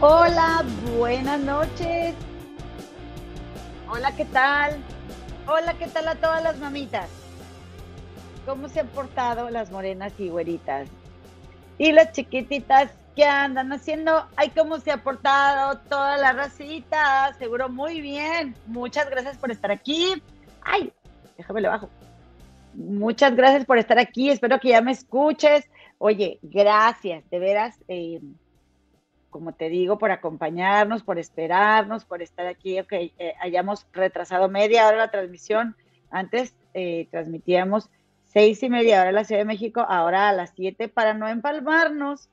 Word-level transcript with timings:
Hola, 0.00 0.64
buenas 0.96 1.40
noches. 1.40 2.14
Hola, 3.90 4.14
¿qué 4.14 4.24
tal? 4.26 4.76
Hola, 5.44 5.74
¿qué 5.74 5.88
tal 5.88 6.06
a 6.06 6.14
todas 6.14 6.40
las 6.40 6.56
mamitas? 6.58 7.10
¿Cómo 8.46 8.68
se 8.68 8.78
han 8.78 8.86
portado 8.86 9.50
las 9.50 9.72
morenas 9.72 10.12
y 10.18 10.28
güeritas? 10.28 10.88
Y 11.78 11.90
las 11.90 12.12
chiquititas 12.12 12.92
que 13.16 13.24
andan 13.24 13.72
haciendo, 13.72 14.24
ay, 14.36 14.50
cómo 14.50 14.78
se 14.78 14.92
ha 14.92 15.02
portado 15.02 15.80
toda 15.88 16.16
la 16.16 16.30
racita, 16.32 17.34
seguro 17.36 17.68
muy 17.68 18.00
bien. 18.00 18.54
Muchas 18.66 19.10
gracias 19.10 19.36
por 19.36 19.50
estar 19.50 19.72
aquí. 19.72 20.22
Ay, 20.62 20.92
déjame 21.36 21.60
le 21.60 21.68
bajo. 21.70 21.90
Muchas 22.72 23.34
gracias 23.34 23.64
por 23.64 23.78
estar 23.78 23.98
aquí, 23.98 24.30
espero 24.30 24.60
que 24.60 24.68
ya 24.68 24.80
me 24.80 24.92
escuches. 24.92 25.68
Oye, 25.98 26.38
gracias, 26.42 27.28
de 27.30 27.38
veras. 27.40 27.74
Eh, 27.88 28.20
como 29.30 29.52
te 29.52 29.68
digo, 29.68 29.98
por 29.98 30.10
acompañarnos, 30.10 31.02
por 31.02 31.18
esperarnos, 31.18 32.04
por 32.04 32.22
estar 32.22 32.46
aquí, 32.46 32.80
ok, 32.80 32.92
eh, 32.92 33.34
hayamos 33.40 33.86
retrasado 33.92 34.48
media 34.48 34.86
hora 34.86 34.96
la 34.96 35.10
transmisión. 35.10 35.76
Antes 36.10 36.54
eh, 36.74 37.06
transmitíamos 37.10 37.90
seis 38.24 38.62
y 38.62 38.70
media 38.70 39.00
hora 39.00 39.10
en 39.10 39.14
la 39.14 39.24
Ciudad 39.24 39.40
de 39.40 39.46
México, 39.46 39.84
ahora 39.86 40.28
a 40.28 40.32
las 40.32 40.50
siete, 40.54 40.88
para 40.88 41.14
no 41.14 41.28
empalmarnos 41.28 42.28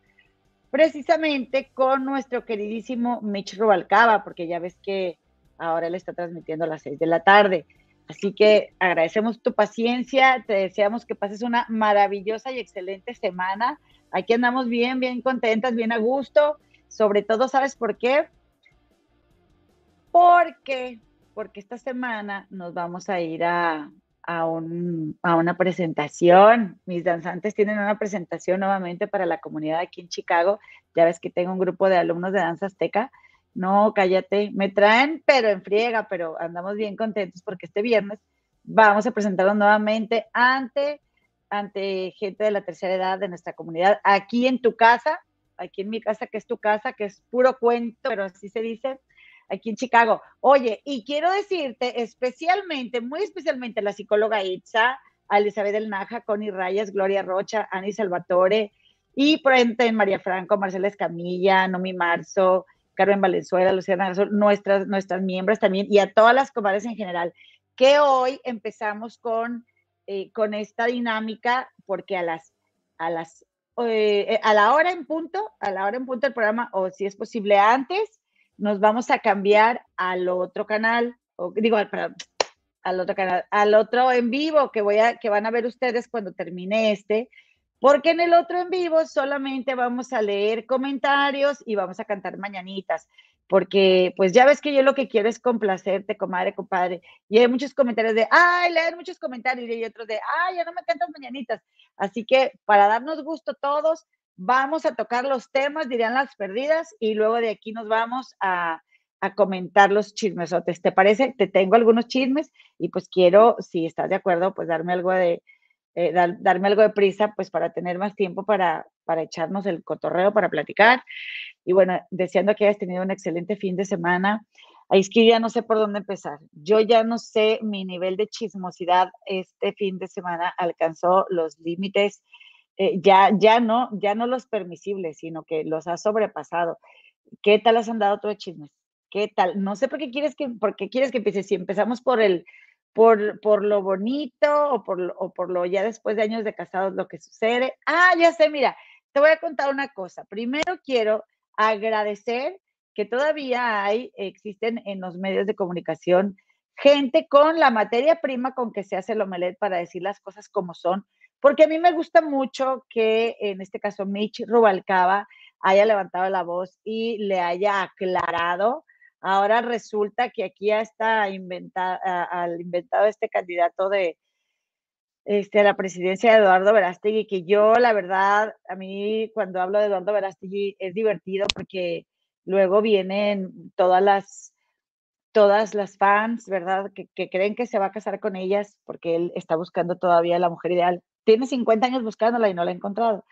precisamente 0.72 1.70
con 1.74 2.04
nuestro 2.04 2.44
queridísimo 2.44 3.22
Mitch 3.22 3.58
Rubalcaba, 3.58 4.24
porque 4.24 4.46
ya 4.48 4.60
ves 4.60 4.76
que 4.84 5.18
ahora 5.58 5.88
él 5.88 5.96
está 5.96 6.12
transmitiendo 6.12 6.66
a 6.66 6.68
las 6.68 6.82
seis 6.82 7.00
de 7.00 7.06
la 7.06 7.22
tarde. 7.22 7.66
Así 8.08 8.34
que 8.34 8.74
agradecemos 8.78 9.42
tu 9.42 9.54
paciencia, 9.54 10.44
te 10.46 10.54
deseamos 10.54 11.06
que 11.06 11.16
pases 11.16 11.42
una 11.42 11.66
maravillosa 11.70 12.52
y 12.52 12.60
excelente 12.60 13.16
semana. 13.16 13.80
Aquí 14.12 14.34
andamos 14.34 14.68
bien, 14.68 15.00
bien 15.00 15.22
contentas, 15.22 15.76
bien 15.76 15.92
a 15.92 15.98
gusto. 15.98 16.58
Sobre 16.96 17.24
todo, 17.24 17.50
¿sabes 17.50 17.76
por 17.76 17.98
qué? 17.98 18.30
Porque, 20.12 21.02
porque 21.34 21.60
esta 21.60 21.78
semana 21.78 22.48
nos 22.50 22.74
vamos 22.74 23.10
a 23.10 23.20
ir 23.20 23.44
a, 23.44 23.92
a, 24.24 24.46
un, 24.46 25.20
a 25.22 25.36
una 25.36 25.58
presentación. 25.58 26.80
Mis 26.86 27.04
danzantes 27.04 27.54
tienen 27.54 27.80
una 27.80 28.00
presentación 28.00 28.62
nuevamente 28.62 29.10
para 29.10 29.26
la 29.26 29.40
comunidad 29.40 29.82
aquí 29.82 30.00
en 30.00 30.08
Chicago. 30.08 30.62
Ya 30.96 31.04
ves 31.04 31.20
que 31.20 31.30
tengo 31.30 31.52
un 31.52 31.60
grupo 31.60 31.90
de 31.90 31.98
alumnos 31.98 32.32
de 32.32 32.40
danza 32.40 32.68
azteca. 32.68 33.12
No, 33.54 33.92
cállate, 33.94 34.52
me 34.54 34.70
traen, 34.70 35.22
pero 35.26 35.50
en 35.50 35.64
friega, 35.64 36.08
pero 36.08 36.40
andamos 36.40 36.76
bien 36.76 36.96
contentos 36.96 37.42
porque 37.44 37.66
este 37.66 37.82
viernes 37.82 38.20
vamos 38.64 39.06
a 39.06 39.12
presentarnos 39.12 39.58
nuevamente 39.58 40.28
ante, 40.32 41.02
ante 41.50 42.12
gente 42.12 42.46
de 42.46 42.52
la 42.52 42.64
tercera 42.64 42.94
edad 42.96 43.20
de 43.20 43.28
nuestra 43.28 43.52
comunidad, 43.52 44.00
aquí 44.06 44.48
en 44.48 44.62
tu 44.62 44.78
casa, 44.78 45.20
aquí 45.58 45.82
en 45.82 45.90
mi 45.90 46.02
casa, 46.02 46.28
que 46.28 46.38
es 46.38 46.46
tu 46.46 46.58
casa, 46.58 46.94
que 46.94 47.06
es 47.06 47.22
puro 47.30 47.58
cuento, 47.58 48.10
pero 48.10 48.24
así 48.24 48.50
se 48.50 48.62
dice, 48.62 49.00
aquí 49.50 49.70
en 49.70 49.76
Chicago. 49.76 50.22
Oye, 50.40 50.82
y 50.86 51.04
quiero 51.04 51.32
decirte 51.32 52.02
especialmente, 52.02 53.02
muy 53.02 53.22
especialmente 53.22 53.82
la 53.82 53.94
psicóloga 53.94 54.44
Itza, 54.44 55.00
Elizabeth 55.30 55.74
del 55.74 55.90
Naja, 55.90 56.22
Connie 56.22 56.52
Rayas, 56.52 56.92
Gloria 56.92 57.24
Rocha, 57.24 57.68
Ani 57.72 57.92
Salvatore, 57.92 58.72
y 59.16 59.38
por 59.38 59.54
ejemplo 59.54 59.92
María 59.94 60.20
Franco, 60.20 60.58
Marcela 60.58 60.88
Escamilla, 60.88 61.68
Nomi 61.68 61.94
Marzo, 61.94 62.66
Carmen 62.94 63.22
Valenzuela, 63.22 63.72
Luciana 63.72 64.12
nuestras, 64.32 64.88
nuestras 64.88 65.22
miembros 65.22 65.60
también, 65.60 65.88
y 65.90 66.00
a 66.00 66.14
todas 66.14 66.36
las 66.36 66.52
comadres 66.52 66.86
en 66.86 66.96
general, 66.96 67.34
que 67.76 68.00
hoy 68.00 68.40
empezamos 68.44 69.18
con, 69.18 69.66
eh, 70.08 70.32
con 70.32 70.54
esta 70.54 70.86
dinámica, 70.86 71.70
porque 71.86 72.18
a 72.18 72.24
las, 72.24 72.54
a 72.98 73.10
las 73.10 73.46
eh, 73.78 74.34
eh, 74.34 74.40
a 74.44 74.54
la 74.54 74.74
hora 74.74 74.92
en 74.92 75.06
punto, 75.06 75.52
a 75.60 75.72
la 75.72 75.86
hora 75.86 75.98
en 75.98 76.06
punto 76.06 76.28
del 76.28 76.34
programa, 76.34 76.70
o 76.74 76.90
si 76.90 77.06
es 77.06 77.16
posible 77.16 77.58
antes, 77.58 78.22
nos 78.58 78.80
vamos 78.80 79.12
a 79.12 79.20
cambiar 79.20 79.86
al 79.98 80.30
otro 80.30 80.66
canal, 80.66 81.16
o 81.36 81.52
digo, 81.52 81.78
perdón, 81.90 82.16
al 82.84 83.00
otro 83.00 83.16
canal, 83.16 83.46
al 83.52 83.74
otro 83.74 84.12
en 84.12 84.30
vivo 84.30 84.72
que 84.72 84.82
voy 84.82 85.00
a, 85.00 85.18
que 85.18 85.30
van 85.30 85.46
a 85.46 85.52
ver 85.52 85.66
ustedes 85.66 86.08
cuando 86.08 86.32
termine 86.32 86.92
este, 86.92 87.30
porque 87.80 88.12
en 88.12 88.22
el 88.22 88.34
otro 88.34 88.60
en 88.60 88.70
vivo 88.70 89.06
solamente 89.06 89.76
vamos 89.76 90.14
a 90.14 90.22
leer 90.22 90.66
comentarios 90.66 91.62
y 91.66 91.76
vamos 91.76 92.00
a 92.00 92.06
cantar 92.06 92.38
mañanitas 92.38 93.08
porque 93.48 94.14
pues 94.18 94.32
ya 94.32 94.46
ves 94.46 94.62
que 94.62 94.74
yo 94.74 94.82
lo 94.82 94.96
que 94.96 95.08
quiero 95.08 95.30
es 95.30 95.40
complacerte, 95.40 96.18
comadre, 96.18 96.56
compadre. 96.56 97.02
Y 97.30 97.40
hay 97.40 97.48
muchos 97.48 97.74
comentarios 97.74 98.16
de, 98.16 98.28
ay, 98.32 98.74
leer 98.74 98.96
muchos 98.96 99.20
comentarios 99.20 99.70
y 99.70 99.84
otros 99.84 100.08
de, 100.08 100.20
ay, 100.40 100.56
ya 100.58 100.64
no 100.64 100.74
me 100.74 100.84
cantas 100.84 101.10
mañanitas. 101.18 101.62
Así 101.98 102.26
que 102.26 102.54
para 102.66 102.88
darnos 102.88 103.24
gusto 103.24 103.54
todos, 103.54 104.06
vamos 104.36 104.86
a 104.86 104.96
tocar 104.96 105.26
los 105.26 105.52
temas, 105.52 105.88
dirían 105.88 106.14
las 106.14 106.36
perdidas, 106.36 106.96
y 107.00 107.14
luego 107.14 107.36
de 107.36 107.50
aquí 107.50 107.72
nos 107.72 107.88
vamos 107.88 108.34
a, 108.40 108.82
a 109.22 109.36
comentar 109.36 109.92
los 109.92 110.14
chismesotes. 110.14 110.82
¿Te 110.82 110.92
parece? 110.92 111.34
Te 111.38 111.48
tengo 111.48 111.76
algunos 111.76 112.08
chismes 112.08 112.52
y 112.78 112.90
pues 112.90 113.08
quiero, 113.10 113.56
si 113.60 113.86
estás 113.86 114.10
de 114.10 114.16
acuerdo, 114.16 114.54
pues 114.54 114.68
darme 114.68 114.94
algo 114.94 115.12
de, 115.12 115.42
eh, 115.96 116.12
darme 116.40 116.68
algo 116.68 116.82
de 116.82 116.90
prisa, 116.90 117.34
pues 117.36 117.50
para 117.50 117.72
tener 117.72 117.98
más 117.98 118.16
tiempo 118.16 118.44
para, 118.44 118.86
para 119.06 119.22
echarnos 119.22 119.66
el 119.66 119.84
cotorreo, 119.84 120.34
para 120.34 120.50
platicar. 120.50 121.04
Y 121.66 121.74
bueno, 121.74 122.00
deseando 122.12 122.56
que 122.56 122.66
hayas 122.66 122.78
tenido 122.78 123.04
un 123.04 123.12
excelente 123.12 123.56
fin 123.56 123.76
de 123.76 123.86
semana. 123.86 124.46
Ahí 124.88 125.00
es 125.00 125.10
que 125.10 125.26
ya 125.26 125.40
no 125.40 125.50
sé 125.50 125.64
por 125.64 125.78
dónde 125.78 126.00
empezar. 126.00 126.38
Yo 126.52 126.80
ya 126.80 127.04
no 127.04 127.18
sé, 127.18 127.60
mi 127.64 127.86
nivel 127.86 128.18
de 128.18 128.28
chismosidad 128.28 129.10
este 129.26 129.74
fin 129.74 129.98
de 129.98 130.08
semana 130.08 130.54
alcanzó 130.58 131.26
los 131.30 131.60
límites, 131.60 132.22
eh, 132.78 133.00
ya, 133.02 133.32
ya, 133.36 133.60
no, 133.60 133.90
ya 133.94 134.14
no 134.14 134.28
los 134.28 134.46
permisibles, 134.46 135.18
sino 135.18 135.44
que 135.44 135.64
los 135.64 135.88
ha 135.88 135.98
sobrepasado. 135.98 136.78
¿Qué 137.42 137.58
tal 137.58 137.78
has 137.78 137.90
andado 137.90 138.20
tú 138.20 138.28
de 138.28 138.38
chismes? 138.38 138.70
¿Qué 139.10 139.32
tal? 139.34 139.64
No 139.64 139.76
sé 139.76 139.88
por 139.88 139.98
qué 139.98 140.12
quieres 140.12 140.36
que, 140.36 140.50
por 140.50 140.76
quieres 140.76 141.12
que 141.12 141.18
empiece. 141.18 141.42
Si 141.42 141.56
empezamos 141.56 142.02
por 142.02 142.22
el, 142.22 142.46
por, 142.94 143.40
por 143.42 143.64
lo 143.64 143.82
bonito 143.82 144.70
o 144.72 144.84
por, 144.84 145.16
o 145.18 145.34
por 145.34 145.50
lo 145.50 145.66
ya 145.66 145.84
después 145.84 146.16
de 146.16 146.24
años 146.24 146.44
de 146.44 146.54
casados 146.54 146.94
lo 146.94 147.08
que 147.08 147.20
sucede. 147.20 147.74
Ah, 147.86 148.12
ya 148.20 148.32
sé, 148.34 148.50
mira, 148.50 148.78
te 149.12 149.20
voy 149.20 149.30
a 149.30 149.40
contar 149.40 149.70
una 149.70 149.88
cosa. 149.90 150.26
Primero 150.26 150.80
quiero 150.84 151.24
agradecer 151.58 152.60
que 152.94 153.06
todavía 153.06 153.84
hay, 153.84 154.12
existen 154.16 154.82
en 154.86 155.02
los 155.02 155.18
medios 155.18 155.48
de 155.48 155.56
comunicación 155.56 156.38
gente 156.78 157.28
con 157.30 157.60
la 157.60 157.72
materia 157.72 158.20
prima 158.22 158.54
con 158.54 158.72
que 158.72 158.84
se 158.84 158.96
hace 158.96 159.14
el 159.14 159.22
omelet 159.22 159.58
para 159.58 159.78
decir 159.78 160.02
las 160.02 160.20
cosas 160.20 160.50
como 160.50 160.74
son, 160.74 161.06
porque 161.40 161.64
a 161.64 161.68
mí 161.68 161.80
me 161.80 161.92
gusta 161.92 162.22
mucho 162.22 162.86
que 162.90 163.36
en 163.40 163.62
este 163.62 163.80
caso 163.80 164.06
Mitch 164.06 164.44
Rubalcaba 164.48 165.28
haya 165.62 165.86
levantado 165.86 166.30
la 166.30 166.44
voz 166.44 166.80
y 166.84 167.18
le 167.20 167.40
haya 167.40 167.82
aclarado. 167.82 168.86
Ahora 169.22 169.62
resulta 169.62 170.30
que 170.30 170.44
aquí 170.44 170.68
ya 170.68 170.82
está 170.82 171.30
inventado, 171.30 172.00
al 172.04 172.62
inventado 172.62 173.06
este 173.06 173.30
candidato 173.30 173.90
de 173.90 174.18
este, 175.26 175.60
a 175.60 175.64
la 175.64 175.76
presidencia 175.76 176.32
de 176.32 176.40
Eduardo 176.40 176.72
Verástegui, 176.74 177.28
que 177.28 177.44
yo, 177.44 177.74
la 177.74 177.94
verdad, 177.94 178.56
a 178.70 178.76
mí 178.76 179.32
cuando 179.34 179.62
hablo 179.62 179.80
de 179.80 179.86
Eduardo 179.88 180.14
Verástegui 180.14 180.76
es 180.80 180.94
divertido 180.94 181.48
porque 181.54 182.06
luego 182.46 182.82
vienen 182.82 183.72
todas 183.76 184.02
las 184.04 184.54
todas 185.32 185.74
las 185.74 185.98
fans, 185.98 186.48
¿verdad? 186.48 186.92
Que, 186.94 187.08
que, 187.14 187.30
creen 187.30 187.56
que 187.56 187.68
se 187.68 187.78
va 187.78 187.88
a 187.88 187.92
casar 187.92 188.22
con 188.22 188.38
ellas 188.38 188.78
porque 188.86 189.18
él 189.18 189.34
está 189.36 189.58
buscando 189.58 189.98
todavía 189.98 190.40
la 190.40 190.50
mujer 190.50 190.72
ideal. 190.72 191.04
Tiene 191.26 191.46
50 191.46 191.88
años 191.88 192.04
buscándola 192.04 192.48
y 192.48 192.54
no 192.54 192.64
la 192.64 192.72
ha 192.72 192.74
encontrado. 192.74 193.26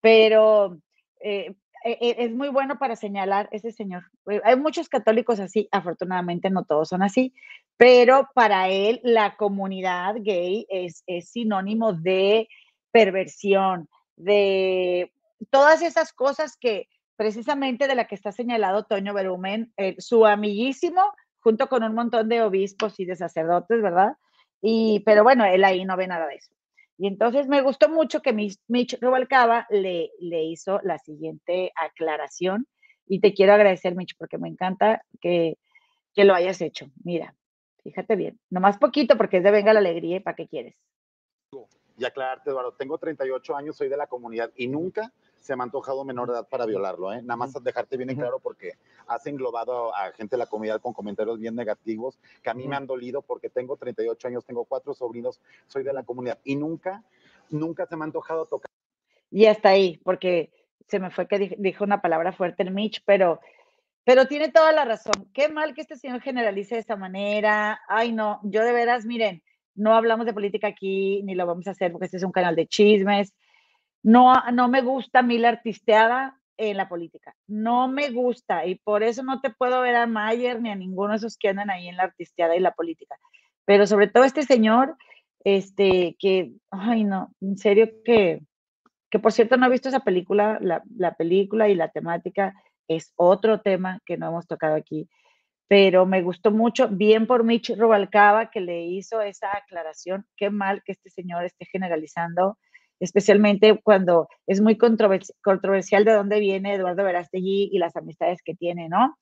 Pero 0.00 0.78
eh, 1.20 1.54
es 1.84 2.32
muy 2.32 2.48
bueno 2.48 2.78
para 2.78 2.96
señalar 2.96 3.48
ese 3.52 3.70
señor. 3.70 4.04
Eh, 4.30 4.40
hay 4.44 4.56
muchos 4.56 4.88
católicos 4.88 5.38
así, 5.38 5.68
afortunadamente 5.70 6.50
no 6.50 6.64
todos 6.64 6.88
son 6.88 7.02
así, 7.02 7.34
pero 7.76 8.28
para 8.34 8.68
él 8.68 9.00
la 9.02 9.36
comunidad 9.36 10.16
gay 10.18 10.66
es, 10.70 11.04
sinónimo 11.20 11.92
de 11.92 12.48
perversión, 12.90 13.88
de 14.16 15.12
todas 15.50 15.82
esas 15.82 16.12
cosas 16.12 16.56
que 16.56 16.88
precisamente 17.16 17.86
de 17.86 17.94
la 17.94 18.06
que 18.06 18.14
está 18.14 18.32
señalado 18.32 18.84
Toño 18.84 19.12
Berumen, 19.12 19.72
su 19.98 20.26
amiguísimo, 20.26 21.02
junto 21.40 21.68
con 21.68 21.84
un 21.84 21.94
montón 21.94 22.28
de 22.28 22.42
obispos 22.42 22.98
y 22.98 23.04
de 23.04 23.16
sacerdotes, 23.16 23.82
¿verdad? 23.82 24.14
Y, 24.62 25.00
pero 25.04 25.22
bueno, 25.22 25.44
él 25.44 25.62
ahí 25.64 25.84
no 25.84 25.96
ve 25.96 26.06
nada 26.06 26.26
de 26.26 26.36
eso. 26.36 26.50
Y 26.96 27.06
entonces 27.08 27.48
me 27.48 27.60
gustó 27.62 27.88
mucho 27.88 28.22
que 28.22 28.32
Mitch 28.32 28.98
Rubalcaba 29.00 29.66
le, 29.70 30.10
le 30.20 30.44
hizo 30.44 30.80
la 30.82 30.98
siguiente 30.98 31.72
aclaración 31.74 32.66
y 33.06 33.20
te 33.20 33.34
quiero 33.34 33.52
agradecer, 33.52 33.94
Mitch, 33.94 34.16
porque 34.16 34.38
me 34.38 34.48
encanta 34.48 35.04
que, 35.20 35.58
que 36.14 36.24
lo 36.24 36.34
hayas 36.34 36.60
hecho. 36.60 36.86
Mira, 37.02 37.34
fíjate 37.82 38.16
bien, 38.16 38.38
nomás 38.50 38.78
poquito 38.78 39.16
porque 39.16 39.38
es 39.38 39.44
de 39.44 39.50
venga 39.50 39.72
la 39.72 39.80
alegría 39.80 40.16
y 40.16 40.20
para 40.20 40.36
qué 40.36 40.46
quieres. 40.46 40.76
Y 41.96 42.04
aclararte, 42.04 42.50
Eduardo, 42.50 42.74
tengo 42.74 42.98
38 42.98 43.56
años, 43.56 43.76
soy 43.76 43.88
de 43.88 43.96
la 43.96 44.06
comunidad 44.06 44.50
y 44.56 44.66
nunca 44.66 45.12
se 45.44 45.54
me 45.54 45.62
ha 45.62 45.64
antojado 45.64 46.06
menor 46.06 46.30
edad 46.30 46.48
para 46.48 46.64
violarlo, 46.64 47.12
¿eh? 47.12 47.20
Nada 47.20 47.36
más 47.36 47.52
dejarte 47.62 47.98
bien 47.98 48.08
en 48.08 48.16
claro 48.16 48.40
porque 48.40 48.78
has 49.06 49.26
englobado 49.26 49.94
a 49.94 50.10
gente 50.12 50.36
de 50.36 50.38
la 50.38 50.46
comunidad 50.46 50.80
con 50.80 50.94
comentarios 50.94 51.38
bien 51.38 51.54
negativos 51.54 52.18
que 52.42 52.48
a 52.48 52.54
mí 52.54 52.66
me 52.66 52.76
han 52.76 52.86
dolido 52.86 53.20
porque 53.20 53.50
tengo 53.50 53.76
38 53.76 54.28
años, 54.28 54.46
tengo 54.46 54.64
cuatro 54.64 54.94
sobrinos, 54.94 55.42
soy 55.66 55.82
de 55.84 55.92
la 55.92 56.02
comunidad 56.02 56.38
y 56.44 56.56
nunca, 56.56 57.04
nunca 57.50 57.84
se 57.84 57.94
me 57.94 58.04
ha 58.04 58.06
antojado 58.06 58.46
tocar. 58.46 58.70
Y 59.30 59.44
hasta 59.44 59.68
ahí, 59.68 60.00
porque 60.02 60.50
se 60.88 60.98
me 60.98 61.10
fue 61.10 61.28
que 61.28 61.56
dijo 61.58 61.84
una 61.84 62.00
palabra 62.00 62.32
fuerte 62.32 62.62
el 62.62 62.70
Mitch, 62.70 63.02
pero 63.04 63.38
Pero 64.04 64.26
tiene 64.26 64.50
toda 64.50 64.72
la 64.72 64.84
razón. 64.84 65.30
Qué 65.34 65.48
mal 65.48 65.74
que 65.74 65.82
este 65.82 65.96
señor 65.96 66.20
generalice 66.22 66.74
de 66.74 66.80
esta 66.80 66.96
manera. 66.96 67.80
Ay, 67.88 68.12
no, 68.12 68.40
yo 68.44 68.62
de 68.64 68.72
veras, 68.72 69.04
miren, 69.04 69.42
no 69.74 69.94
hablamos 69.94 70.26
de 70.26 70.34
política 70.34 70.68
aquí, 70.68 71.22
ni 71.24 71.34
lo 71.34 71.46
vamos 71.46 71.66
a 71.66 71.72
hacer 71.72 71.90
porque 71.92 72.06
este 72.06 72.18
es 72.18 72.22
un 72.22 72.32
canal 72.32 72.54
de 72.56 72.66
chismes. 72.66 73.34
No, 74.04 74.34
no 74.52 74.68
me 74.68 74.82
gusta 74.82 75.20
a 75.20 75.22
mí 75.22 75.38
la 75.38 75.48
artisteada 75.48 76.38
en 76.58 76.76
la 76.76 76.88
política. 76.88 77.34
No 77.46 77.88
me 77.88 78.10
gusta 78.10 78.66
y 78.66 78.76
por 78.76 79.02
eso 79.02 79.22
no 79.22 79.40
te 79.40 79.50
puedo 79.50 79.80
ver 79.80 79.96
a 79.96 80.06
Mayer 80.06 80.60
ni 80.60 80.70
a 80.70 80.76
ninguno 80.76 81.10
de 81.10 81.16
esos 81.16 81.36
que 81.38 81.48
andan 81.48 81.70
ahí 81.70 81.88
en 81.88 81.96
la 81.96 82.04
artisteada 82.04 82.54
y 82.54 82.60
la 82.60 82.74
política. 82.74 83.16
Pero 83.64 83.86
sobre 83.86 84.08
todo 84.08 84.24
este 84.24 84.42
señor, 84.42 84.96
este, 85.42 86.16
que, 86.18 86.52
ay 86.70 87.04
no, 87.04 87.32
en 87.40 87.56
serio 87.56 87.88
que, 88.04 88.40
que 89.10 89.18
por 89.18 89.32
cierto 89.32 89.56
no 89.56 89.66
he 89.66 89.70
visto 89.70 89.88
esa 89.88 90.00
película, 90.00 90.58
la, 90.60 90.82
la 90.96 91.14
película 91.14 91.68
y 91.70 91.74
la 91.74 91.88
temática 91.88 92.54
es 92.88 93.12
otro 93.16 93.62
tema 93.62 94.00
que 94.04 94.18
no 94.18 94.28
hemos 94.28 94.46
tocado 94.46 94.74
aquí, 94.74 95.08
pero 95.66 96.04
me 96.04 96.22
gustó 96.22 96.50
mucho, 96.50 96.88
bien 96.88 97.26
por 97.26 97.42
Mitch 97.42 97.74
Rubalcaba 97.76 98.50
que 98.50 98.60
le 98.60 98.84
hizo 98.84 99.22
esa 99.22 99.56
aclaración, 99.56 100.26
qué 100.36 100.50
mal 100.50 100.82
que 100.84 100.92
este 100.92 101.08
señor 101.08 101.44
esté 101.46 101.64
generalizando, 101.64 102.58
especialmente 103.00 103.80
cuando 103.82 104.28
es 104.46 104.60
muy 104.60 104.76
controversial 104.76 106.04
de 106.04 106.12
dónde 106.12 106.40
viene 106.40 106.74
Eduardo 106.74 107.04
Verástegui 107.04 107.70
y 107.72 107.78
las 107.78 107.96
amistades 107.96 108.42
que 108.42 108.54
tiene, 108.54 108.88
¿no? 108.88 109.16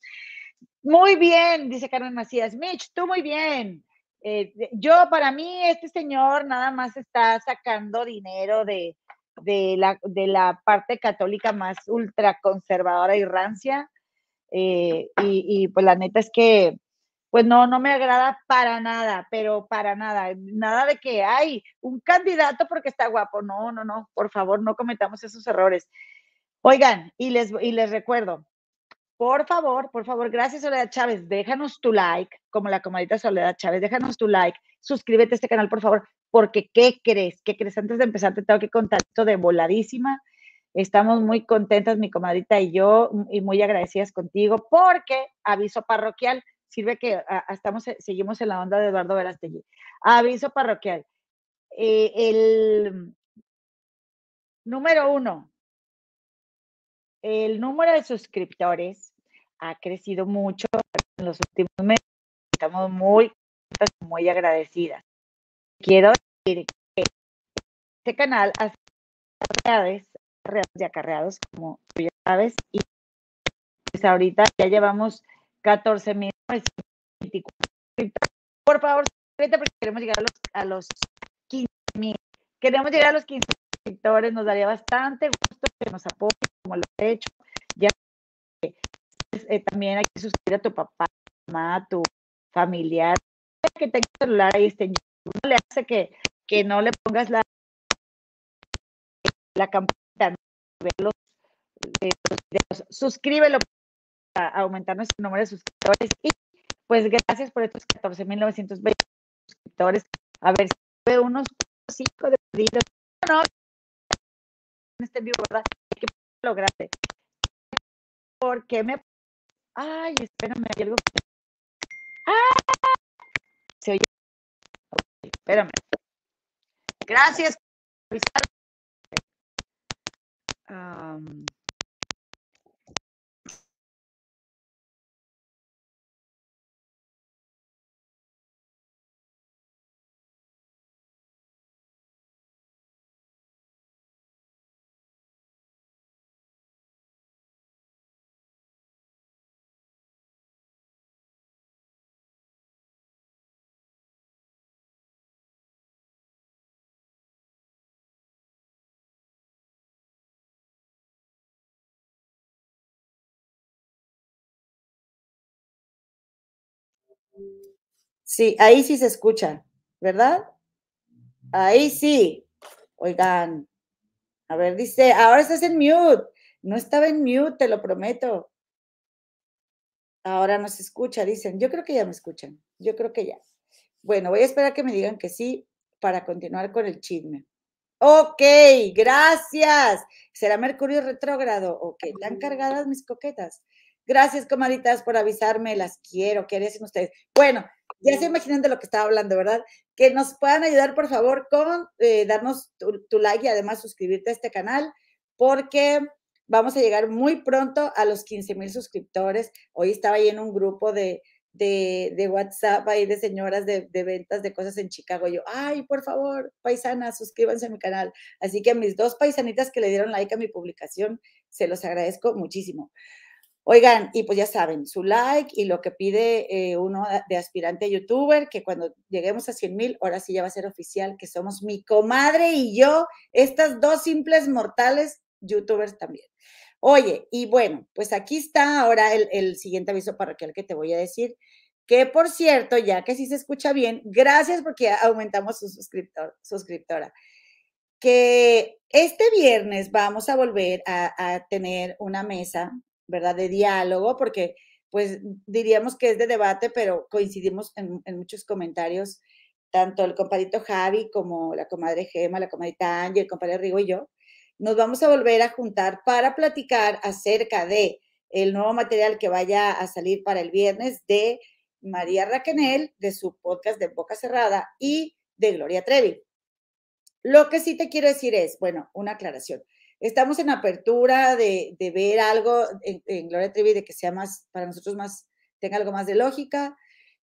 Muy 0.83 1.17
bien, 1.17 1.69
dice 1.69 1.89
Carmen 1.89 2.15
Macías. 2.15 2.55
Mitch, 2.55 2.91
tú 2.93 3.07
muy 3.07 3.23
bien. 3.23 3.85
Eh, 4.21 4.53
yo, 4.73 4.95
para 5.11 5.33
mí, 5.33 5.63
este 5.65 5.89
señor 5.89 6.45
nada 6.45 6.71
más 6.71 6.97
está 6.97 7.41
sacando 7.41 8.05
dinero 8.05 8.65
de, 8.65 8.97
de, 9.41 9.77
la, 9.77 9.99
de 10.03 10.27
la 10.27 10.61
parte 10.65 10.99
católica 10.99 11.53
más 11.53 11.77
ultraconservadora 11.87 13.17
y 13.17 13.25
rancia. 13.25 13.91
Eh, 14.51 15.09
y, 15.23 15.45
y, 15.49 15.69
pues 15.69 15.85
la 15.85 15.95
neta 15.95 16.21
es 16.21 16.31
que 16.33 16.77
pues 17.33 17.47
no, 17.47 17.67
no 17.67 17.81
me 17.81 17.91
agrada 17.91 18.39
para 18.47 18.79
nada, 18.79 19.27
pero 19.31 19.67
para 19.67 19.97
nada. 19.97 20.35
Nada 20.37 20.85
de 20.85 20.99
que 20.99 21.25
hay 21.25 21.65
un 21.81 21.99
candidato 22.01 22.67
porque 22.69 22.91
está 22.91 23.07
guapo. 23.07 23.41
No, 23.41 23.73
no, 23.73 23.85
no, 23.85 24.11
por 24.13 24.31
favor, 24.31 24.63
no 24.63 24.77
cometamos 24.77 25.25
esos 25.25 25.47
errores. 25.47 25.89
Oigan, 26.61 27.11
y 27.17 27.31
les, 27.31 27.51
y 27.63 27.73
les 27.73 27.89
recuerdo, 27.89 28.45
por 29.17 29.47
favor, 29.47 29.91
por 29.91 30.05
favor, 30.05 30.29
gracias 30.29 30.61
Soledad 30.61 30.91
Chávez, 30.91 31.27
déjanos 31.27 31.81
tu 31.81 31.91
like, 31.95 32.37
como 32.51 32.69
la 32.69 32.83
comadita 32.83 33.17
Soledad 33.17 33.57
Chávez, 33.57 33.81
déjanos 33.81 34.19
tu 34.19 34.29
like, 34.29 34.59
suscríbete 34.81 35.33
a 35.33 35.37
este 35.37 35.49
canal, 35.49 35.71
por 35.71 35.81
favor, 35.81 36.07
porque 36.31 36.69
¿qué 36.75 37.01
crees? 37.03 37.41
¿Qué 37.43 37.57
crees? 37.57 37.79
Antes 37.79 37.97
de 37.97 38.05
empezar 38.05 38.35
te 38.35 38.43
tengo 38.43 38.61
que 38.61 38.69
contar 38.69 39.01
esto 39.01 39.25
de 39.25 39.37
voladísima. 39.37 40.21
Estamos 40.75 41.23
muy 41.23 41.47
contentas, 41.47 41.97
mi 41.97 42.11
comadita 42.11 42.61
y 42.61 42.73
yo, 42.73 43.11
y 43.31 43.41
muy 43.41 43.63
agradecidas 43.63 44.13
contigo, 44.13 44.67
porque 44.71 45.29
aviso 45.45 45.81
parroquial, 45.81 46.45
sirve 46.73 46.97
que 46.97 47.17
ah, 47.29 47.45
estamos, 47.51 47.87
eh, 47.87 47.97
seguimos 48.01 48.41
en 48.41 48.49
la 48.49 48.61
onda 48.61 48.79
de 48.79 48.89
Eduardo 48.89 49.15
Verastegui. 49.15 49.63
Aviso 50.01 50.51
parroquial. 50.51 51.05
Eh, 51.77 52.13
el 52.17 53.15
número 54.65 55.13
uno, 55.13 55.51
el 57.23 57.61
número 57.61 57.93
de 57.93 58.03
suscriptores 58.03 59.13
ha 59.59 59.75
crecido 59.79 60.25
mucho 60.25 60.67
en 61.19 61.27
los 61.27 61.39
últimos 61.49 61.71
meses. 61.83 62.07
Estamos 62.53 62.91
muy, 62.91 63.33
muy 64.01 64.29
agradecidas. 64.29 65.05
Quiero 65.79 66.13
decir 66.45 66.65
que 66.97 67.05
este 68.05 68.17
canal 68.17 68.53
hace 68.59 68.77
reales 69.65 70.09
de 70.75 70.85
acarreados, 70.85 71.39
como 71.55 71.79
tú 71.95 72.03
ya 72.03 72.11
sabes, 72.27 72.55
y 72.73 72.81
pues 73.91 74.05
ahorita 74.05 74.45
ya 74.59 74.67
llevamos 74.67 75.23
14.924. 75.63 76.32
Por 78.65 78.81
favor, 78.81 79.05
porque 79.37 79.71
queremos 79.81 80.01
llegar 80.01 80.19
a 80.19 80.23
los, 80.23 80.31
a 80.53 80.65
los 80.65 80.87
15.000. 81.51 82.15
Queremos 82.61 82.91
llegar 82.91 83.11
a 83.11 83.13
los 83.13 83.25
15 83.25 83.47
suscriptores. 83.75 84.33
Nos 84.33 84.47
daría 84.47 84.67
bastante 84.67 85.29
gusto 85.29 85.67
que 85.79 85.91
nos 85.91 86.07
apoyen, 86.07 86.39
como 86.63 86.77
lo 86.77 86.83
he 86.99 87.11
hecho. 87.11 87.29
Ya 87.77 87.89
eh, 88.63 89.61
también 89.65 89.99
hay 89.99 90.05
que 90.15 90.21
suscribir 90.21 90.61
a 90.61 90.63
tu 90.63 90.75
papá, 90.75 91.07
mamá, 91.49 91.87
tu 91.89 92.03
familiar. 92.53 93.17
Que 93.75 93.89
tenga 93.89 94.07
celular 94.21 94.51
ahí 94.55 94.67
este 94.67 94.89
no 94.89 95.49
le 95.49 95.55
hace 95.55 95.87
que, 95.87 96.15
que 96.47 96.65
no 96.65 96.83
le 96.83 96.91
pongas 97.05 97.31
la, 97.31 97.43
la 99.57 99.69
campanita, 99.69 100.35
los, 100.99 101.13
los 102.51 102.85
Suscríbelo 102.91 103.59
aumentar 104.35 104.97
nuestro 104.97 105.23
número 105.23 105.41
de 105.41 105.47
suscriptores. 105.47 106.11
Pues 106.93 107.09
gracias 107.09 107.51
por 107.51 107.63
estos 107.63 107.87
14.920 107.87 108.93
suscriptores. 109.49 110.05
A 110.43 110.53
ver 110.53 110.69
si 110.69 111.17
unos 111.17 111.47
cinco 111.91 112.29
de 112.29 112.37
pedidos. 112.51 112.83
No, 113.27 113.41
en 113.41 115.05
este 115.05 115.21
vivo, 115.23 115.43
¿verdad? 115.49 115.65
Que 115.99 116.07
lograste. 116.43 116.91
Porque 118.39 118.85
me. 118.85 119.03
Ay, 119.75 120.17
espérame, 120.21 120.67
hay 120.77 120.83
algo. 120.83 120.97
¡Ah! 122.27 122.59
Se 123.81 123.93
oye. 123.93 124.01
espérame. 125.23 125.71
Gracias 127.07 127.57
por. 128.11 128.19
Um, 130.69 131.47
Sí, 168.25 168.57
ahí 168.59 168.83
sí 168.83 168.97
se 168.99 169.07
escucha, 169.07 169.65
¿verdad? 170.01 170.45
Ahí 171.53 171.91
sí. 171.91 172.47
Oigan, 172.97 173.69
a 174.49 174.57
ver, 174.57 174.77
dice, 174.77 175.13
ahora 175.13 175.43
estás 175.43 175.63
en 175.63 175.79
mute. 175.79 176.25
No 176.63 176.77
estaba 176.77 177.09
en 177.09 177.23
mute, 177.25 177.57
te 177.59 177.69
lo 177.69 177.83
prometo. 177.83 178.51
Ahora 180.25 180.59
no 180.59 180.69
se 180.69 180.83
escucha, 180.83 181.25
dicen. 181.25 181.59
Yo 181.59 181.69
creo 181.71 181.85
que 181.85 181.95
ya 181.95 182.05
me 182.05 182.13
escuchan. 182.13 182.61
Yo 182.79 182.95
creo 182.97 183.13
que 183.13 183.27
ya. 183.27 183.39
Bueno, 184.03 184.31
voy 184.31 184.41
a 184.41 184.45
esperar 184.45 184.75
que 184.75 184.85
me 184.85 184.93
digan 184.93 185.19
que 185.19 185.29
sí 185.29 185.69
para 186.01 186.25
continuar 186.25 186.73
con 186.73 186.87
el 186.87 187.01
chisme. 187.01 187.47
Ok, 187.99 188.43
gracias. 188.95 190.05
¿Será 190.33 190.59
Mercurio 190.59 191.03
retrógrado? 191.03 191.79
Ok, 191.81 192.05
¿están 192.05 192.39
cargadas 192.39 192.87
mis 192.87 193.05
coquetas? 193.07 193.63
Gracias, 194.07 194.47
comaditas, 194.47 195.03
por 195.03 195.17
avisarme. 195.17 195.77
Las 195.77 195.99
quiero. 195.99 196.47
¿Qué 196.47 196.57
hacen 196.57 196.85
ustedes? 196.85 197.11
Bueno, 197.35 197.65
ya 198.01 198.19
se 198.19 198.25
imaginan 198.25 198.63
de 198.63 198.69
lo 198.69 198.79
que 198.79 198.87
estaba 198.87 199.05
hablando, 199.05 199.37
¿verdad? 199.37 199.63
Que 199.95 200.11
nos 200.11 200.35
puedan 200.39 200.65
ayudar, 200.65 200.95
por 200.95 201.09
favor, 201.09 201.47
con 201.51 201.87
eh, 201.99 202.27
darnos 202.27 202.73
tu, 202.79 203.19
like 203.19 203.45
y 203.45 203.49
además 203.49 203.81
suscribirte 203.81 204.31
a 204.31 204.33
este 204.33 204.51
canal, 204.51 204.93
porque 205.37 206.01
vamos 206.49 206.77
a 206.77 206.81
llegar 206.81 207.09
muy 207.09 207.43
pronto 207.43 207.93
a 207.95 208.05
los 208.05 208.25
15 208.25 208.55
mil 208.57 208.71
suscriptores. 208.71 209.53
Hoy 209.73 209.91
estaba 209.91 210.17
ahí 210.17 210.29
en 210.29 210.41
un 210.41 210.53
grupo 210.53 210.93
de, 210.93 211.23
de, 211.53 212.29
WhatsApp 212.29 212.89
ahí 212.89 213.07
de 213.07 213.19
señoras 213.19 213.67
de, 213.67 213.89
de, 213.93 214.03
ventas 214.03 214.43
de 214.43 214.53
cosas 214.53 214.77
en 214.79 214.89
Chicago. 214.89 215.29
Yo, 215.29 215.43
ay, 215.47 215.83
por 215.83 216.03
favor, 216.03 216.53
paisanas, 216.63 217.19
suscríbanse 217.19 217.67
a 217.67 217.71
mi 217.71 217.79
canal. 217.79 218.13
Así 218.41 218.63
que 218.63 218.73
a 218.73 218.75
mis 218.75 218.97
dos 218.97 219.15
paisanitas 219.15 219.71
que 219.71 219.81
le 219.81 219.89
dieron 219.89 220.11
like 220.11 220.35
a 220.35 220.39
mi 220.39 220.49
publicación, 220.49 221.21
se 221.51 221.69
los 221.69 221.85
agradezco 221.85 222.35
muchísimo. 222.35 222.91
Oigan, 223.65 224.11
y 224.13 224.25
pues 224.25 224.37
ya 224.37 224.47
saben, 224.47 224.87
su 224.87 225.05
like 225.05 225.53
y 225.55 225.67
lo 225.67 225.81
que 225.81 225.93
pide 225.93 226.73
eh, 226.73 226.77
uno 226.77 227.07
de 227.29 227.37
aspirante 227.37 227.85
a 227.85 227.89
youtuber, 227.89 228.49
que 228.49 228.65
cuando 228.65 228.93
lleguemos 229.09 229.49
a 229.49 229.53
100 229.53 229.77
mil, 229.77 229.99
ahora 230.01 230.19
sí 230.19 230.33
ya 230.33 230.43
va 230.43 230.49
a 230.49 230.51
ser 230.51 230.67
oficial, 230.67 231.17
que 231.17 231.29
somos 231.29 231.63
mi 231.63 231.85
comadre 231.85 232.53
y 232.55 232.77
yo, 232.77 233.07
estas 233.33 233.81
dos 233.81 234.03
simples 234.03 234.49
mortales 234.49 235.23
youtubers 235.41 235.97
también. 235.97 236.27
Oye, 236.81 237.29
y 237.31 237.47
bueno, 237.47 237.87
pues 237.95 238.13
aquí 238.13 238.39
está 238.39 238.81
ahora 238.81 239.15
el, 239.15 239.57
siguiente 239.57 239.93
aviso 239.93 240.17
parroquial 240.17 240.53
que 240.53 240.65
te 240.65 240.75
voy 240.75 240.93
a 240.93 240.99
decir, 240.99 241.37
que 241.87 242.07
por 242.07 242.29
cierto, 242.31 242.79
ya 242.79 243.05
que 243.05 243.15
sí 243.15 243.27
se 243.27 243.37
escucha 243.37 243.73
bien, 243.73 244.03
gracias 244.05 244.63
porque 244.63 244.91
aumentamos 244.91 245.61
su 245.61 245.69
suscriptor, 245.69 246.37
suscriptora, 246.43 247.13
que 248.01 248.81
este 248.89 249.25
viernes 249.31 249.93
vamos 249.93 250.29
a 250.29 250.37
volver 250.37 250.83
a 250.87 251.47
tener 251.49 251.97
una 252.01 252.25
mesa 252.25 252.73
¿verdad? 253.13 253.37
De 253.37 253.49
diálogo, 253.49 254.17
porque 254.17 254.57
pues 254.91 255.21
diríamos 255.47 255.97
que 255.97 256.11
es 256.11 256.19
de 256.19 256.27
debate, 256.27 256.71
pero 256.71 257.07
coincidimos 257.11 257.73
en, 257.77 258.03
muchos 258.17 258.45
comentarios, 258.45 259.21
tanto 259.71 260.05
el 260.05 260.15
compadrito 260.15 260.61
Javi 260.61 261.11
como 261.11 261.55
la 261.55 261.69
comadre 261.69 262.07
Gema, 262.07 262.41
la 262.41 262.49
comadrita 262.49 263.05
Angie, 263.05 263.23
el 263.23 263.29
compadre 263.29 263.59
Rigo 263.59 263.79
y 263.79 263.87
yo, 263.87 264.09
nos 264.59 264.77
vamos 264.77 265.03
a 265.03 265.09
volver 265.09 265.41
a 265.43 265.51
juntar 265.51 266.01
para 266.05 266.35
platicar 266.35 267.01
acerca 267.03 267.65
de 267.65 268.01
el 268.31 268.53
nuevo 268.53 268.73
material 268.75 269.19
que 269.19 269.29
vaya 269.29 269.73
a 269.73 269.87
salir 269.87 270.23
para 270.25 270.41
el 270.41 270.51
viernes 270.51 271.03
de 271.07 271.39
María 271.81 272.27
Raquenel, 272.27 272.95
de 272.99 273.13
su 273.13 273.37
podcast 273.41 273.79
de 273.79 273.89
Boca 273.89 274.15
Cerrada 274.15 274.69
y 274.79 275.17
de 275.37 275.53
Gloria 275.53 275.83
Trevi. 275.85 276.23
Lo 277.23 277.49
que 277.51 277.61
sí 277.61 277.77
te 277.77 277.89
quiero 277.89 278.09
decir 278.09 278.35
es, 278.35 278.59
bueno, 278.59 278.91
una 278.95 279.13
aclaración. 279.13 279.63
Estamos 280.03 280.41
en 280.41 280.51
apertura 280.51 281.37
de, 281.37 281.77
ver 281.95 282.19
algo 282.19 282.65
en, 282.83 283.29
Gloria 283.29 283.53
Trevi 283.53 283.73
de 283.73 283.85
que 283.85 283.93
sea 283.93 284.11
más, 284.11 284.49
para 284.51 284.67
nosotros 284.67 284.97
más, 284.97 285.29
tenga 285.61 285.77
algo 285.77 285.93
más 285.93 286.07
de 286.07 286.17
lógica, 286.17 286.77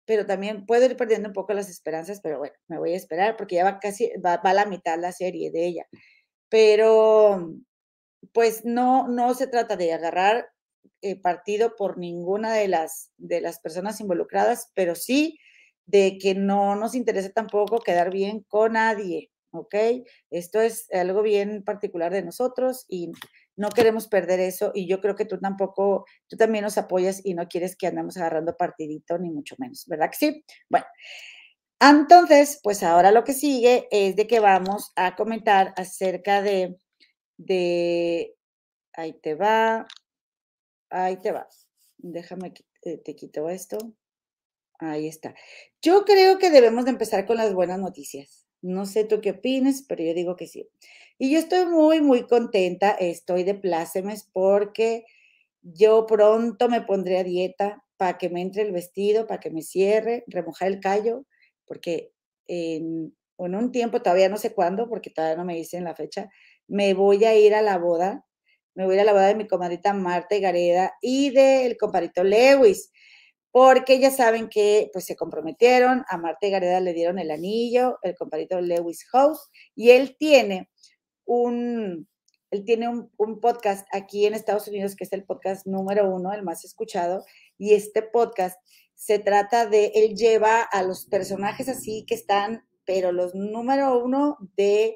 pero 0.06 0.26
también 0.26 0.66
puedo 0.66 0.86
ir 0.86 0.96
perdiendo 0.96 1.28
un 1.28 1.34
poco 1.34 1.52
las 1.52 1.70
esperanzas, 1.70 2.22
pero 2.22 2.40
bueno, 2.40 2.56
me 2.70 2.80
voy 2.80 2.94
a 2.94 2.96
esperar 2.96 3.36
porque 3.36 3.56
ya 3.56 3.66
va 3.66 3.80
casi, 3.80 4.10
va, 4.26 4.36
a 4.36 4.54
la 4.54 4.66
mitad 4.66 4.98
la 4.98 5.12
serie 5.12 5.52
de 5.52 5.68
ella. 5.68 5.88
Pero, 6.48 7.54
pues 8.32 8.64
no, 8.64 9.10
no 9.10 9.34
se 9.34 9.48
trata 9.48 9.76
de 9.76 9.92
agarrar 9.92 10.48
eh, 11.02 11.20
partido 11.20 11.76
por 11.76 11.98
ninguna 11.98 12.54
de 12.54 12.70
las, 12.70 13.12
de 13.18 13.42
las 13.42 13.60
personas 13.60 14.00
involucradas, 14.00 14.72
pero 14.74 14.96
sí 14.96 15.38
de 15.86 16.18
que 16.18 16.34
no 16.34 16.78
nos 16.78 16.96
interesa 16.96 17.30
tampoco 17.32 17.82
quedar 17.82 18.10
bien 18.10 18.46
con 18.48 18.74
nadie. 18.74 19.32
¿Ok? 19.52 19.76
Esto 20.30 20.62
es 20.62 20.92
algo 20.92 21.22
bien 21.22 21.64
particular 21.64 22.12
de 22.12 22.24
nosotros 22.24 22.86
y 22.88 23.12
no 23.56 23.70
queremos 23.70 24.08
perder 24.08 24.40
eso 24.40 24.72
y 24.74 24.88
yo 24.88 25.02
creo 25.02 25.16
que 25.16 25.26
tú 25.26 25.40
tampoco, 25.40 26.06
tú 26.28 26.38
también 26.38 26.64
nos 26.64 26.78
apoyas 26.78 27.22
y 27.26 27.34
no 27.34 27.48
quieres 27.48 27.76
que 27.76 27.88
andemos 27.88 28.18
agarrando 28.18 28.56
partidito 28.56 29.18
ni 29.18 29.32
mucho 29.32 29.56
menos, 29.58 29.86
¿verdad 29.88 30.10
que 30.12 30.18
sí? 30.18 30.46
Bueno, 30.70 30.86
entonces, 31.82 32.60
pues 32.62 32.84
ahora 32.84 33.12
lo 33.12 33.24
que 33.24 33.34
sigue 33.34 33.88
es 33.92 34.16
de 34.16 34.28
que 34.28 34.40
vamos 34.40 34.92
a 34.96 35.16
comentar 35.16 35.74
acerca 35.78 36.42
de, 36.42 36.78
de, 37.38 38.36
ahí 38.94 39.14
te 39.14 39.36
va, 39.36 39.88
ahí 40.90 41.18
te 41.22 41.32
va, 41.32 41.48
déjame, 41.98 42.54
eh, 42.84 42.98
te 42.98 43.16
quito 43.16 43.50
esto, 43.50 43.78
ahí 44.80 45.08
está. 45.08 45.36
Yo 45.82 46.06
creo 46.06 46.38
que 46.38 46.50
debemos 46.52 46.86
de 46.86 46.92
empezar 46.92 47.26
con 47.26 47.38
las 47.38 47.54
buenas 47.54 47.80
noticias. 47.80 48.49
No 48.62 48.86
sé 48.86 49.06
tú 49.06 49.22
qué 49.22 49.32
opines, 49.32 49.86
pero 49.88 50.04
yo 50.04 50.14
digo 50.14 50.36
que 50.36 50.48
sí. 50.48 50.68
Y 51.18 51.32
yo 51.32 51.40
estoy 51.40 51.66
muy, 51.66 52.02
muy 52.02 52.28
contenta, 52.28 52.92
estoy 52.92 53.44
de 53.44 53.56
plácemes 53.56 54.30
porque 54.32 55.06
yo 55.62 56.06
pronto 56.06 56.70
me 56.70 56.82
pondré 56.82 57.20
a 57.20 57.24
dieta 57.24 57.84
para 57.98 58.18
que 58.18 58.30
me 58.30 58.42
entre 58.42 58.64
el 58.64 58.72
vestido, 58.72 59.28
para 59.28 59.40
que 59.40 59.52
me 59.52 59.62
cierre, 59.62 60.24
remojar 60.28 60.70
el 60.70 60.80
callo, 60.80 61.26
porque 61.66 62.14
en, 62.48 63.14
un 63.38 63.72
tiempo, 63.72 64.02
todavía 64.02 64.30
no 64.30 64.38
sé 64.38 64.54
cuándo, 64.54 64.90
porque 64.90 65.10
todavía 65.10 65.38
no 65.38 65.46
me 65.46 65.56
dicen 65.56 65.84
la 65.84 65.96
fecha, 65.96 66.30
me 66.68 66.94
voy 66.94 67.24
a 67.26 67.38
ir 67.38 67.54
a 67.54 67.62
la 67.62 67.78
boda, 67.78 68.26
me 68.74 68.86
voy 68.86 68.98
a 69.00 69.04
la 69.04 69.14
boda 69.14 69.28
de 69.28 69.36
mi 69.36 69.48
comadrita 69.48 69.94
Marta 69.94 70.38
Gareda 70.40 70.94
y 71.02 71.32
del 71.32 71.78
compadrito 71.78 72.24
Lewis 72.24 72.92
porque 73.52 74.00
ya 74.00 74.12
saben 74.12 74.48
que 74.50 74.90
pues 74.94 75.06
se 75.06 75.16
comprometieron, 75.16 76.06
a 76.08 76.18
Marta 76.18 76.48
Gareda 76.50 76.80
le 76.80 76.94
dieron 76.94 77.20
el 77.20 77.32
anillo, 77.32 77.98
el 78.04 78.16
compadrito 78.16 78.62
Lewis 78.62 79.06
House, 79.12 79.50
y 79.76 79.90
él 79.92 80.16
tiene 80.18 80.70
un, 81.26 82.08
él 82.52 82.64
tiene 82.66 82.90
un, 82.90 83.40
podcast 83.40 83.88
aquí 83.92 84.26
en 84.26 84.34
Estados 84.34 84.68
Unidos, 84.68 84.96
que 84.96 85.04
es 85.04 85.14
el 85.14 85.24
podcast 85.24 85.66
número 85.66 86.10
uno, 86.10 86.34
el 86.34 86.44
más 86.44 86.64
escuchado, 86.64 87.26
y 87.58 87.74
este 87.74 88.04
podcast 88.04 88.60
se 88.94 89.18
trata 89.18 89.66
de, 89.66 89.92
él 89.96 90.16
lleva 90.16 90.62
a 90.62 90.84
los 90.84 91.06
personajes 91.06 91.70
así 91.70 92.06
que 92.08 92.16
están, 92.16 92.64
pero 92.86 93.12
los 93.12 93.34
número 93.34 94.04
uno 94.04 94.38
de 94.58 94.96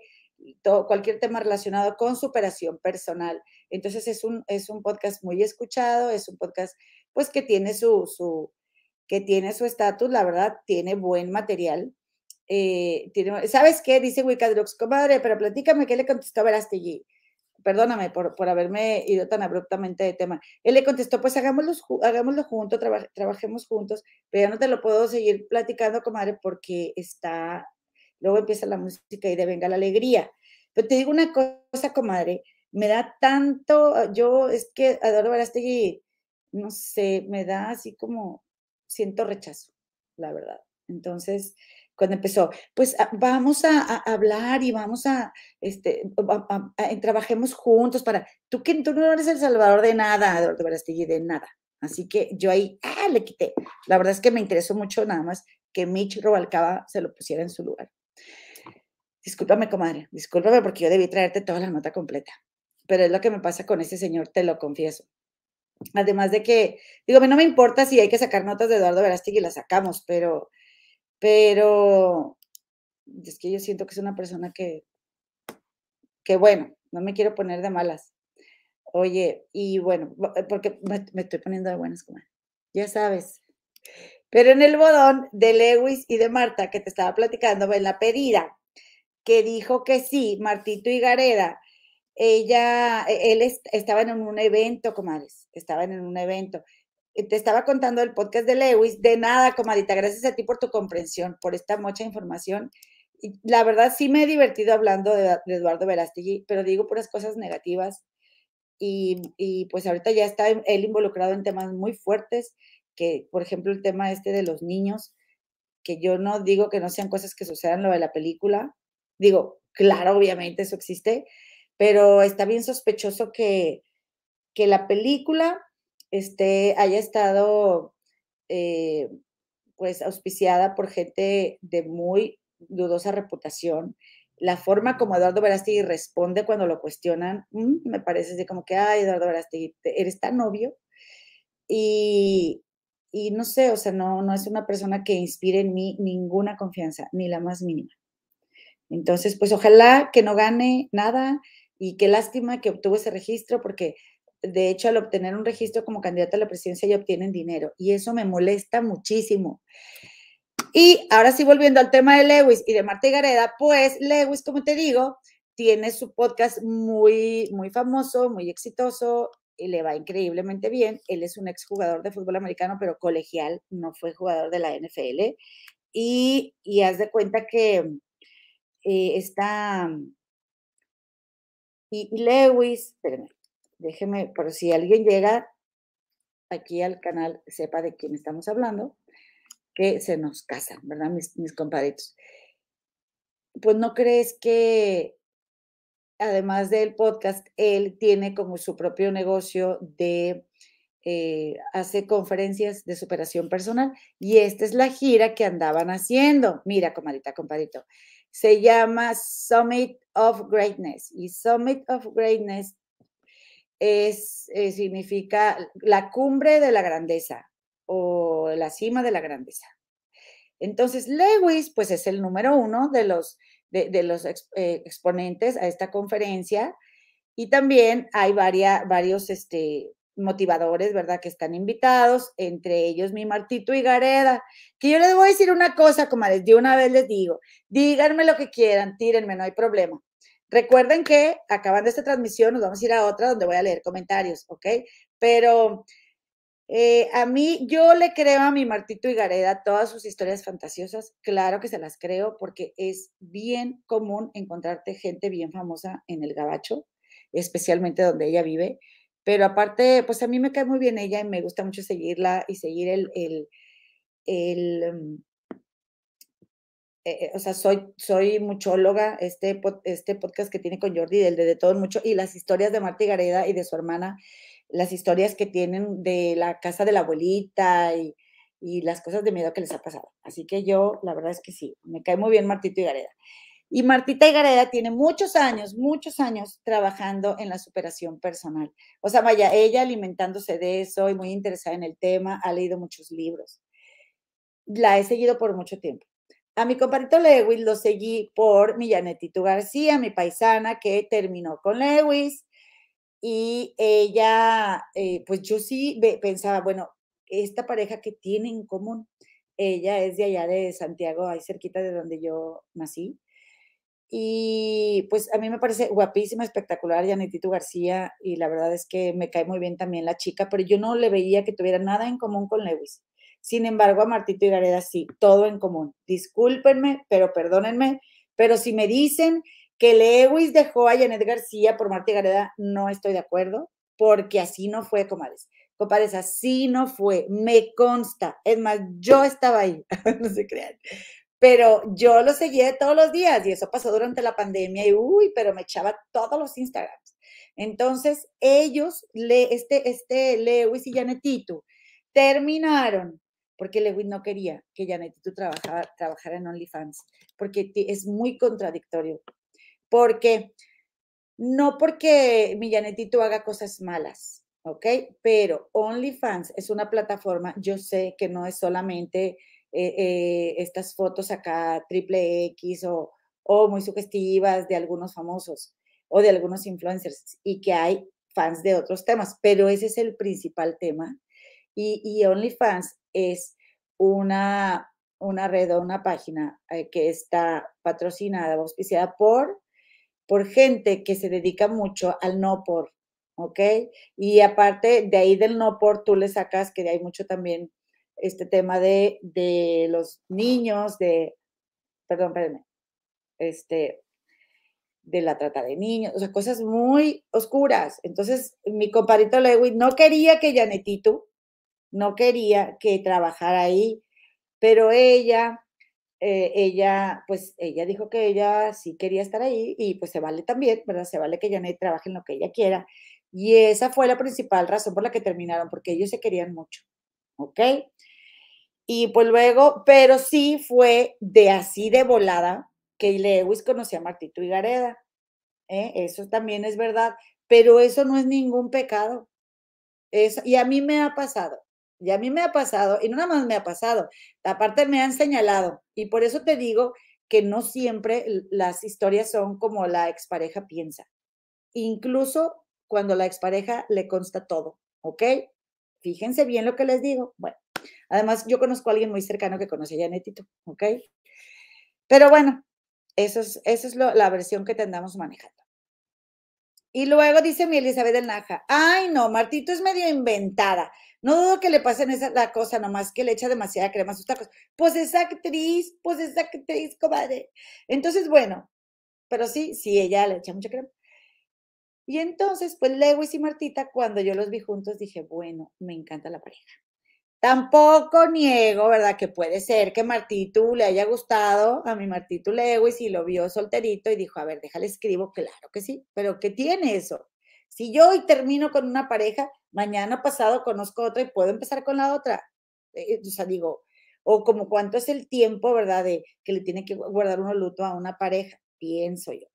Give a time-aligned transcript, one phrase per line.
[0.62, 3.42] todo, cualquier tema relacionado con superación personal.
[3.70, 6.76] Entonces es un, es un podcast muy escuchado, es un podcast
[7.13, 8.51] pues que tiene su, su
[9.08, 11.93] que tiene su estatus, la verdad, tiene buen material.
[12.48, 14.00] Eh, tiene, ¿Sabes qué?
[14.00, 17.05] Dice Wicadrox, comadre, pero platícame qué le contestó a Verástegui.
[17.63, 20.41] Perdóname por, por haberme ido tan abruptamente de tema.
[20.63, 22.79] Él le contestó, pues hagámoslo, hagámoslo juntos,
[23.13, 27.67] trabajemos juntos, pero ya no te lo puedo seguir platicando, comadre, porque está,
[28.20, 30.29] luego empieza la música y de venga la alegría.
[30.74, 36.03] Pero te digo una cosa, comadre, me da tanto, yo es que adoro Verástegui,
[36.54, 38.44] no sé, me da así como,
[38.88, 39.74] siento rechazo,
[40.18, 40.62] la verdad.
[40.88, 41.56] Entonces,
[41.96, 46.04] cuando empezó, pues ah, vamos a, hablar y vamos a, este,
[47.02, 51.22] trabajemos juntos para, tú que tú no eres el salvador de nada, Eduardo Verastegui, de
[51.22, 51.48] nada.
[51.82, 53.54] Así que yo ahí, ah, le quité.
[53.88, 55.44] La verdad es que me interesó mucho nada más
[55.74, 57.92] que Mitch Robalcaba se lo pusiera en su lugar.
[59.24, 62.32] Discúlpame, comadre, discúlpame porque yo debí traerte toda la nota completa.
[62.88, 65.06] Pero es lo que me pasa con ese señor, te lo confieso.
[65.94, 68.77] Además de que, digo, a mí no me importa si hay que sacar notas de
[68.77, 70.50] Eduardo Verástegui y las sacamos, pero,
[71.20, 72.38] pero
[73.24, 74.86] es que yo siento que es una persona que,
[76.24, 78.13] que bueno, no me quiero poner de malas.
[78.84, 82.20] Oye, y bueno, eh, porque me, estoy poniendo de buenas, como
[82.74, 83.42] ya sabes.
[84.30, 88.00] Pero en el bodón de Lewis y de Marta, que te estaba platicando, en la
[88.00, 88.58] pedida,
[89.24, 91.60] que dijo que sí, Martito y Gareda
[92.15, 93.41] ella, e, él
[93.72, 96.63] estaba en un evento, comadres, estaban en un evento.
[97.15, 100.70] Te estaba contando el podcast de Lewis, de nada, comadita, gracias a ti por tu
[100.70, 102.72] comprensión, por esta mucha información.
[103.43, 108.03] La verdad sí me he divertido hablando de, Eduardo Verástegui, pero digo puras cosas negativas.
[108.79, 112.55] Y, y, pues ahorita ya está él involucrado en temas muy fuertes,
[112.96, 115.13] que por ejemplo el tema este de los niños,
[115.84, 118.75] que yo no digo que no sean cosas que sucedan lo de la película,
[119.20, 121.25] digo, claro, obviamente eso existe,
[121.77, 123.84] pero está bien sospechoso que,
[124.53, 125.62] que la película
[126.12, 127.94] este, haya estado
[128.50, 129.10] eh,
[129.75, 133.96] pues auspiciada por gente de muy dudosa reputación.
[134.38, 138.75] La forma como Eduardo Verástegui responde cuando lo cuestionan, mm, me parece así como que,
[138.75, 140.75] ay, Eduardo Verástegui, eres tan novio.
[141.68, 142.63] Y,
[143.12, 146.58] y no sé, o sea, no, no es una persona que inspire en mí ninguna
[146.58, 147.92] confianza, ni la más mínima.
[148.89, 151.42] Entonces, pues ojalá que no gane nada,
[151.86, 153.96] y qué lástima que obtuvo ese registro porque
[154.42, 157.92] de hecho al obtener un registro como candidato a la presidencia ya obtienen dinero y
[157.92, 159.62] eso me molesta muchísimo.
[160.74, 164.63] Y ahora sí, volviendo al tema de Lewis y de Marta Gareda, pues Lewis, como
[164.63, 165.18] te digo,
[165.56, 171.02] tiene su podcast muy, muy famoso, muy exitoso, le va increíblemente bien.
[171.10, 175.36] Él es un exjugador de fútbol americano, pero colegial, no fue jugador de la NFL.
[175.92, 177.80] Y, y haz de cuenta que
[178.84, 179.90] eh, está...
[181.96, 182.96] Y, Lewis,
[183.78, 185.48] déjeme, por si alguien llega
[186.50, 188.98] aquí al canal, sepa de quién estamos hablando,
[189.76, 191.12] que se nos casan, ¿verdad?
[191.12, 192.16] Mis, mis compadritos.
[193.62, 195.18] Pues no crees que
[196.18, 200.48] además del podcast, él tiene como su propio negocio de,
[201.06, 206.64] eh, hace conferencias de superación personal y esta es la gira que andaban haciendo.
[206.66, 207.86] Mira, comadita, compadito.
[208.34, 212.75] Se llama Summit of Greatness y Summit of Greatness
[213.78, 217.50] es, eh, significa la cumbre de la grandeza
[217.86, 219.68] o la cima de la grandeza.
[220.60, 223.38] Entonces, Lewis, pues es el número uno de los
[223.74, 226.75] de, los eh, exponentes a esta conferencia.
[227.36, 233.82] Y también hay varios este, motivadores, ¿verdad?, que están invitados, entre ellos mi Martito y
[233.82, 234.43] Gareda,
[234.79, 237.39] que yo les voy a decir una cosa, como les de una vez les digo,
[237.70, 240.00] díganme lo que quieran, tírenme, no hay problema.
[240.50, 243.82] Recuerden que acabando esta transmisión nos vamos a ir a otra donde voy a leer
[243.82, 244.65] comentarios, ¿ok?
[245.17, 245.86] Pero
[246.67, 251.13] eh, a mí, yo le creo a mi Martito y Gareda todas sus historias fantasiosas.
[251.22, 256.34] Claro que se las creo porque es bien común encontrarte gente bien famosa en el
[256.34, 256.88] gabacho,
[257.32, 258.79] especialmente donde ella vive.
[259.24, 262.46] Pero aparte, pues a mí me cae muy bien ella y me gusta mucho seguirla
[262.48, 263.48] y seguir el, el,
[264.26, 265.24] el mm,
[267.06, 271.45] eh, o sea, soy, soy muchóloga, este, este podcast que tiene con Jordi, del de,
[271.45, 274.17] de todo mucho, y las historias de Marta y Gareda y de su hermana
[274.74, 278.15] las historias que tienen de la casa de la abuelita y,
[278.82, 280.13] las cosas de miedo que les ha pasado.
[280.24, 283.10] Así que yo, la verdad es que sí, me cae muy bien Martito y Gareda.
[283.76, 288.72] Y Martita y Gareda tiene muchos años, muchos años trabajando en la superación personal.
[289.02, 292.78] O sea, vaya, ella alimentándose de eso y muy interesada en el tema, ha leído
[292.78, 293.64] muchos libros.
[294.68, 296.06] La he seguido por mucho tiempo.
[296.56, 301.80] A mi compadrito Lewis lo seguí por mi Janetito García, mi paisana, que terminó con
[301.80, 302.46] Lewis
[303.22, 306.90] y ella, eh, pues yo sí pensaba, bueno,
[307.26, 309.08] esta pareja que tiene en común,
[309.58, 313.18] ella es de allá de Santiago, ahí cerquita de donde yo nací.
[314.15, 319.12] Y pues a mí me parece guapísima, espectacular, Janetito García, y la verdad es que
[319.12, 322.08] me cae muy bien también la chica, pero yo no le veía que tuviera nada
[322.08, 323.02] en común con Lewis.
[323.41, 325.95] Sin embargo, a Martito y Gareda sí, todo en común.
[326.06, 328.02] Discúlpenme, pero perdónenme,
[328.36, 329.41] pero si me dicen
[329.80, 334.67] que Lewis dejó a Janet García por Marta Gareda, no estoy de acuerdo, porque así
[334.67, 335.49] no fue, comadres.
[335.76, 338.38] Compadres, así no fue, me consta.
[338.43, 339.84] Es más, yo estaba ahí,
[340.21, 340.76] no se crean.
[341.43, 345.34] Pero yo lo seguía todos los días y eso pasó durante la pandemia y uy,
[345.36, 347.17] pero me echaba todos los Instagrams.
[347.58, 351.65] Entonces, ellos, le, este, este Lewis y Janetito,
[352.13, 353.19] terminaron
[353.58, 357.03] porque Lewis no quería que Janetito trabajara, trabajara en OnlyFans,
[357.38, 359.21] porque es muy contradictorio
[359.89, 360.53] porque
[361.38, 364.86] no porque Millanetito haga cosas malas, ¿ok?
[365.21, 369.36] Pero OnlyFans es una plataforma, yo sé que no es solamente
[369.74, 373.12] eh, eh, estas fotos acá triple X o,
[373.44, 375.74] o muy sugestivas de algunos famosos
[376.08, 380.16] o de algunos influencers y que hay fans de otros temas, pero ese es el
[380.16, 381.18] principal tema.
[381.76, 383.56] Y, y OnlyFans es
[383.98, 389.64] una, una red o una página eh, que está patrocinada, auspiciada por
[390.28, 392.94] por gente que se dedica mucho al no por,
[393.36, 393.60] ¿ok?
[394.16, 397.72] Y aparte de ahí del no por, tú le sacas que hay mucho también
[398.24, 401.36] este tema de, de los niños, de,
[402.08, 402.66] perdón, espérenme,
[403.40, 404.02] este,
[405.04, 408.00] de la trata de niños, o sea, cosas muy oscuras.
[408.04, 411.28] Entonces, mi compadrito Lewis no quería que Janetito,
[411.92, 414.04] no quería que trabajara ahí,
[414.60, 415.64] pero ella
[416.26, 420.42] eh, ella, pues ella dijo que ella sí quería estar ahí y pues se vale
[420.42, 421.04] también, ¿verdad?
[421.04, 422.88] Se vale que Janet trabaje en lo que ella quiera.
[423.30, 426.84] Y esa fue la principal razón por la que terminaron, porque ellos se querían mucho,
[427.36, 427.60] ¿ok?
[428.88, 434.41] Y pues luego, pero sí fue de así de volada que Lewis conocía a Martito
[434.41, 434.98] y Gareda.
[435.69, 435.93] ¿eh?
[435.96, 437.15] Eso también es verdad,
[437.48, 439.30] pero eso no es ningún pecado.
[440.12, 441.60] Eso, y a mí me ha pasado.
[442.00, 444.10] Y a mí me ha pasado, y no nada más me ha pasado,
[444.43, 445.82] aparte me han señalado.
[445.96, 446.93] Y por eso te digo
[447.30, 451.08] que no siempre las historias son como la expareja piensa.
[451.74, 455.24] Incluso cuando la expareja le consta todo, ¿ok?
[456.02, 457.34] Fíjense bien lo que les digo.
[457.38, 457.58] Bueno,
[458.13, 460.84] además yo conozco a alguien muy cercano que conoce a Janetito, ¿ok?
[462.08, 462.63] Pero bueno,
[463.15, 465.63] eso es, eso es la versión que te andamos manejando.
[466.93, 470.91] Y luego dice mi Elizabeth del Naja, ay no, Martito es medio inventada.
[471.23, 474.15] No dudo que le pasen esa la cosa, nomás que le echa demasiada crema a
[474.15, 474.49] sus tacos.
[474.76, 477.49] Pues es actriz, pues es actriz, comadre.
[477.88, 478.69] Entonces, bueno,
[479.28, 480.89] pero sí, sí, ella le echa mucha crema.
[482.06, 486.30] Y entonces, pues Lewis y Martita, cuando yo los vi juntos, dije, bueno, me encanta
[486.30, 486.84] la pareja.
[487.43, 489.17] Tampoco niego, ¿verdad?
[489.17, 493.49] Que puede ser que Martito le haya gustado a mi Martito Lewis y lo vio
[493.49, 497.27] solterito y dijo, a ver, déjale escribo, claro que sí, pero ¿qué tiene eso?
[497.67, 501.97] Si yo hoy termino con una pareja, mañana pasado conozco otra y puedo empezar con
[501.97, 502.41] la otra.
[502.93, 503.84] Eh, o sea, digo,
[504.23, 506.06] o como cuánto es el tiempo, ¿verdad?
[506.06, 509.47] De que le tiene que guardar uno luto a una pareja, pienso yo.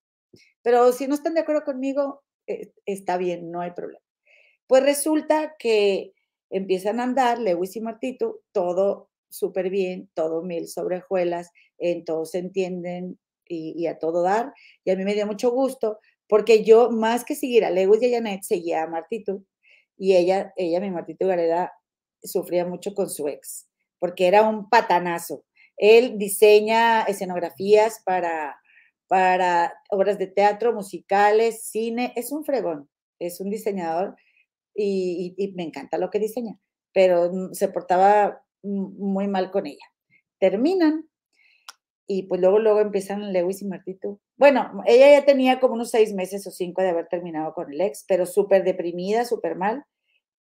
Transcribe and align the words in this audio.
Pero 0.61 0.93
si 0.93 1.07
no 1.07 1.15
están 1.15 1.33
de 1.33 1.41
acuerdo 1.41 1.65
conmigo, 1.65 2.23
eh, 2.47 2.71
está 2.85 3.17
bien, 3.17 3.51
no 3.51 3.63
hay 3.63 3.71
problema. 3.71 4.05
Pues 4.67 4.83
resulta 4.83 5.57
que 5.59 6.13
empiezan 6.51 7.01
a 7.01 7.05
andar, 7.05 7.39
Lewis 7.39 7.77
y 7.77 7.81
Martito, 7.81 8.41
todo 8.53 9.11
súper 9.29 9.71
bien, 9.71 10.11
todo 10.15 10.43
mil 10.43 10.69
sobre 10.69 11.03
en 11.79 12.05
todo 12.05 12.25
se 12.25 12.39
entienden 12.39 13.19
y, 13.47 13.87
a 13.87 13.99
todo 13.99 14.23
dar. 14.23 14.53
Y 14.85 14.91
a 14.91 14.97
mí 14.97 15.05
me 15.05 15.15
dio 15.15 15.27
mucho 15.27 15.51
gusto 15.51 15.99
porque 16.29 16.65
yo, 16.65 16.91
más 16.91 17.25
que 17.25 17.35
seguir 17.35 17.65
a 17.65 17.71
Lewis 17.71 18.03
y 18.03 18.15
a 18.15 18.19
Janet, 18.19 18.43
seguía 18.43 18.83
a 18.83 18.87
Martito. 18.87 19.43
Y 19.97 20.15
ella, 20.15 20.53
ella, 20.57 20.81
mi 20.81 20.91
Martito 20.91 21.27
Gareda, 21.27 21.73
sufría 22.23 22.67
mucho 22.67 22.95
con 22.95 23.09
su 23.09 23.29
ex, 23.29 23.69
porque 23.99 24.27
era 24.27 24.43
un 24.43 24.69
patanazo. 24.69 25.45
Él 25.77 26.19
diseña 26.19 27.03
escenografías 27.03 28.03
para, 28.05 28.61
para 29.07 29.73
obras 29.91 30.19
de 30.19 30.27
teatro, 30.27 30.75
musicales, 30.75 31.63
cine, 31.65 32.13
es 32.17 32.33
un 32.33 32.45
fregón, 32.45 32.91
es 33.19 33.41
un 33.41 33.51
diseñador 33.51 34.17
y, 34.79 35.53
me 35.57 35.65
encanta 35.65 35.99
lo 35.99 36.11
que 36.11 36.19
diseña, 36.19 36.59
pero 36.93 37.31
mm, 37.33 37.53
se 37.53 37.69
portaba 37.69 38.43
muy 38.63 39.29
mal 39.29 39.51
con 39.51 39.67
ella. 39.67 39.85
Terminan 40.39 41.09
y 42.07 42.25
pues 42.25 42.41
luego, 42.41 42.59
luego 42.59 42.81
empiezan 42.81 43.33
Lewis 43.33 43.63
y 43.63 43.67
Martito. 43.67 44.21
Bueno, 44.37 44.83
ella 44.87 45.11
ya 45.11 45.25
tenía 45.25 45.61
como 45.61 45.75
unos 45.75 45.91
seis 45.91 46.15
meses 46.15 46.47
o 46.47 46.51
cinco 46.51 46.81
de 46.83 46.89
haber 46.91 47.09
terminado 47.09 47.53
con 47.55 47.73
el 47.73 47.81
ex, 47.81 48.05
pero 48.09 48.25
súper 48.25 48.65
deprimida, 48.65 49.25
súper 49.25 49.57
mal, 49.57 49.85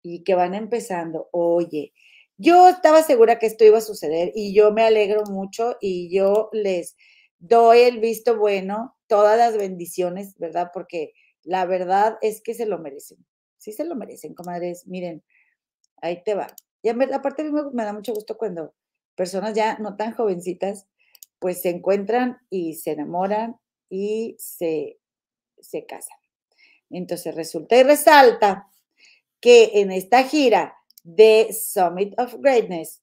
y 0.02 0.24
que 0.24 0.34
van 0.34 0.54
empezando. 0.54 1.28
Oye, 1.32 1.92
yo 2.38 2.68
estaba 2.68 3.02
segura 3.02 3.38
que 3.38 3.46
esto 3.46 3.64
iba 3.64 3.78
a 3.78 3.82
suceder 3.82 4.32
y 4.34 4.54
yo 4.54 4.72
me 4.72 4.84
alegro 4.84 5.24
mucho 5.24 5.76
y 5.80 6.14
yo 6.14 6.48
les 6.52 6.96
doy 7.38 7.80
el 7.80 7.98
visto 8.00 8.38
bueno, 8.38 8.96
todas 9.06 9.36
las 9.38 9.56
bendiciones, 9.56 10.38
¿verdad? 10.38 10.70
Porque 10.72 11.12
la 11.42 11.66
verdad 11.66 12.16
es 12.22 12.40
que 12.40 12.54
se 12.54 12.66
lo 12.66 12.78
merecen 12.78 13.18
sí 13.58 13.72
se 13.72 13.84
lo 13.84 13.94
merecen, 13.94 14.34
comadres. 14.34 14.86
Miren, 14.86 15.22
ahí 16.00 16.22
te 16.22 16.34
va. 16.34 16.46
Y 16.82 16.88
aparte 16.88 17.44
me, 17.44 17.62
me 17.72 17.84
da 17.84 17.92
mucho 17.92 18.14
gusto 18.14 18.38
cuando 18.38 18.74
personas 19.14 19.54
ya 19.54 19.78
no 19.78 19.96
tan 19.96 20.12
jovencitas, 20.12 20.86
pues 21.38 21.60
se 21.60 21.70
encuentran 21.70 22.38
y 22.50 22.74
se 22.74 22.92
enamoran 22.92 23.56
y 23.90 24.36
se, 24.38 24.98
se 25.60 25.86
casan. 25.86 26.18
Entonces 26.90 27.34
resulta 27.34 27.76
y 27.76 27.82
resalta 27.82 28.68
que 29.40 29.80
en 29.80 29.92
esta 29.92 30.22
gira 30.24 30.76
de 31.04 31.52
Summit 31.52 32.18
of 32.18 32.34
Greatness 32.38 33.02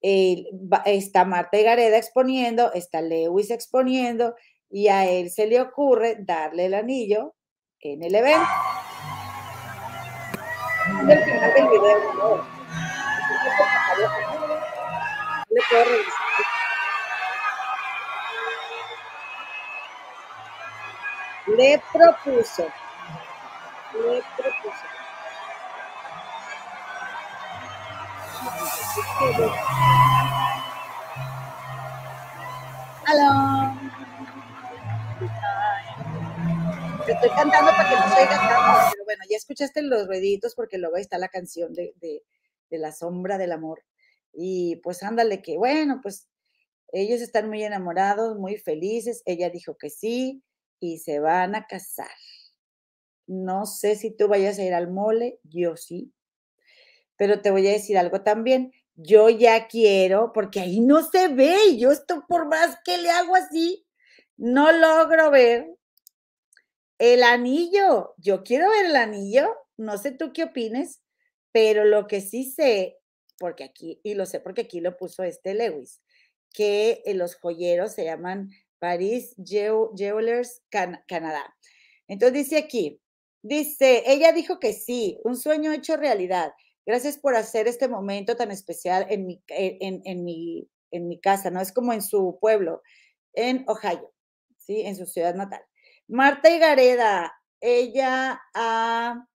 está 0.00 1.24
Marta 1.24 1.58
Gareda 1.58 1.96
exponiendo, 1.96 2.72
está 2.72 3.02
Lewis 3.02 3.50
exponiendo 3.50 4.34
y 4.70 4.88
a 4.88 5.08
él 5.08 5.30
se 5.30 5.46
le 5.46 5.60
ocurre 5.60 6.16
darle 6.20 6.66
el 6.66 6.74
anillo 6.74 7.34
en 7.80 8.02
el 8.02 8.14
evento 8.14 8.46
del 11.04 11.24
final 11.24 11.54
del 11.54 11.68
video, 11.68 12.14
¿no? 12.14 12.46
Le 15.50 15.62
puedo 15.68 15.84
revisar. 15.84 16.26
Le 21.46 21.82
propuso. 21.92 22.66
Le 23.94 24.22
propuso. 24.36 24.86
Aló. 37.06 37.14
estoy 37.14 37.30
cantando 37.30 37.70
para 37.70 37.88
que 37.88 37.94
no 37.94 38.08
se 38.08 38.22
oiga 38.22 38.90
pero 38.92 39.04
bueno, 39.04 39.22
ya 39.30 39.36
escuchaste 39.36 39.82
los 39.82 40.06
rueditos 40.06 40.54
porque 40.54 40.78
luego 40.78 40.96
ahí 40.96 41.02
está 41.02 41.18
la 41.18 41.28
canción 41.28 41.72
de, 41.72 41.94
de, 42.00 42.22
la 42.78 42.92
sombra 42.92 43.38
del 43.38 43.52
amor. 43.52 43.84
Y 44.32 44.76
pues 44.76 45.02
ándale 45.02 45.40
que, 45.40 45.56
bueno, 45.56 46.00
pues 46.02 46.28
ellos 46.92 47.20
están 47.20 47.48
muy 47.48 47.62
enamorados, 47.62 48.38
muy 48.38 48.56
felices. 48.56 49.22
Ella 49.24 49.50
dijo 49.50 49.76
que 49.76 49.88
sí 49.88 50.42
y 50.80 50.98
se 50.98 51.20
van 51.20 51.54
a 51.54 51.66
casar. 51.66 52.10
No 53.26 53.66
sé 53.66 53.96
si 53.96 54.10
tú 54.10 54.28
vayas 54.28 54.58
a 54.58 54.64
ir 54.64 54.74
al 54.74 54.90
mole, 54.90 55.38
yo 55.44 55.76
sí. 55.76 56.12
Pero 57.16 57.40
te 57.40 57.50
voy 57.50 57.66
a 57.66 57.72
decir 57.72 57.96
algo 57.98 58.22
también. 58.22 58.72
Yo 58.94 59.30
ya 59.30 59.68
quiero, 59.68 60.32
porque 60.32 60.60
ahí 60.60 60.80
no 60.80 61.02
se 61.02 61.28
ve. 61.28 61.76
Yo 61.78 61.92
esto 61.92 62.24
por 62.28 62.46
más 62.46 62.78
que 62.84 62.98
le 62.98 63.10
hago 63.10 63.36
así, 63.36 63.86
no 64.36 64.70
logro 64.72 65.30
ver 65.30 65.75
el 66.98 67.22
anillo, 67.22 68.14
yo 68.18 68.42
quiero 68.42 68.70
ver 68.70 68.86
el 68.86 68.96
anillo, 68.96 69.54
no 69.76 69.98
sé 69.98 70.12
tú 70.12 70.32
qué 70.32 70.44
opines, 70.44 71.02
pero 71.52 71.84
lo 71.84 72.06
que 72.06 72.20
sí 72.20 72.44
sé, 72.50 72.98
porque 73.38 73.64
aquí, 73.64 74.00
y 74.02 74.14
lo 74.14 74.26
sé 74.26 74.40
porque 74.40 74.62
aquí 74.62 74.80
lo 74.80 74.96
puso 74.96 75.22
este 75.22 75.54
Lewis, 75.54 76.00
que 76.52 77.02
eh, 77.04 77.14
los 77.14 77.36
joyeros 77.36 77.92
se 77.92 78.04
llaman 78.04 78.50
Paris 78.78 79.34
Jewelers 79.44 80.62
Canadá. 80.70 81.56
Entonces 82.08 82.34
dice 82.34 82.58
aquí, 82.58 83.00
dice, 83.42 84.02
ella 84.06 84.32
dijo 84.32 84.58
que 84.58 84.72
sí, 84.72 85.18
un 85.24 85.36
sueño 85.36 85.72
hecho 85.72 85.96
realidad. 85.96 86.52
Gracias 86.86 87.18
por 87.18 87.34
hacer 87.34 87.68
este 87.68 87.88
momento 87.88 88.36
tan 88.36 88.50
especial 88.50 89.06
en 89.10 89.26
mi, 89.26 89.42
en, 89.48 90.02
en 90.04 90.24
mi, 90.24 90.68
en 90.92 91.08
mi 91.08 91.20
casa, 91.20 91.50
¿no? 91.50 91.60
Es 91.60 91.72
como 91.72 91.92
en 91.92 92.02
su 92.02 92.38
pueblo, 92.40 92.82
en 93.34 93.64
Ohio, 93.66 94.12
¿sí? 94.58 94.82
En 94.82 94.96
su 94.96 95.04
ciudad 95.06 95.34
natal. 95.34 95.62
Marta 96.08 96.56
Gareda, 96.58 97.32
ella 97.60 98.40
ha, 98.54 99.26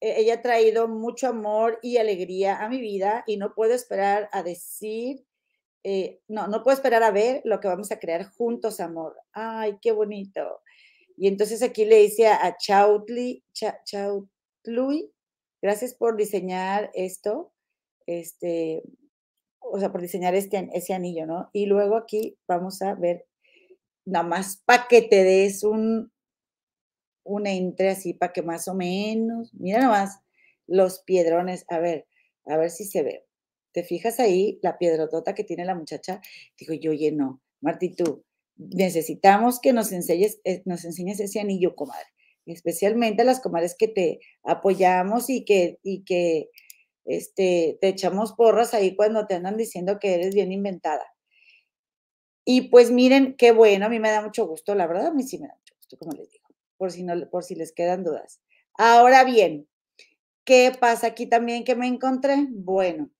e, 0.00 0.20
ella 0.20 0.34
ha 0.34 0.42
traído 0.42 0.88
mucho 0.88 1.28
amor 1.28 1.78
y 1.82 1.96
alegría 1.96 2.62
a 2.62 2.68
mi 2.68 2.80
vida 2.80 3.24
y 3.26 3.36
no 3.36 3.54
puedo 3.54 3.74
esperar 3.74 4.28
a 4.32 4.42
decir, 4.42 5.24
eh, 5.84 6.20
no, 6.28 6.46
no 6.46 6.62
puedo 6.62 6.76
esperar 6.76 7.02
a 7.02 7.10
ver 7.10 7.42
lo 7.44 7.58
que 7.60 7.68
vamos 7.68 7.90
a 7.90 7.98
crear 7.98 8.24
juntos, 8.30 8.78
amor. 8.78 9.16
Ay, 9.32 9.78
qué 9.82 9.90
bonito. 9.92 10.60
Y 11.16 11.26
entonces 11.28 11.62
aquí 11.62 11.84
le 11.84 11.96
dice 11.98 12.28
a 12.28 12.56
Chautli, 12.56 13.44
Chautli, 13.84 15.12
gracias 15.60 15.94
por 15.94 16.16
diseñar 16.16 16.90
esto, 16.94 17.52
este, 18.06 18.82
o 19.60 19.78
sea, 19.80 19.90
por 19.90 20.00
diseñar 20.02 20.34
este, 20.34 20.68
ese 20.72 20.94
anillo, 20.94 21.26
¿no? 21.26 21.50
Y 21.52 21.66
luego 21.66 21.96
aquí 21.96 22.38
vamos 22.46 22.80
a 22.82 22.94
ver 22.94 23.26
nada 24.04 24.24
más 24.24 24.62
para 24.64 24.86
que 24.88 25.02
te 25.02 25.24
des 25.24 25.64
un, 25.64 26.12
un 27.24 27.46
entre 27.46 27.90
así, 27.90 28.14
para 28.14 28.32
que 28.32 28.42
más 28.42 28.68
o 28.68 28.74
menos, 28.74 29.52
mira 29.54 29.82
nomás 29.82 30.20
los 30.66 31.00
piedrones, 31.00 31.64
a 31.68 31.78
ver, 31.78 32.06
a 32.46 32.56
ver 32.56 32.70
si 32.70 32.84
se 32.84 33.02
ve. 33.02 33.26
¿Te 33.72 33.84
fijas 33.84 34.20
ahí 34.20 34.58
la 34.62 34.78
piedrotota 34.78 35.34
que 35.34 35.44
tiene 35.44 35.64
la 35.64 35.74
muchacha? 35.74 36.20
Digo 36.58 36.74
yo, 36.74 36.90
oye, 36.90 37.12
no, 37.12 37.40
Martí, 37.60 37.94
tú, 37.94 38.24
necesitamos 38.56 39.60
que 39.60 39.72
nos 39.72 39.92
enseñes, 39.92 40.40
eh, 40.44 40.62
nos 40.64 40.84
enseñes 40.84 41.20
ese 41.20 41.40
anillo, 41.40 41.74
comadre, 41.74 42.06
especialmente 42.46 43.22
a 43.22 43.24
las 43.24 43.40
comadres 43.40 43.74
que 43.78 43.88
te 43.88 44.20
apoyamos 44.42 45.30
y 45.30 45.44
que, 45.44 45.78
y 45.82 46.04
que 46.04 46.50
este, 47.04 47.78
te 47.80 47.88
echamos 47.88 48.34
porras 48.34 48.74
ahí 48.74 48.94
cuando 48.94 49.26
te 49.26 49.34
andan 49.34 49.56
diciendo 49.56 49.98
que 49.98 50.14
eres 50.14 50.34
bien 50.34 50.52
inventada. 50.52 51.04
Y 52.44 52.68
pues 52.70 52.90
miren, 52.90 53.36
qué 53.36 53.52
bueno, 53.52 53.86
a 53.86 53.88
mí 53.88 54.00
me 54.00 54.10
da 54.10 54.22
mucho 54.22 54.46
gusto, 54.46 54.74
la 54.74 54.86
verdad, 54.86 55.08
a 55.08 55.14
mí 55.14 55.22
sí 55.22 55.38
me 55.38 55.48
da 55.48 55.54
mucho 55.54 55.74
gusto, 55.76 55.96
como 55.98 56.12
les 56.12 56.30
digo, 56.30 56.44
por 56.76 56.90
si, 56.90 57.04
por 57.30 57.44
si 57.44 57.54
les 57.54 57.72
quedan 57.72 58.04
dudas. 58.04 58.40
Ahora 58.74 59.24
bien, 59.24 59.68
¿qué 60.44 60.72
pasa 60.78 61.08
aquí 61.08 61.26
también 61.26 61.64
que 61.64 61.76
me 61.76 61.86
encontré? 61.86 62.46
Bueno, 62.50 63.10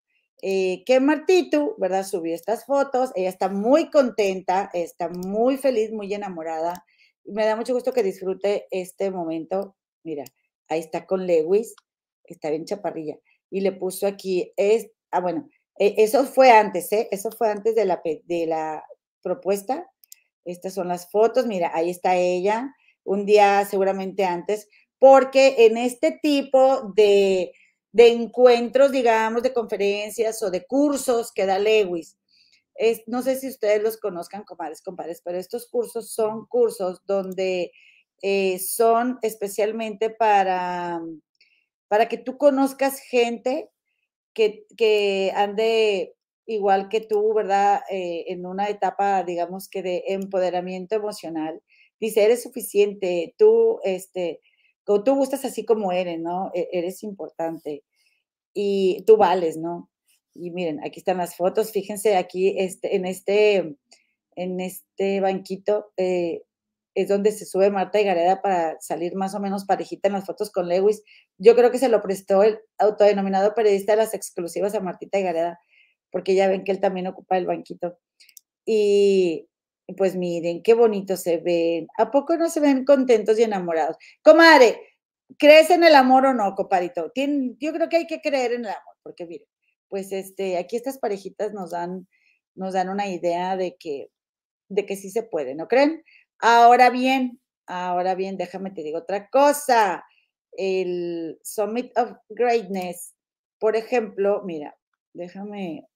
eh, 0.42 0.82
que 0.86 0.98
Martito, 1.00 1.76
¿verdad? 1.78 2.04
Subió 2.04 2.34
estas 2.34 2.66
fotos, 2.66 3.12
ella 3.14 3.28
está 3.28 3.48
muy 3.48 3.90
contenta, 3.90 4.70
está 4.72 5.08
muy 5.08 5.56
feliz, 5.56 5.92
muy 5.92 6.12
enamorada 6.12 6.84
me 7.24 7.44
da 7.44 7.56
mucho 7.56 7.74
gusto 7.74 7.92
que 7.92 8.02
disfrute 8.02 8.66
este 8.70 9.10
momento. 9.10 9.76
Mira, 10.04 10.24
ahí 10.68 10.80
está 10.80 11.06
con 11.06 11.26
Lewis, 11.26 11.74
está 12.24 12.50
bien 12.50 12.64
chaparrilla. 12.64 13.18
Y 13.50 13.60
le 13.60 13.72
puso 13.72 14.06
aquí, 14.06 14.52
es, 14.56 14.90
ah, 15.10 15.20
bueno, 15.20 15.48
e, 15.78 15.94
eso 15.98 16.24
fue 16.24 16.50
antes, 16.50 16.92
¿eh? 16.92 17.08
Eso 17.10 17.30
fue 17.30 17.50
antes 17.50 17.74
de 17.74 17.84
la, 17.84 18.00
de 18.24 18.46
la 18.46 18.84
propuesta. 19.22 19.88
Estas 20.44 20.74
son 20.74 20.88
las 20.88 21.10
fotos, 21.10 21.46
mira, 21.46 21.70
ahí 21.74 21.90
está 21.90 22.16
ella, 22.16 22.74
un 23.04 23.24
día 23.24 23.64
seguramente 23.64 24.24
antes, 24.24 24.68
porque 24.98 25.66
en 25.66 25.76
este 25.76 26.18
tipo 26.22 26.92
de, 26.94 27.52
de 27.92 28.08
encuentros, 28.08 28.92
digamos, 28.92 29.42
de 29.42 29.52
conferencias 29.52 30.42
o 30.42 30.50
de 30.50 30.66
cursos 30.66 31.32
que 31.32 31.46
da 31.46 31.58
Lewis, 31.58 32.16
es, 32.74 33.02
no 33.06 33.22
sé 33.22 33.36
si 33.36 33.48
ustedes 33.48 33.82
los 33.82 33.96
conozcan, 33.98 34.44
comadres, 34.44 34.82
compadres, 34.82 35.20
pero 35.24 35.38
estos 35.38 35.68
cursos 35.68 36.12
son 36.12 36.46
cursos 36.46 37.00
donde 37.06 37.72
eh, 38.22 38.58
son 38.58 39.18
especialmente 39.22 40.10
para, 40.10 41.00
para 41.88 42.08
que 42.08 42.18
tú 42.18 42.38
conozcas 42.38 43.00
gente 43.00 43.70
que, 44.32 44.66
que 44.76 45.32
ande 45.34 46.14
igual 46.46 46.88
que 46.88 47.00
tú, 47.00 47.34
¿verdad? 47.34 47.80
Eh, 47.90 48.24
en 48.28 48.46
una 48.46 48.68
etapa, 48.68 49.22
digamos 49.24 49.68
que 49.68 49.82
de 49.82 50.04
empoderamiento 50.08 50.94
emocional. 50.94 51.62
Dice, 52.00 52.24
eres 52.24 52.42
suficiente, 52.42 53.34
tú, 53.38 53.80
este, 53.84 54.40
tú 54.84 55.14
gustas 55.14 55.44
así 55.44 55.64
como 55.64 55.92
eres, 55.92 56.20
¿no? 56.20 56.50
E-, 56.54 56.68
eres 56.72 57.02
importante 57.02 57.84
y 58.54 59.04
tú 59.06 59.16
vales, 59.16 59.56
¿no? 59.56 59.90
Y 60.34 60.50
miren, 60.50 60.80
aquí 60.84 61.00
están 61.00 61.18
las 61.18 61.36
fotos, 61.36 61.72
fíjense 61.72 62.16
aquí 62.16 62.54
este, 62.58 62.96
en, 62.96 63.06
este, 63.06 63.76
en 64.36 64.60
este 64.60 65.20
banquito 65.20 65.92
eh, 65.96 66.42
es 66.94 67.08
donde 67.08 67.32
se 67.32 67.46
sube 67.46 67.70
Marta 67.70 68.00
y 68.00 68.04
Gareda 68.04 68.42
para 68.42 68.80
salir 68.80 69.14
más 69.14 69.34
o 69.34 69.40
menos 69.40 69.64
parejita 69.64 70.08
en 70.08 70.14
las 70.14 70.26
fotos 70.26 70.50
con 70.50 70.68
Lewis. 70.68 71.02
Yo 71.38 71.54
creo 71.54 71.70
que 71.70 71.78
se 71.78 71.88
lo 71.88 72.02
prestó 72.02 72.42
el 72.42 72.58
autodenominado 72.78 73.54
periodista 73.54 73.92
de 73.92 73.98
las 73.98 74.14
exclusivas 74.14 74.74
a 74.74 74.80
Martita 74.80 75.18
y 75.18 75.22
Gareda, 75.22 75.60
porque 76.12 76.36
ya 76.36 76.46
ven 76.46 76.62
que 76.62 76.70
él 76.70 76.80
también 76.80 77.08
ocupa 77.08 77.38
el 77.38 77.46
banquito. 77.46 77.98
Y 78.64 79.48
pues 79.96 80.14
miren, 80.14 80.62
qué 80.62 80.74
bonito 80.74 81.16
se 81.16 81.38
ven. 81.38 81.88
¿A 81.98 82.10
poco 82.10 82.36
no 82.36 82.48
se 82.48 82.60
ven 82.60 82.84
contentos 82.84 83.38
y 83.38 83.42
enamorados? 83.42 83.96
Comadre, 84.22 84.78
¿crees 85.38 85.70
en 85.70 85.82
el 85.82 85.94
amor 85.94 86.26
o 86.26 86.34
no, 86.34 86.54
compadito? 86.54 87.10
yo 87.14 87.72
creo 87.72 87.88
que 87.88 87.96
hay 87.96 88.06
que 88.06 88.20
creer 88.20 88.52
en 88.52 88.66
el 88.66 88.70
amor, 88.70 88.96
porque 89.02 89.26
miren, 89.26 89.48
pues 89.88 90.12
este, 90.12 90.58
aquí 90.58 90.76
estas 90.76 90.98
parejitas 90.98 91.52
nos 91.52 91.70
dan, 91.72 92.06
nos 92.54 92.74
dan 92.74 92.88
una 92.88 93.08
idea 93.08 93.56
de 93.56 93.76
que, 93.76 94.10
de 94.68 94.86
que 94.86 94.96
sí 94.96 95.10
se 95.10 95.22
puede, 95.22 95.54
¿no 95.54 95.68
creen? 95.68 96.04
Ahora 96.38 96.90
bien, 96.90 97.40
ahora 97.66 98.14
bien, 98.14 98.36
déjame 98.36 98.70
te 98.70 98.82
digo 98.82 98.98
otra 98.98 99.28
cosa. 99.28 100.04
El 100.52 101.38
Summit 101.42 101.96
of 101.96 102.12
Greatness, 102.28 103.14
por 103.58 103.76
ejemplo, 103.76 104.42
mira, 104.44 104.76
déjame, 105.14 105.86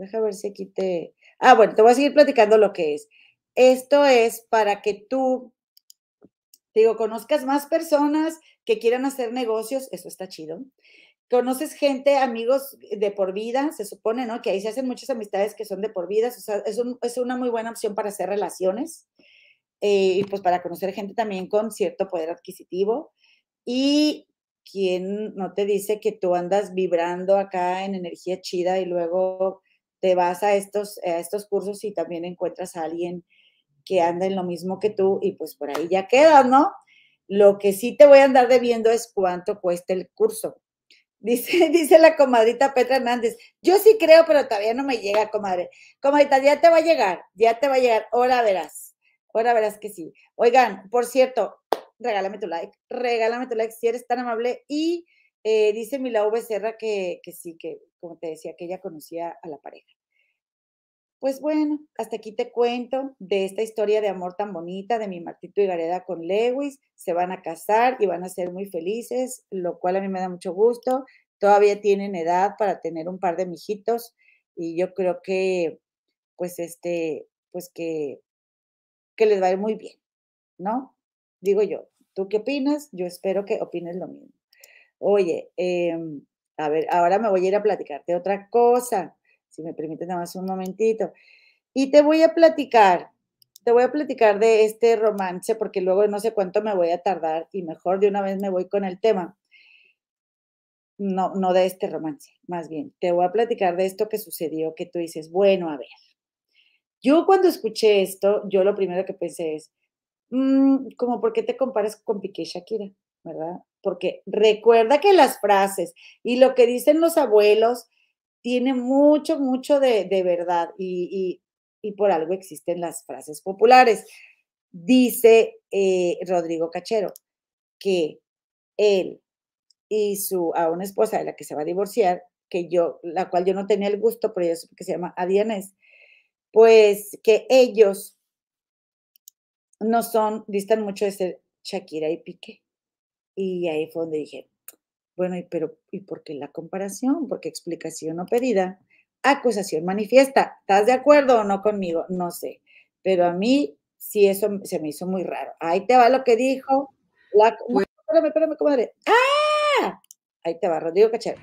déjame 0.00 0.24
ver 0.24 0.34
si 0.34 0.48
aquí 0.48 0.66
te... 0.66 1.14
Ah, 1.38 1.54
bueno, 1.54 1.74
te 1.74 1.82
voy 1.82 1.92
a 1.92 1.94
seguir 1.94 2.14
platicando 2.14 2.58
lo 2.58 2.72
que 2.72 2.94
es. 2.94 3.08
Esto 3.54 4.04
es 4.04 4.46
para 4.48 4.82
que 4.82 4.94
tú, 4.94 5.52
digo, 6.74 6.96
conozcas 6.96 7.44
más 7.44 7.66
personas 7.66 8.38
que 8.64 8.78
quieran 8.78 9.04
hacer 9.04 9.32
negocios, 9.32 9.88
eso 9.92 10.08
está 10.08 10.28
chido 10.28 10.60
conoces 11.30 11.74
gente, 11.74 12.16
amigos 12.16 12.76
de 12.90 13.10
por 13.12 13.32
vida, 13.32 13.70
se 13.72 13.84
supone, 13.84 14.26
¿no? 14.26 14.42
Que 14.42 14.50
ahí 14.50 14.60
se 14.60 14.68
hacen 14.68 14.86
muchas 14.86 15.10
amistades 15.10 15.54
que 15.54 15.64
son 15.64 15.80
de 15.80 15.88
por 15.88 16.08
vida, 16.08 16.28
o 16.28 16.30
sea, 16.32 16.62
es, 16.66 17.16
una 17.18 17.36
muy 17.36 17.48
buena 17.48 17.70
opción 17.70 17.94
para 17.94 18.08
hacer 18.08 18.28
relaciones 18.28 19.06
eh, 19.80 20.16
y 20.16 20.24
pues 20.24 20.42
para 20.42 20.60
conocer 20.60 20.92
gente 20.92 21.14
también 21.14 21.46
con 21.46 21.70
cierto 21.70 22.08
poder 22.08 22.30
adquisitivo. 22.30 23.12
Y 23.64 24.26
quien 24.70 25.34
no 25.36 25.54
te 25.54 25.66
dice 25.66 26.00
que 26.00 26.10
tú 26.12 26.34
andas 26.34 26.74
vibrando 26.74 27.36
acá 27.38 27.84
en 27.84 27.94
energía 27.94 28.40
chida 28.40 28.80
y 28.80 28.84
luego 28.84 29.62
te 30.00 30.14
vas 30.14 30.42
a 30.42 30.54
estos, 30.54 30.98
a 31.04 31.18
estos 31.18 31.46
cursos 31.46 31.84
y 31.84 31.92
también 31.92 32.24
encuentras 32.24 32.76
a 32.76 32.84
alguien 32.84 33.24
que 33.84 34.00
anda 34.00 34.26
en 34.26 34.36
lo 34.36 34.44
mismo 34.44 34.78
que 34.78 34.90
tú 34.90 35.18
y 35.22 35.32
pues 35.32 35.54
por 35.54 35.70
ahí 35.70 35.88
ya 35.88 36.08
quedas, 36.08 36.46
¿no? 36.46 36.72
Lo 37.28 37.58
que 37.58 37.72
sí 37.72 37.96
te 37.96 38.06
voy 38.06 38.18
a 38.18 38.24
andar 38.24 38.48
debiendo 38.48 38.90
es 38.90 39.10
cuánto 39.14 39.60
cuesta 39.60 39.92
el 39.92 40.10
curso. 40.10 40.60
Dice, 41.20 41.68
dice 41.70 41.98
la 41.98 42.16
comadrita 42.16 42.74
Petra 42.74 42.96
Hernández, 42.96 43.36
yo 43.62 43.78
sí 43.78 43.96
creo, 43.98 44.24
pero 44.26 44.48
todavía 44.48 44.74
no 44.74 44.84
me 44.84 44.98
llega, 44.98 45.30
comadre. 45.30 45.70
Comadrita, 46.00 46.38
ya 46.38 46.60
te 46.60 46.70
va 46.70 46.78
a 46.78 46.82
llegar, 46.82 47.22
ya 47.34 47.60
te 47.60 47.68
va 47.68 47.74
a 47.74 47.78
llegar, 47.78 48.06
ahora 48.10 48.42
verás, 48.42 48.96
ahora 49.32 49.52
verás 49.52 49.78
que 49.78 49.90
sí. 49.90 50.12
Oigan, 50.34 50.88
por 50.90 51.06
cierto, 51.06 51.56
regálame 51.98 52.38
tu 52.38 52.46
like, 52.46 52.72
regálame 52.88 53.46
tu 53.46 53.54
like 53.54 53.72
si 53.72 53.86
eres 53.86 54.06
tan 54.06 54.18
amable. 54.20 54.64
Y 54.66 55.06
eh, 55.44 55.72
dice 55.72 55.98
Mila 55.98 56.28
Becerra 56.28 56.76
que, 56.76 57.20
que 57.22 57.32
sí, 57.32 57.56
que 57.58 57.80
como 58.00 58.16
te 58.16 58.28
decía, 58.28 58.54
que 58.56 58.64
ella 58.64 58.80
conocía 58.80 59.36
a 59.42 59.48
la 59.48 59.58
pareja. 59.58 59.94
Pues 61.20 61.40
bueno, 61.42 61.78
hasta 61.98 62.16
aquí 62.16 62.32
te 62.32 62.50
cuento 62.50 63.14
de 63.18 63.44
esta 63.44 63.60
historia 63.60 64.00
de 64.00 64.08
amor 64.08 64.36
tan 64.36 64.54
bonita 64.54 64.98
de 64.98 65.06
mi 65.06 65.20
Martito 65.20 65.60
y 65.60 65.66
Gareda 65.66 66.04
con 66.06 66.26
Lewis. 66.26 66.80
Se 66.94 67.12
van 67.12 67.30
a 67.30 67.42
casar 67.42 67.98
y 68.00 68.06
van 68.06 68.24
a 68.24 68.30
ser 68.30 68.50
muy 68.50 68.64
felices, 68.64 69.44
lo 69.50 69.78
cual 69.78 69.96
a 69.96 70.00
mí 70.00 70.08
me 70.08 70.20
da 70.20 70.30
mucho 70.30 70.54
gusto. 70.54 71.04
Todavía 71.38 71.80
tienen 71.82 72.14
edad 72.14 72.52
para 72.58 72.80
tener 72.80 73.06
un 73.06 73.18
par 73.18 73.36
de 73.36 73.44
mijitos 73.44 74.14
y 74.56 74.78
yo 74.78 74.94
creo 74.94 75.20
que, 75.22 75.78
pues 76.36 76.58
este, 76.58 77.28
pues 77.50 77.70
que, 77.72 78.20
que 79.14 79.26
les 79.26 79.42
va 79.42 79.48
a 79.48 79.52
ir 79.52 79.58
muy 79.58 79.74
bien, 79.74 79.98
¿no? 80.56 80.96
Digo 81.40 81.62
yo, 81.62 81.88
¿tú 82.14 82.28
qué 82.28 82.38
opinas? 82.38 82.88
Yo 82.92 83.04
espero 83.04 83.44
que 83.44 83.60
opines 83.60 83.96
lo 83.96 84.08
mismo. 84.08 84.39
Oye, 85.02 85.50
em, 85.56 86.20
a 86.58 86.68
ver, 86.68 86.86
ahora 86.90 87.18
me 87.18 87.30
voy 87.30 87.44
a 87.46 87.48
ir 87.48 87.56
a 87.56 87.62
platicarte 87.62 88.14
otra 88.14 88.50
cosa 88.50 89.16
si 89.48 89.62
me 89.62 89.72
permites 89.74 90.06
nada 90.06 90.20
más 90.20 90.36
un 90.36 90.44
momentito. 90.46 91.12
Y 91.74 91.90
te 91.92 92.02
voy 92.02 92.22
a 92.22 92.34
platicar, 92.34 93.10
te 93.64 93.72
voy 93.72 93.84
a 93.84 93.92
platicar 93.92 94.38
de 94.40 94.64
este 94.66 94.96
romance 94.96 95.54
porque 95.56 95.80
luego 95.82 96.06
no 96.08 96.20
sé 96.20 96.34
cuánto 96.34 96.62
me 96.62 96.74
voy 96.74 96.90
a 96.90 97.02
tardar 97.02 97.48
y 97.52 97.62
mejor 97.64 98.00
de 98.00 98.08
una 98.08 98.22
vez 98.22 98.40
me 98.40 98.50
voy 98.50 98.68
con 98.68 98.84
el 98.84 99.00
tema. 99.00 99.36
No, 100.98 101.34
no 101.34 101.52
de 101.52 101.64
este 101.66 101.88
romance, 101.88 102.30
más 102.46 102.68
bien, 102.68 102.94
te 103.00 103.10
voy 103.10 103.24
a 103.24 103.32
platicar 103.32 103.76
de 103.76 103.86
esto 103.86 104.08
que 104.08 104.18
sucedió, 104.18 104.74
que 104.76 104.86
tú 104.86 104.98
dices, 105.00 105.30
bueno, 105.32 105.70
a 105.70 105.76
ver. 105.78 105.88
Yo 107.02 107.24
cuando 107.24 107.48
escuché 107.48 108.02
esto, 108.02 108.42
yo 108.48 108.62
lo 108.62 108.74
primero 108.74 109.04
que 109.06 109.14
pensé 109.14 109.54
es, 109.54 109.70
mm, 110.30 110.90
como, 110.96 111.20
¿por 111.20 111.32
qué 111.32 111.42
te 111.42 111.56
comparas 111.56 111.96
con 111.96 112.20
Piqué 112.20 112.44
Shakira? 112.44 112.90
¿Verdad? 113.24 113.60
Porque 113.82 114.22
recuerda 114.26 115.00
que 115.00 115.12
las 115.12 115.40
frases 115.40 115.94
y 116.22 116.36
lo 116.36 116.54
que 116.54 116.66
dicen 116.66 117.00
los 117.00 117.16
abuelos 117.16 117.86
tiene 118.42 118.74
mucho, 118.74 119.38
mucho 119.38 119.80
de, 119.80 120.22
verdad 120.24 120.70
y, 120.78 121.42
por 121.96 122.12
algo 122.12 122.34
existen 122.34 122.80
las 122.80 123.04
frases 123.06 123.40
populares. 123.42 124.06
Dice 124.70 125.56
eh, 125.70 126.18
Rodrigo 126.26 126.70
Cachero 126.70 127.12
que 127.78 128.20
él 128.76 129.20
y 129.88 130.16
su, 130.16 130.52
a 130.54 130.70
una 130.70 130.84
esposa 130.84 131.18
de 131.18 131.24
la 131.24 131.34
que 131.34 131.44
se 131.44 131.54
va 131.54 131.62
a 131.62 131.66
divorciar, 131.66 132.22
que 132.48 132.68
yo, 132.68 133.00
la 133.02 133.28
cual 133.28 133.44
yo 133.44 133.54
no 133.54 133.66
tenía 133.66 133.88
el 133.88 133.98
gusto, 133.98 134.32
pero 134.32 134.46
ella 134.46 134.60
que 134.76 134.84
se 134.84 134.92
llama 134.92 135.12
Adianés, 135.16 135.74
pues 136.52 137.18
que 137.22 137.46
ellos 137.48 138.16
no 139.80 140.02
son, 140.02 140.44
distan 140.46 140.82
mucho 140.82 141.04
de 141.04 141.12
ser 141.12 141.42
Shakira 141.64 142.08
y 142.08 142.18
Piqué. 142.18 142.62
Y 143.42 143.68
ahí 143.68 143.86
fue 143.90 144.02
donde 144.02 144.18
dije, 144.18 144.50
bueno, 145.16 145.34
¿y, 145.34 145.44
pero, 145.44 145.78
¿y 145.90 146.00
por 146.00 146.22
qué 146.22 146.34
la 146.34 146.48
comparación? 146.48 147.26
Porque 147.26 147.48
explicación 147.48 148.16
no 148.16 148.26
pedida, 148.26 148.78
acusación 149.22 149.82
manifiesta. 149.86 150.58
¿Estás 150.60 150.84
de 150.84 150.92
acuerdo 150.92 151.40
o 151.40 151.44
no 151.44 151.62
conmigo? 151.62 152.04
No 152.10 152.32
sé. 152.32 152.60
Pero 153.02 153.24
a 153.24 153.32
mí 153.32 153.78
sí 153.96 154.26
eso 154.26 154.50
se 154.64 154.78
me 154.78 154.90
hizo 154.90 155.06
muy 155.06 155.24
raro. 155.24 155.52
Ahí 155.58 155.86
te 155.86 155.96
va 155.96 156.10
lo 156.10 156.22
que 156.22 156.36
dijo. 156.36 156.90
La, 157.32 157.56
no, 157.70 157.80
espérame, 157.80 158.26
espérame, 158.26 158.56
comadre. 158.58 158.92
¡Ah! 159.06 160.02
Ahí 160.44 160.60
te 160.60 160.68
va, 160.68 160.78
Rodrigo 160.78 161.10
Cachero. 161.10 161.40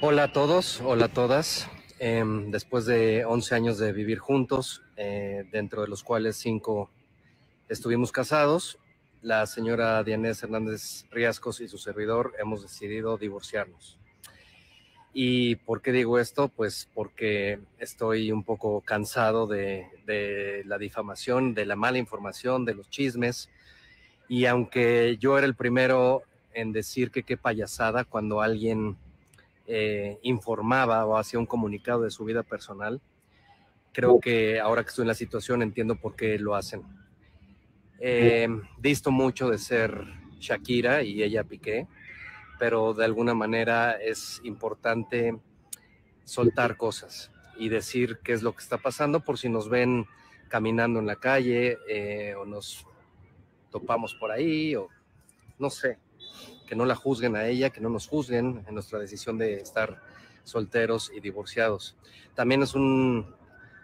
Hola 0.00 0.24
a 0.24 0.32
todos, 0.32 0.80
hola 0.80 1.04
a 1.04 1.12
todas. 1.12 1.68
Em, 1.98 2.50
después 2.50 2.86
de 2.86 3.26
11 3.26 3.54
años 3.54 3.76
de 3.76 3.92
vivir 3.92 4.18
juntos, 4.18 4.82
eh, 4.96 5.44
dentro 5.52 5.82
de 5.82 5.88
los 5.88 6.02
cuales 6.02 6.36
5 6.36 6.90
estuvimos 7.68 8.12
casados, 8.12 8.78
la 9.22 9.46
señora 9.46 10.02
Dianés 10.02 10.42
Hernández 10.42 11.06
Riascos 11.10 11.60
y 11.60 11.68
su 11.68 11.78
servidor 11.78 12.34
hemos 12.40 12.62
decidido 12.62 13.16
divorciarnos. 13.16 13.98
¿Y 15.14 15.56
por 15.56 15.80
qué 15.80 15.92
digo 15.92 16.18
esto? 16.18 16.48
Pues 16.48 16.88
porque 16.92 17.60
estoy 17.78 18.32
un 18.32 18.42
poco 18.42 18.80
cansado 18.80 19.46
de, 19.46 20.62
la 20.66 20.78
difamación, 20.78 21.54
de 21.54 21.66
la 21.66 21.76
mala 21.76 21.98
información, 21.98 22.64
de 22.64 22.74
los 22.74 22.90
chismes. 22.90 23.48
Y 24.28 24.46
aunque 24.46 25.18
yo 25.20 25.38
era 25.38 25.46
el 25.46 25.54
primero 25.54 26.22
en 26.52 26.72
decir 26.72 27.10
que 27.10 27.22
qué 27.22 27.36
payasada 27.36 28.04
cuando 28.04 28.40
alguien 28.40 28.96
eh, 29.68 30.18
informaba 30.22 31.04
o 31.06 31.16
hacía 31.16 31.38
un 31.38 31.46
comunicado 31.46 32.02
de 32.02 32.10
su 32.10 32.24
vida 32.24 32.42
personal, 32.42 33.00
creo 33.92 34.18
que 34.18 34.58
ahora 34.58 34.82
que 34.82 34.88
estoy 34.88 35.02
en 35.02 35.08
la 35.08 35.14
situación 35.14 35.62
entiendo 35.62 35.94
por 35.94 36.16
qué 36.16 36.38
lo 36.38 36.56
hacen 36.56 36.82
Eh, 38.04 38.48
visto 38.78 39.12
mucho 39.12 39.48
de 39.48 39.58
ser 39.58 40.04
Shakira 40.40 41.04
y 41.04 41.22
ella 41.22 41.44
Piqué, 41.44 41.86
pero 42.58 42.94
de 42.94 43.04
alguna 43.04 43.32
manera 43.32 43.92
es 43.92 44.40
importante 44.42 45.38
soltar 46.24 46.76
cosas 46.76 47.30
y 47.56 47.68
decir 47.68 48.18
qué 48.24 48.32
es 48.32 48.42
lo 48.42 48.54
que 48.54 48.62
está 48.62 48.76
pasando 48.76 49.20
por 49.20 49.38
si 49.38 49.48
nos 49.48 49.68
ven 49.68 50.06
caminando 50.48 50.98
en 50.98 51.06
la 51.06 51.14
calle 51.14 51.78
eh, 51.88 52.34
o 52.34 52.44
nos 52.44 52.84
topamos 53.70 54.16
por 54.16 54.32
ahí 54.32 54.74
o 54.74 54.88
no 55.60 55.70
sé, 55.70 55.96
que 56.66 56.74
no 56.74 56.84
la 56.84 56.96
juzguen 56.96 57.36
a 57.36 57.46
ella, 57.46 57.70
que 57.70 57.80
no 57.80 57.88
nos 57.88 58.08
juzguen 58.08 58.64
en 58.66 58.74
nuestra 58.74 58.98
decisión 58.98 59.38
de 59.38 59.60
estar 59.60 60.02
solteros 60.42 61.12
y 61.14 61.20
divorciados. 61.20 61.96
También 62.34 62.62
es 62.62 62.74
un, 62.74 63.32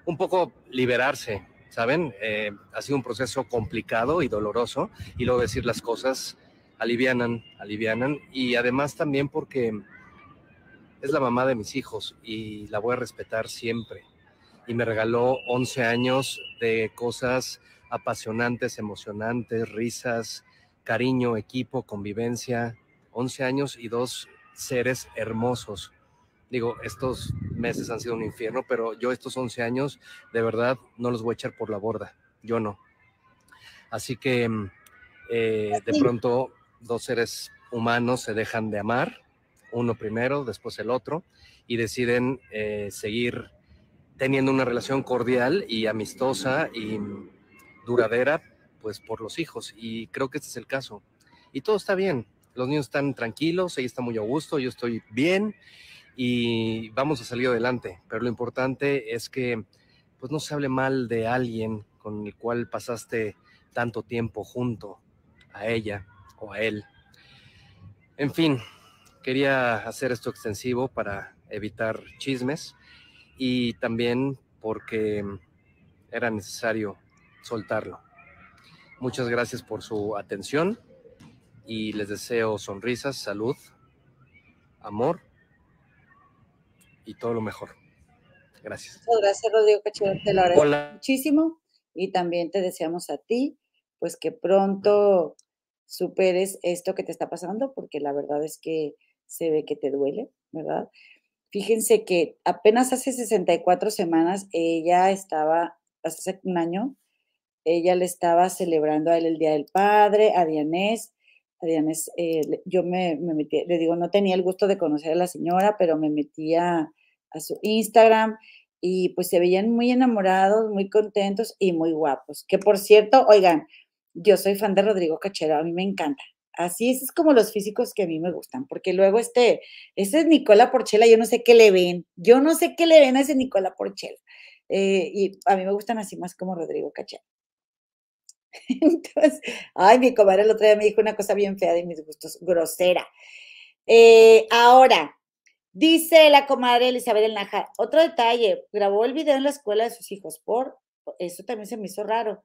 un 0.07 0.17
poco 0.17 0.53
liberarse, 0.71 1.47
¿saben? 1.71 2.15
Eh, 2.21 2.53
ha 2.73 2.83
sido 2.83 2.97
un 2.97 3.03
proceso 3.03 3.45
complicado 3.45 4.23
y 4.23 4.29
doloroso 4.29 4.91
y 5.17 5.25
luego 5.25 5.41
decir 5.41 5.65
las 5.65 5.83
cosas 5.83 6.37
alivianan, 6.79 7.45
alivianan 7.59 8.19
y 8.33 8.55
además 8.55 8.95
también 8.95 9.29
porque 9.29 9.73
es 11.01 11.11
la 11.11 11.21
mamá 11.21 11.47
de 11.47 11.55
mis 11.55 11.77
hijos 11.77 12.17
y 12.23 12.67
la 12.69 12.79
voy 12.79 12.95
a 12.95 12.97
respetar 12.97 13.49
siempre. 13.49 14.03
Y 14.67 14.75
me 14.75 14.85
regaló 14.85 15.39
11 15.47 15.85
años 15.85 16.41
de 16.61 16.93
cosas 16.95 17.61
apasionantes, 17.91 18.79
emocionantes, 18.79 19.71
risas, 19.71 20.45
cariño, 20.85 21.37
equipo, 21.37 21.85
convivencia. 21.85 22.77
11 23.13 23.45
años 23.45 23.77
y 23.79 23.89
dos 23.89 24.29
seres 24.55 25.09
hermosos. 25.17 25.93
Digo, 26.51 26.77
estos 26.83 27.35
meses 27.53 27.91
han 27.91 28.01
sido 28.01 28.15
un 28.15 28.23
infierno, 28.23 28.65
pero 28.67 28.99
yo 28.99 29.13
estos 29.13 29.37
11 29.37 29.63
años 29.63 30.01
de 30.33 30.43
verdad 30.43 30.79
no 30.97 31.11
los 31.11 31.23
voy 31.23 31.33
a 31.33 31.35
echar 31.35 31.57
por 31.57 31.69
la 31.71 31.77
borda. 31.77 32.17
Yo 32.43 32.59
no. 32.59 32.79
Así 33.91 34.17
que 34.17 34.49
mm, 34.49 34.71
eh, 35.31 35.81
de 35.85 35.99
pronto 35.99 36.53
dos 36.81 37.05
seres 37.05 37.51
humanos 37.71 38.23
se 38.23 38.35
dejan 38.35 38.71
de 38.71 38.79
amar 38.79 39.23
uno 39.73 39.95
primero, 39.95 40.45
después 40.45 40.79
el 40.79 40.91
otro, 40.91 41.25
y 41.67 41.77
deciden 41.77 42.41
eh, 42.51 42.89
seguir 42.91 43.51
teniendo 44.17 44.51
una 44.51 44.65
relación 44.65 45.03
cordial 45.03 45.65
y 45.69 45.87
amistosa 45.87 46.71
y 46.75 46.99
duradera, 47.87 48.43
pues 48.81 49.01
por 49.01 49.21
los 49.21 49.39
hijos. 49.39 49.75
Y 49.77 50.07
creo 50.09 50.31
que 50.31 50.39
este 50.39 50.49
es 50.49 50.57
el 50.57 50.67
caso. 50.67 51.03
Y 51.53 51.61
todo 51.61 51.77
está 51.77 51.95
bien. 51.95 52.27
Los 52.55 52.69
niños 52.69 52.87
están 52.87 53.15
tranquilos, 53.15 53.79
ella 53.79 53.87
está 53.87 54.03
muy 54.03 54.17
a 54.17 54.23
gusto, 54.23 54.59
yo 54.59 54.69
estoy 54.69 55.03
bien 55.11 55.55
y 56.21 56.91
vamos 56.91 57.21
a 57.21 57.25
salir 57.25 57.47
adelante. 57.47 58.03
Pero 58.09 58.23
lo 58.23 58.29
importante 58.29 59.15
es 59.15 59.31
que 59.31 59.65
pues 60.19 60.33
no 60.33 60.41
se 60.41 60.53
hable 60.53 60.69
mal 60.69 61.07
de 61.07 61.29
alguien 61.29 61.87
con 61.97 62.27
el 62.27 62.35
cual 62.35 62.69
pasaste 62.69 63.37
tanto 63.73 64.03
tiempo 64.03 64.43
junto 64.43 64.99
a 65.53 65.69
ella 65.69 66.09
o 66.41 66.53
a 66.53 66.59
él. 66.59 66.83
En 68.17 68.35
fin, 68.35 68.59
quería 69.23 69.77
hacer 69.77 70.11
esto 70.11 70.29
extensivo 70.29 70.89
para 70.89 71.37
evitar 71.51 72.03
chismes 72.19 72.75
y 73.37 73.75
también 73.75 74.41
porque 74.61 75.25
era 76.11 76.33
necesario 76.33 76.99
soltarlo. 77.45 78.01
Muchas 78.99 79.29
gracias 79.29 79.63
por 79.63 79.85
su 79.85 80.17
atención 80.17 80.81
y 81.65 81.93
les 81.93 82.09
deseo 82.09 82.59
sonrisas, 82.59 83.17
salud, 83.19 83.55
amor 84.81 85.28
y 87.09 87.15
todo 87.15 87.33
lo 87.33 87.41
mejor. 87.41 87.71
Gracias. 88.63 89.03
Muchas 89.07 89.23
gracias, 89.23 89.53
Rodrigo 89.53 89.81
Cachero. 89.83 90.13
Te 90.23 90.35
lo 90.35 90.43
agradezco 90.43 90.93
muchísimo 90.93 91.61
y 91.95 92.13
también 92.13 92.51
te 92.51 92.61
deseamos 92.61 93.09
a 93.09 93.17
ti, 93.17 93.59
pues 93.99 94.17
que 94.17 94.31
pronto 94.31 95.35
superes 95.87 96.59
esto 96.63 96.95
que 96.95 97.03
te 97.03 97.13
está 97.13 97.31
pasando, 97.31 97.73
porque 97.73 97.99
la 97.99 98.13
verdad 98.13 98.45
es 98.45 98.59
que 98.59 98.95
se 99.27 99.51
ve 99.51 99.65
que 99.65 99.75
te 99.75 99.91
duele, 99.91 100.29
¿verdad? 100.53 100.91
Fíjense 101.51 102.05
que 102.05 102.37
apenas 102.45 102.93
hace 102.93 103.13
64 103.13 103.91
semanas 103.91 104.49
ella 104.53 105.11
estaba, 105.11 105.79
hace 106.03 106.41
un 106.43 106.59
año, 106.59 106.95
ella 107.65 107.95
le 107.95 108.05
estaba 108.05 108.51
celebrando 108.51 109.11
a 109.11 109.17
él 109.17 109.25
el 109.25 109.39
Día 109.39 109.53
del 109.53 109.65
Padre, 109.65 110.35
a 110.37 110.45
Dianés. 110.45 111.15
A 111.61 111.67
Dianés, 111.67 112.11
eh, 112.19 112.63
yo 112.67 112.83
me, 112.83 113.17
metí, 113.17 113.65
le 113.67 113.79
digo, 113.79 113.97
no 113.97 114.11
tenía 114.11 114.35
el 114.35 114.43
gusto 114.43 114.67
de 114.67 114.79
conocer 114.79 115.13
a 115.13 115.17
la 115.17 115.27
señora, 115.27 115.77
pero 115.79 115.97
me 115.97 116.11
metía 116.11 116.93
a 117.31 117.41
su 117.41 117.59
Instagram 117.63 118.37
y 118.81 119.11
pues 119.11 119.29
se 119.29 119.41
veían 119.41 119.71
muy 119.71 119.91
enamorados, 119.91 120.71
muy 120.71 120.89
contentos 120.89 121.57
y 121.59 121.73
muy 121.73 121.93
guapos. 121.93 122.45
Que 122.49 122.59
por 122.59 122.79
cierto, 122.79 123.27
oigan, 123.29 123.67
yo 124.15 124.37
soy 124.37 124.57
fan 124.57 124.75
de 124.75 124.83
Rodrigo 124.83 125.19
Cachero, 125.19 125.57
a 125.57 125.63
mí 125.63 125.73
me 125.73 125.83
encanta. 125.83 126.23
Así 126.55 126.91
es, 126.91 127.03
es 127.03 127.13
como 127.13 127.33
los 127.33 127.53
físicos 127.53 127.95
que 127.95 128.03
a 128.03 128.07
mí 128.07 128.19
me 128.19 128.33
gustan, 128.33 128.67
porque 128.67 128.93
luego 128.93 129.21
este, 129.21 129.61
ese 129.95 130.21
es 130.21 130.27
Nicola 130.27 130.73
Porchela, 130.73 131.07
yo 131.07 131.17
no 131.17 131.25
sé 131.25 131.45
qué 131.45 131.55
le 131.55 131.71
ven, 131.71 132.05
yo 132.17 132.41
no 132.41 132.55
sé 132.55 132.75
qué 132.77 132.87
le 132.87 133.01
ven 133.01 133.17
a 133.17 133.21
ese 133.21 133.37
Nicola 133.37 133.75
Porchela. 133.77 134.19
Eh, 134.69 135.11
y 135.15 135.39
a 135.47 135.57
mí 135.57 135.65
me 135.65 135.73
gustan 135.73 135.99
así 135.99 136.17
más 136.17 136.35
como 136.35 136.55
Rodrigo 136.55 136.93
Cachero. 136.93 137.23
Entonces, 138.69 139.41
ay, 139.75 139.99
mi 139.99 140.15
comadre 140.15 140.43
el 140.43 140.51
otro 140.51 140.67
día 140.67 140.77
me 140.77 140.85
dijo 140.85 141.01
una 141.01 141.17
cosa 141.17 141.35
bien 141.35 141.59
fea 141.59 141.73
de 141.73 141.85
mis 141.85 142.05
gustos, 142.05 142.39
grosera. 142.41 143.07
Eh, 143.87 144.47
ahora, 144.51 145.18
dice 145.79 146.29
la 146.31 146.47
comadre 146.47 146.89
Elizabeth 146.89 147.25
El 147.25 147.35
Naja, 147.35 147.71
otro 147.79 148.03
detalle, 148.03 148.67
grabó 148.73 149.05
el 149.05 149.13
video 149.13 149.37
en 149.37 149.45
la 149.45 149.51
escuela 149.51 149.85
de 149.85 149.91
sus 149.91 150.11
hijos, 150.11 150.41
por 150.45 150.77
eso 151.19 151.45
también 151.45 151.67
se 151.67 151.77
me 151.77 151.87
hizo 151.87 152.03
raro. 152.03 152.43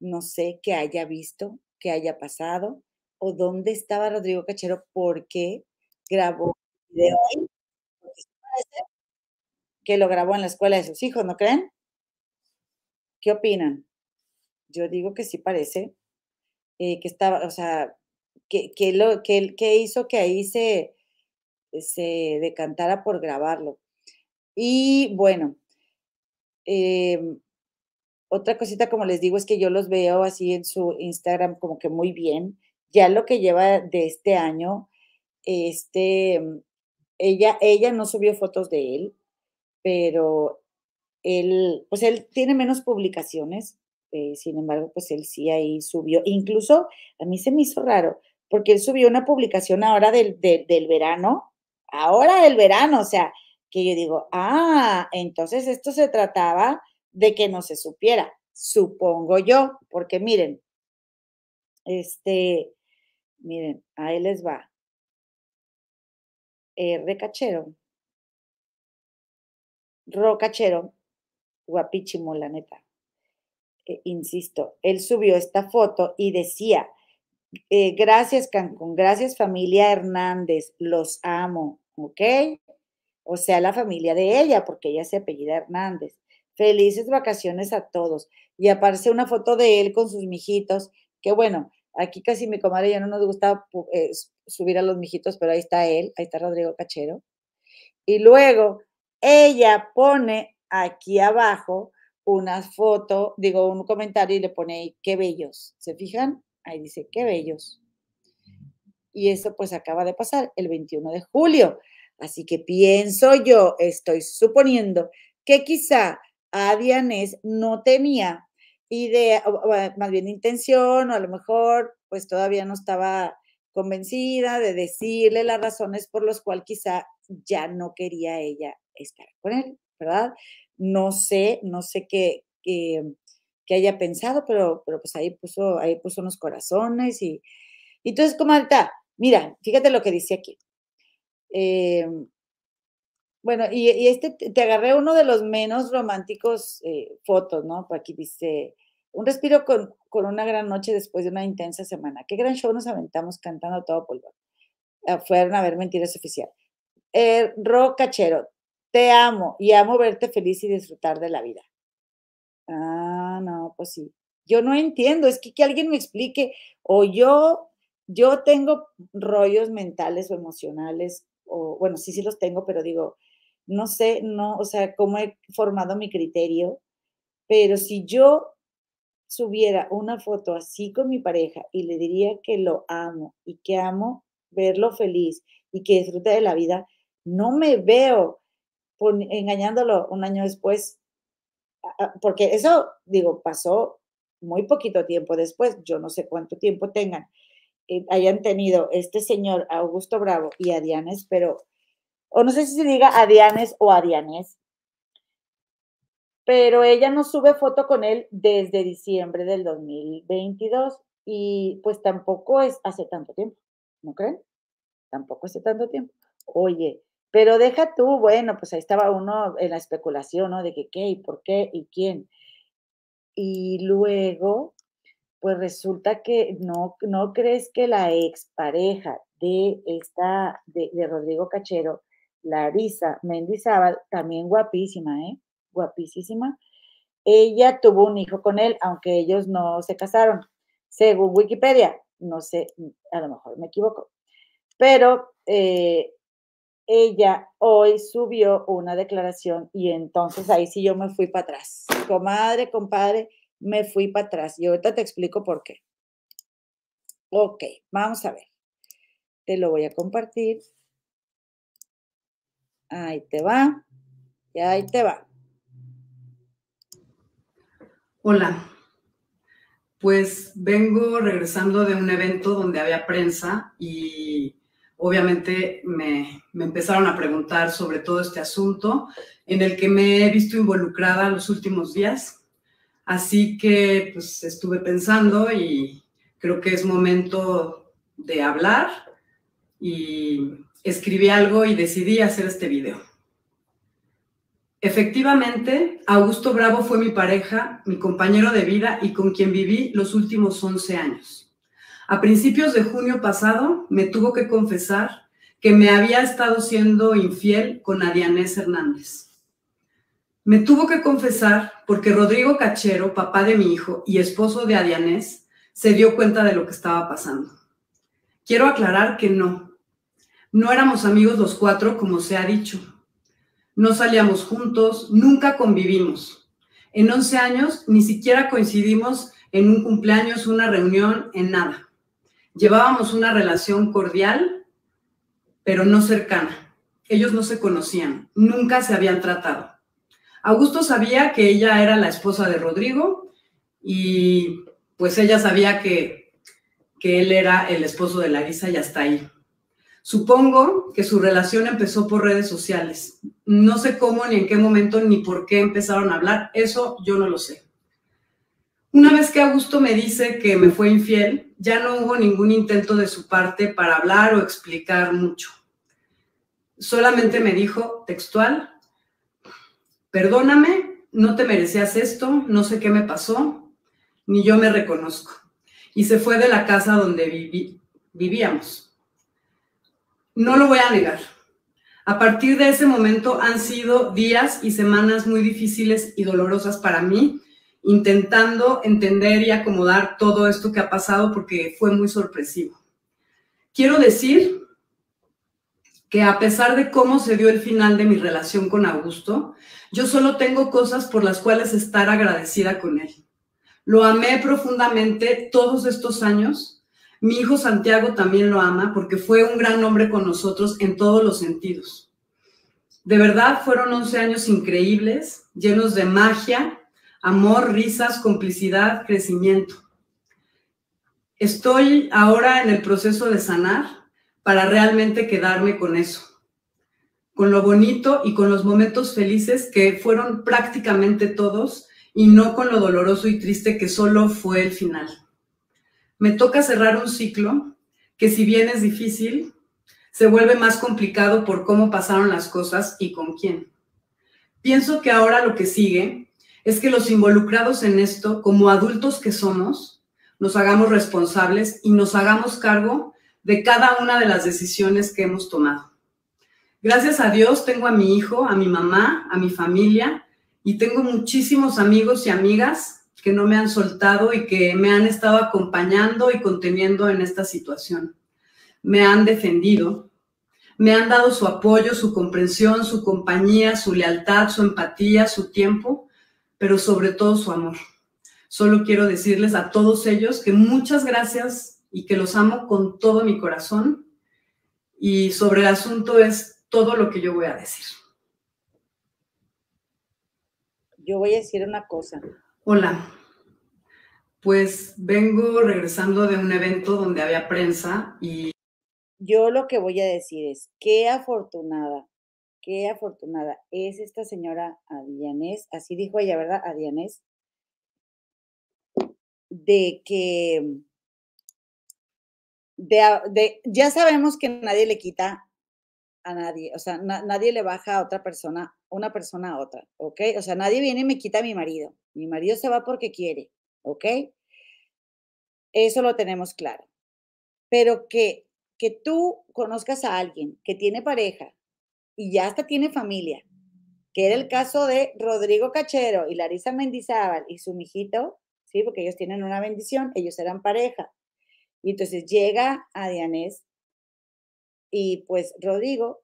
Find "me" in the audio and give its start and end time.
47.50-47.62, 165.90-165.96, 187.56-187.76, 243.58-243.66, 250.94-251.10, 253.64-253.84, 275.84-276.42, 279.88-280.24, 303.88-304.04, 305.72-305.88, 310.44-310.58, 359.80-359.94, 360.58-360.68, 367.40-367.52, 372.88-373.02, 374.56-374.70, 436.18-436.32, 463.46-463.56, 464.74-464.92, 468.82-469.06, 470.76-470.92, 521.04-521.18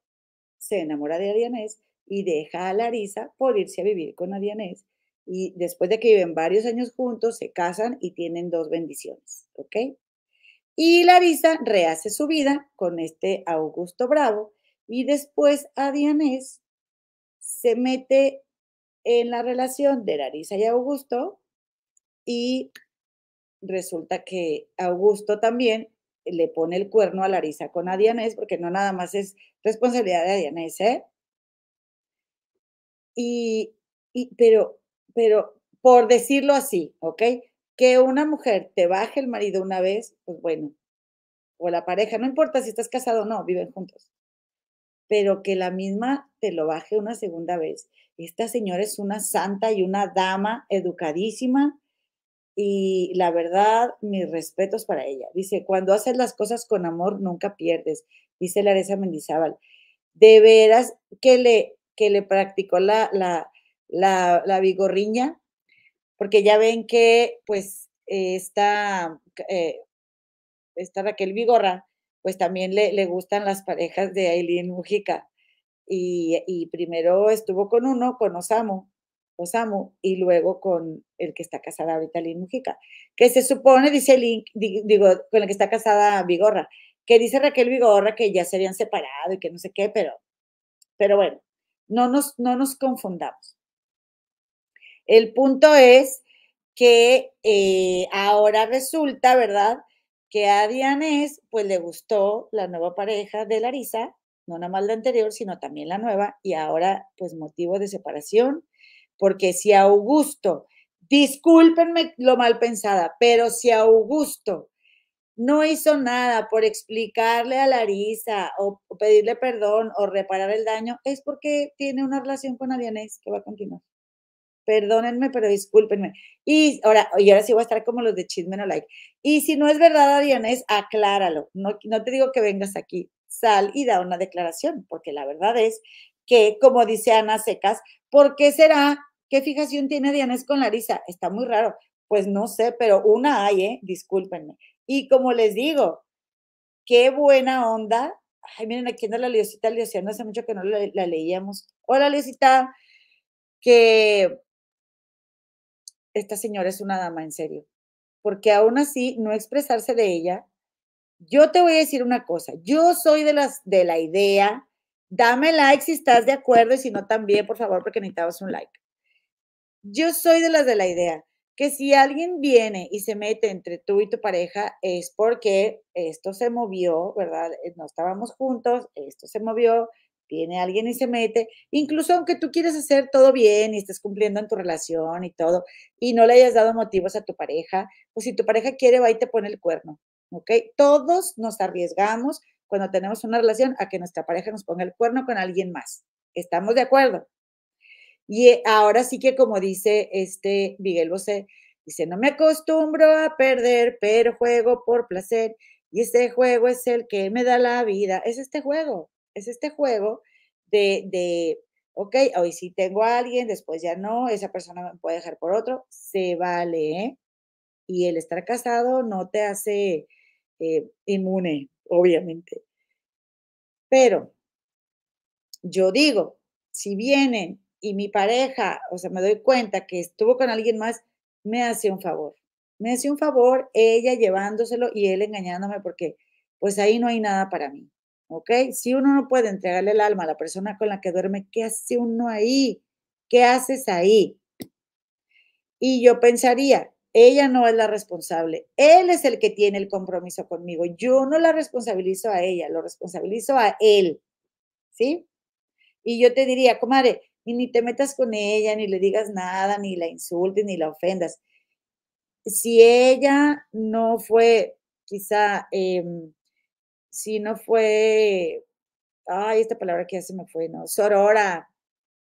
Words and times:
se 0.56 0.80
enamora 0.80 1.18
de 1.18 1.34
Dianés 1.34 1.82
y 2.06 2.24
deja 2.24 2.70
a 2.70 2.72
Larisa 2.72 3.34
por 3.36 3.58
irse 3.58 3.82
a 3.82 3.84
vivir 3.84 4.14
con 4.14 4.32
Adianés. 4.32 4.86
Y 5.26 5.52
después 5.56 5.90
de 5.90 6.00
que 6.00 6.14
viven 6.14 6.34
varios 6.34 6.64
años 6.64 6.94
juntos, 6.94 7.36
se 7.36 7.52
casan 7.52 7.98
y 8.00 8.12
tienen 8.12 8.48
dos 8.48 8.70
bendiciones, 8.70 9.48
¿ok? 9.52 9.76
Y 10.76 11.04
Larisa 11.04 11.58
rehace 11.62 12.08
su 12.08 12.26
vida 12.26 12.70
con 12.74 12.98
este 12.98 13.42
Augusto 13.44 14.08
Bravo 14.08 14.54
y 14.88 15.04
después 15.04 15.68
a 15.76 15.92
Dianés 15.92 16.62
se 17.38 17.76
mete 17.76 18.44
en 19.04 19.28
la 19.28 19.42
relación 19.42 20.06
de 20.06 20.16
Larisa 20.16 20.56
y 20.56 20.64
Augusto 20.64 21.38
y 22.24 22.72
resulta 23.62 24.24
que 24.24 24.68
Augusto 24.76 25.40
también 25.40 25.88
le 26.24 26.48
pone 26.48 26.76
el 26.76 26.90
cuerno 26.90 27.24
a 27.24 27.28
Larisa 27.28 27.70
con 27.70 27.88
Adianés, 27.88 28.36
porque 28.36 28.58
no 28.58 28.70
nada 28.70 28.92
más 28.92 29.14
es 29.14 29.36
responsabilidad 29.62 30.24
de 30.24 30.32
Adianés, 30.32 30.80
¿eh? 30.80 31.04
Y, 33.16 33.74
y, 34.12 34.34
pero, 34.36 34.78
pero 35.14 35.56
por 35.80 36.08
decirlo 36.08 36.54
así, 36.54 36.94
¿ok? 37.00 37.22
que 37.80 37.98
una 37.98 38.26
mujer 38.26 38.72
te 38.76 38.86
baje 38.86 39.20
el 39.20 39.26
marido 39.26 39.62
una 39.62 39.80
vez, 39.80 40.14
pues 40.26 40.38
bueno, 40.42 40.74
o 41.56 41.70
la 41.70 41.86
pareja, 41.86 42.18
no 42.18 42.26
importa 42.26 42.60
si 42.60 42.68
estás 42.68 42.90
casado 42.90 43.22
o 43.22 43.24
no, 43.24 43.42
viven 43.46 43.72
juntos, 43.72 44.12
pero 45.08 45.42
que 45.42 45.56
la 45.56 45.70
misma 45.70 46.30
te 46.40 46.52
lo 46.52 46.66
baje 46.66 46.98
una 46.98 47.14
segunda 47.14 47.56
vez. 47.56 47.88
Esta 48.18 48.48
señora 48.48 48.82
es 48.82 48.98
una 48.98 49.18
santa 49.18 49.72
y 49.72 49.82
una 49.82 50.08
dama 50.14 50.66
educadísima 50.68 51.79
y 52.56 53.12
la 53.14 53.30
verdad, 53.30 53.90
mis 54.00 54.30
respetos 54.30 54.84
para 54.84 55.06
ella. 55.06 55.28
Dice, 55.34 55.64
cuando 55.64 55.92
haces 55.92 56.16
las 56.16 56.34
cosas 56.34 56.66
con 56.66 56.86
amor, 56.86 57.20
nunca 57.20 57.56
pierdes, 57.56 58.04
dice 58.38 58.62
Laresa 58.62 58.96
Mendizábal. 58.96 59.56
De 60.14 60.40
veras 60.40 60.94
que 61.20 61.38
le, 61.38 61.76
que 61.96 62.10
le 62.10 62.22
practicó 62.22 62.80
la, 62.80 63.10
la, 63.12 63.50
la, 63.88 64.42
la 64.44 64.60
vigorriña 64.60 65.40
porque 66.20 66.42
ya 66.42 66.58
ven 66.58 66.86
que 66.86 67.38
pues 67.46 67.88
esta, 68.04 69.22
eh, 69.48 69.80
esta 70.74 71.02
Raquel 71.02 71.32
Vigorra, 71.32 71.88
pues 72.20 72.36
también 72.36 72.74
le, 72.74 72.92
le, 72.92 73.06
gustan 73.06 73.46
las 73.46 73.62
parejas 73.62 74.12
de 74.12 74.28
Aileen 74.28 74.68
Mujica. 74.68 75.30
Y, 75.86 76.42
y, 76.46 76.66
primero 76.66 77.30
estuvo 77.30 77.70
con 77.70 77.86
uno, 77.86 78.16
con 78.18 78.36
Osamu, 78.36 78.89
Osamu, 79.42 79.92
y 80.02 80.16
luego 80.16 80.60
con 80.60 81.04
el 81.18 81.34
que 81.34 81.42
está 81.42 81.60
casada 81.60 81.94
ahorita, 81.94 82.18
Aileen 82.18 82.40
Mujica, 82.40 82.78
que 83.16 83.28
se 83.28 83.42
supone, 83.42 83.90
dice 83.90 84.18
Link, 84.18 84.46
digo, 84.54 85.08
con 85.30 85.42
el 85.42 85.46
que 85.46 85.52
está 85.52 85.70
casada 85.70 86.22
Vigorra, 86.24 86.68
que 87.06 87.18
dice 87.18 87.38
Raquel 87.38 87.68
Vigorra 87.68 88.14
que 88.14 88.32
ya 88.32 88.44
se 88.44 88.56
habían 88.56 88.74
separado 88.74 89.32
y 89.32 89.38
que 89.38 89.50
no 89.50 89.58
sé 89.58 89.72
qué, 89.74 89.88
pero, 89.88 90.12
pero 90.96 91.16
bueno, 91.16 91.40
no 91.88 92.08
nos, 92.08 92.38
no 92.38 92.56
nos 92.56 92.76
confundamos. 92.76 93.56
El 95.06 95.32
punto 95.34 95.74
es 95.74 96.22
que 96.76 97.32
eh, 97.42 98.06
ahora 98.12 98.66
resulta, 98.66 99.34
¿verdad? 99.36 99.78
Que 100.30 100.48
a 100.48 100.68
Dianés, 100.68 101.42
pues 101.50 101.66
le 101.66 101.78
gustó 101.78 102.48
la 102.52 102.68
nueva 102.68 102.94
pareja 102.94 103.44
de 103.44 103.60
Larisa, 103.60 104.14
no 104.46 104.58
nada 104.58 104.70
más 104.70 104.84
la 104.86 104.92
anterior, 104.92 105.32
sino 105.32 105.58
también 105.58 105.88
la 105.88 105.98
nueva, 105.98 106.38
y 106.42 106.54
ahora, 106.54 107.08
pues 107.16 107.34
motivo 107.34 107.78
de 107.78 107.88
separación, 107.88 108.64
porque 109.20 109.52
si 109.52 109.72
Augusto, 109.74 110.66
discúlpenme 111.08 112.14
lo 112.18 112.36
mal 112.36 112.58
pensada, 112.58 113.14
pero 113.20 113.50
si 113.50 113.70
Augusto 113.70 114.70
no 115.36 115.64
hizo 115.64 115.96
nada 115.98 116.48
por 116.50 116.64
explicarle 116.64 117.58
a 117.58 117.66
Larisa 117.68 118.52
o, 118.58 118.80
pedirle 118.98 119.36
perdón 119.36 119.92
o 119.96 120.06
reparar 120.06 120.50
el 120.50 120.64
daño, 120.64 120.98
es 121.04 121.22
porque 121.22 121.72
tiene 121.76 122.04
una 122.04 122.20
relación 122.20 122.56
con 122.56 122.72
Adianés 122.72 123.20
que 123.22 123.30
va 123.30 123.38
a 123.38 123.44
continuar 123.44 123.82
perdónenme, 124.70 125.30
pero 125.30 125.48
discúlpenme. 125.48 126.12
Y 126.44 126.80
ahora, 126.84 127.08
y 127.18 127.30
ahora 127.30 127.42
sí 127.42 127.52
voy 127.52 127.60
a 127.60 127.62
estar 127.62 127.84
como 127.84 128.02
los 128.02 128.14
de 128.14 128.26
Chisme 128.26 128.56
No 128.56 128.66
Like. 128.66 128.86
Y 129.22 129.40
si 129.40 129.56
no 129.56 129.66
es 129.68 129.80
verdad, 129.80 130.18
Adianés, 130.18 130.64
acláralo. 130.68 131.50
No, 131.54 131.78
no 131.84 132.04
te 132.04 132.10
digo 132.12 132.30
que 132.32 132.40
vengas 132.40 132.76
aquí, 132.76 133.10
sal 133.26 133.72
y 133.74 133.84
da 133.84 134.00
una 134.00 134.16
declaración, 134.16 134.86
porque 134.88 135.12
la 135.12 135.26
verdad 135.26 135.56
es 135.56 135.80
que, 136.26 136.56
como 136.60 136.86
dice 136.86 137.12
Ana 137.12 137.38
Secas, 137.38 137.80
¿por 138.10 138.36
qué 138.36 138.52
será? 138.52 138.98
¿Qué 139.30 139.42
fijación 139.42 139.88
tiene 139.88 140.12
Dianés 140.12 140.44
con 140.44 140.60
Larisa? 140.60 141.02
Está 141.06 141.30
muy 141.30 141.46
raro. 141.46 141.76
Pues 142.08 142.26
no 142.26 142.48
sé, 142.48 142.74
pero 142.76 143.02
una 143.04 143.46
hay, 143.46 143.64
¿eh? 143.64 143.78
Discúlpenme. 143.82 144.56
Y 144.86 145.08
como 145.08 145.32
les 145.32 145.54
digo, 145.54 146.02
qué 146.84 147.10
buena 147.10 147.70
onda. 147.72 148.12
Ay, 148.58 148.66
miren, 148.66 148.88
aquí 148.88 149.06
anda 149.06 149.18
la 149.18 149.28
Liosita 149.28 149.70
Liosiana, 149.70 150.10
hace 150.10 150.24
mucho 150.24 150.44
que 150.44 150.54
no 150.54 150.64
la, 150.64 151.06
leíamos. 151.06 151.68
Hola, 151.86 152.10
Liosita, 152.10 152.74
que 153.60 154.40
esta 156.14 156.36
señora 156.36 156.68
es 156.68 156.80
una 156.80 156.98
dama 156.98 157.22
en 157.22 157.30
serio, 157.30 157.66
porque 158.22 158.50
aún 158.50 158.78
así 158.78 159.16
no 159.20 159.32
expresarse 159.32 159.94
de 159.94 160.06
ella, 160.06 160.46
yo 161.20 161.52
te 161.52 161.60
voy 161.60 161.72
a 161.72 161.76
decir 161.76 162.02
una 162.02 162.24
cosa, 162.24 162.54
yo 162.64 162.94
soy 162.94 163.22
de 163.22 163.34
las 163.34 163.60
de 163.64 163.84
la 163.84 163.98
idea, 164.00 164.66
dame 165.10 165.52
like 165.52 165.84
si 165.84 165.92
estás 165.92 166.26
de 166.26 166.32
acuerdo 166.32 166.74
y 166.74 166.78
si 166.78 166.90
no 166.90 167.06
también, 167.06 167.46
por 167.46 167.56
favor, 167.56 167.82
porque 167.84 168.00
necesitamos 168.00 168.42
un 168.42 168.50
like. 168.50 168.79
Yo 169.82 170.12
soy 170.12 170.40
de 170.40 170.50
las 170.50 170.66
de 170.66 170.76
la 170.76 170.86
idea 170.86 171.24
que 171.56 171.70
si 171.70 171.92
alguien 171.92 172.40
viene 172.40 172.88
y 172.90 173.00
se 173.00 173.14
mete 173.16 173.50
entre 173.50 173.76
tú 173.76 174.00
y 174.00 174.08
tu 174.08 174.18
pareja 174.18 174.78
es 174.80 175.12
porque 175.14 175.82
esto 175.92 176.32
se 176.32 176.48
movió, 176.48 177.12
¿verdad? 177.14 177.52
Eh, 177.64 177.74
no 177.76 177.84
estábamos 177.84 178.32
juntos, 178.32 178.88
esto 178.94 179.26
se 179.26 179.40
movió, 179.40 179.90
viene 180.26 180.58
alguien 180.58 180.88
y 180.88 180.94
se 180.94 181.06
mete, 181.06 181.48
incluso 181.70 182.14
aunque 182.14 182.36
tú 182.36 182.50
quieres 182.50 182.74
hacer 182.76 183.10
todo 183.12 183.32
bien 183.32 183.74
y 183.74 183.78
estés 183.78 184.00
cumpliendo 184.00 184.40
en 184.40 184.48
tu 184.48 184.54
relación 184.54 185.22
y 185.22 185.32
todo, 185.32 185.64
y 185.98 186.14
no 186.14 186.24
le 186.26 186.32
hayas 186.34 186.54
dado 186.54 186.72
motivos 186.72 187.14
a 187.14 187.24
tu 187.24 187.34
pareja, 187.34 187.90
pues 188.14 188.24
si 188.24 188.34
tu 188.34 188.46
pareja 188.46 188.76
quiere, 188.76 189.00
va 189.00 189.10
y 189.10 189.18
te 189.18 189.26
pone 189.26 189.48
el 189.48 189.60
cuerno, 189.60 190.00
¿ok? 190.30 190.50
Todos 190.76 191.34
nos 191.36 191.60
arriesgamos 191.60 192.40
cuando 192.68 192.90
tenemos 192.90 193.22
una 193.24 193.38
relación 193.38 193.74
a 193.78 193.90
que 193.90 193.98
nuestra 193.98 194.24
pareja 194.24 194.50
nos 194.50 194.64
ponga 194.64 194.84
el 194.84 194.94
cuerno 194.94 195.26
con 195.26 195.36
alguien 195.36 195.72
más. 195.72 196.04
¿Estamos 196.34 196.74
de 196.74 196.82
acuerdo? 196.82 197.26
Y 198.30 198.48
eh, 198.50 198.62
ahora 198.64 199.02
sí 199.02 199.18
que 199.18 199.34
como 199.34 199.58
dice 199.58 200.08
este 200.12 200.76
Miguel 200.78 201.10
Bosé, 201.10 201.48
dice, 201.84 202.06
no 202.06 202.16
me 202.16 202.28
acostumbro 202.28 203.18
a 203.18 203.36
perder, 203.36 203.98
pero 204.00 204.36
juego 204.36 204.84
por 204.86 205.08
placer. 205.08 205.56
Y 205.90 206.02
este 206.02 206.30
juego 206.30 206.68
es 206.68 206.86
el 206.86 207.08
que 207.08 207.28
me 207.30 207.42
da 207.42 207.58
la 207.58 207.82
vida. 207.82 208.18
Es 208.24 208.38
este 208.38 208.60
juego, 208.60 209.10
es 209.34 209.48
este 209.48 209.70
juego 209.70 210.22
de, 210.70 211.08
de 211.10 211.58
ok, 211.94 212.14
hoy 212.36 212.52
sí 212.52 212.70
tengo 212.70 213.02
a 213.02 213.18
alguien, 213.18 213.48
después 213.48 213.82
ya 213.82 213.96
no, 213.96 214.28
esa 214.28 214.52
persona 214.52 214.92
me 214.92 214.98
puede 215.00 215.16
dejar 215.16 215.36
por 215.38 215.52
otro, 215.52 215.86
se 215.88 216.36
vale, 216.36 216.90
¿eh? 217.04 217.18
Y 217.88 218.06
el 218.06 218.16
estar 218.16 218.44
casado 218.44 219.02
no 219.02 219.28
te 219.28 219.42
hace 219.42 220.06
eh, 220.60 220.90
inmune, 221.06 221.68
obviamente. 221.88 222.62
Pero 223.88 224.32
yo 225.62 225.90
digo, 225.92 226.38
si 226.70 226.94
vienen 226.94 227.60
y 227.80 227.94
mi 227.94 228.08
pareja, 228.08 228.80
o 228.90 228.98
sea, 228.98 229.10
me 229.10 229.20
doy 229.20 229.40
cuenta 229.40 229.86
que 229.86 230.00
estuvo 230.00 230.36
con 230.36 230.50
alguien 230.50 230.78
más, 230.78 231.02
me 231.42 231.62
hace 231.62 231.90
un 231.90 232.00
favor. 232.00 232.34
Me 232.78 232.92
hace 232.92 233.10
un 233.10 233.18
favor 233.18 233.70
ella 233.74 234.14
llevándoselo 234.14 234.90
y 234.94 235.08
él 235.08 235.22
engañándome 235.22 235.80
porque 235.80 236.16
pues 236.58 236.78
ahí 236.78 236.98
no 236.98 237.08
hay 237.08 237.20
nada 237.20 237.48
para 237.48 237.70
mí. 237.70 237.90
¿Ok? 238.28 238.50
Si 238.72 238.94
uno 238.94 239.14
no 239.14 239.28
puede 239.28 239.48
entregarle 239.48 239.90
el 239.90 240.00
alma 240.00 240.22
a 240.24 240.26
la 240.28 240.36
persona 240.36 240.78
con 240.78 240.88
la 240.88 241.00
que 241.00 241.12
duerme, 241.12 241.48
¿qué 241.50 241.64
hace 241.64 241.98
uno 241.98 242.28
ahí? 242.28 242.82
¿Qué 243.28 243.44
haces 243.44 243.88
ahí? 243.88 244.38
Y 245.80 246.02
yo 246.04 246.20
pensaría, 246.20 246.92
ella 247.12 247.48
no 247.48 247.66
es 247.66 247.74
la 247.74 247.86
responsable, 247.86 248.68
él 248.76 249.10
es 249.10 249.24
el 249.24 249.38
que 249.38 249.50
tiene 249.50 249.78
el 249.78 249.88
compromiso 249.88 250.46
conmigo. 250.46 250.84
Yo 250.84 251.26
no 251.26 251.38
la 251.38 251.52
responsabilizo 251.52 252.30
a 252.30 252.42
ella, 252.42 252.68
lo 252.68 252.82
responsabilizo 252.82 253.56
a 253.56 253.76
él. 253.80 254.20
¿Sí? 254.90 255.26
Y 256.04 256.20
yo 256.22 256.32
te 256.34 256.46
diría, 256.46 256.78
comadre, 256.78 257.29
y 257.44 257.54
ni 257.54 257.70
te 257.72 257.82
metas 257.82 258.14
con 258.14 258.34
ella, 258.34 258.76
ni 258.76 258.86
le 258.86 258.98
digas 258.98 259.30
nada, 259.30 259.78
ni 259.78 259.96
la 259.96 260.06
insultes, 260.06 260.64
ni 260.64 260.76
la 260.76 260.90
ofendas. 260.90 261.40
Si 262.44 262.82
ella 262.82 263.66
no 263.72 264.18
fue, 264.18 264.76
quizá, 265.06 265.68
em, 265.72 266.32
si 267.10 267.40
no 267.40 267.56
fue, 267.56 268.64
ay, 269.26 269.60
esta 269.62 269.78
palabra 269.78 270.06
que 270.06 270.16
ya 270.16 270.22
se 270.22 270.34
me 270.34 270.46
fue, 270.46 270.68
¿no? 270.68 270.86
Sorora 270.86 271.70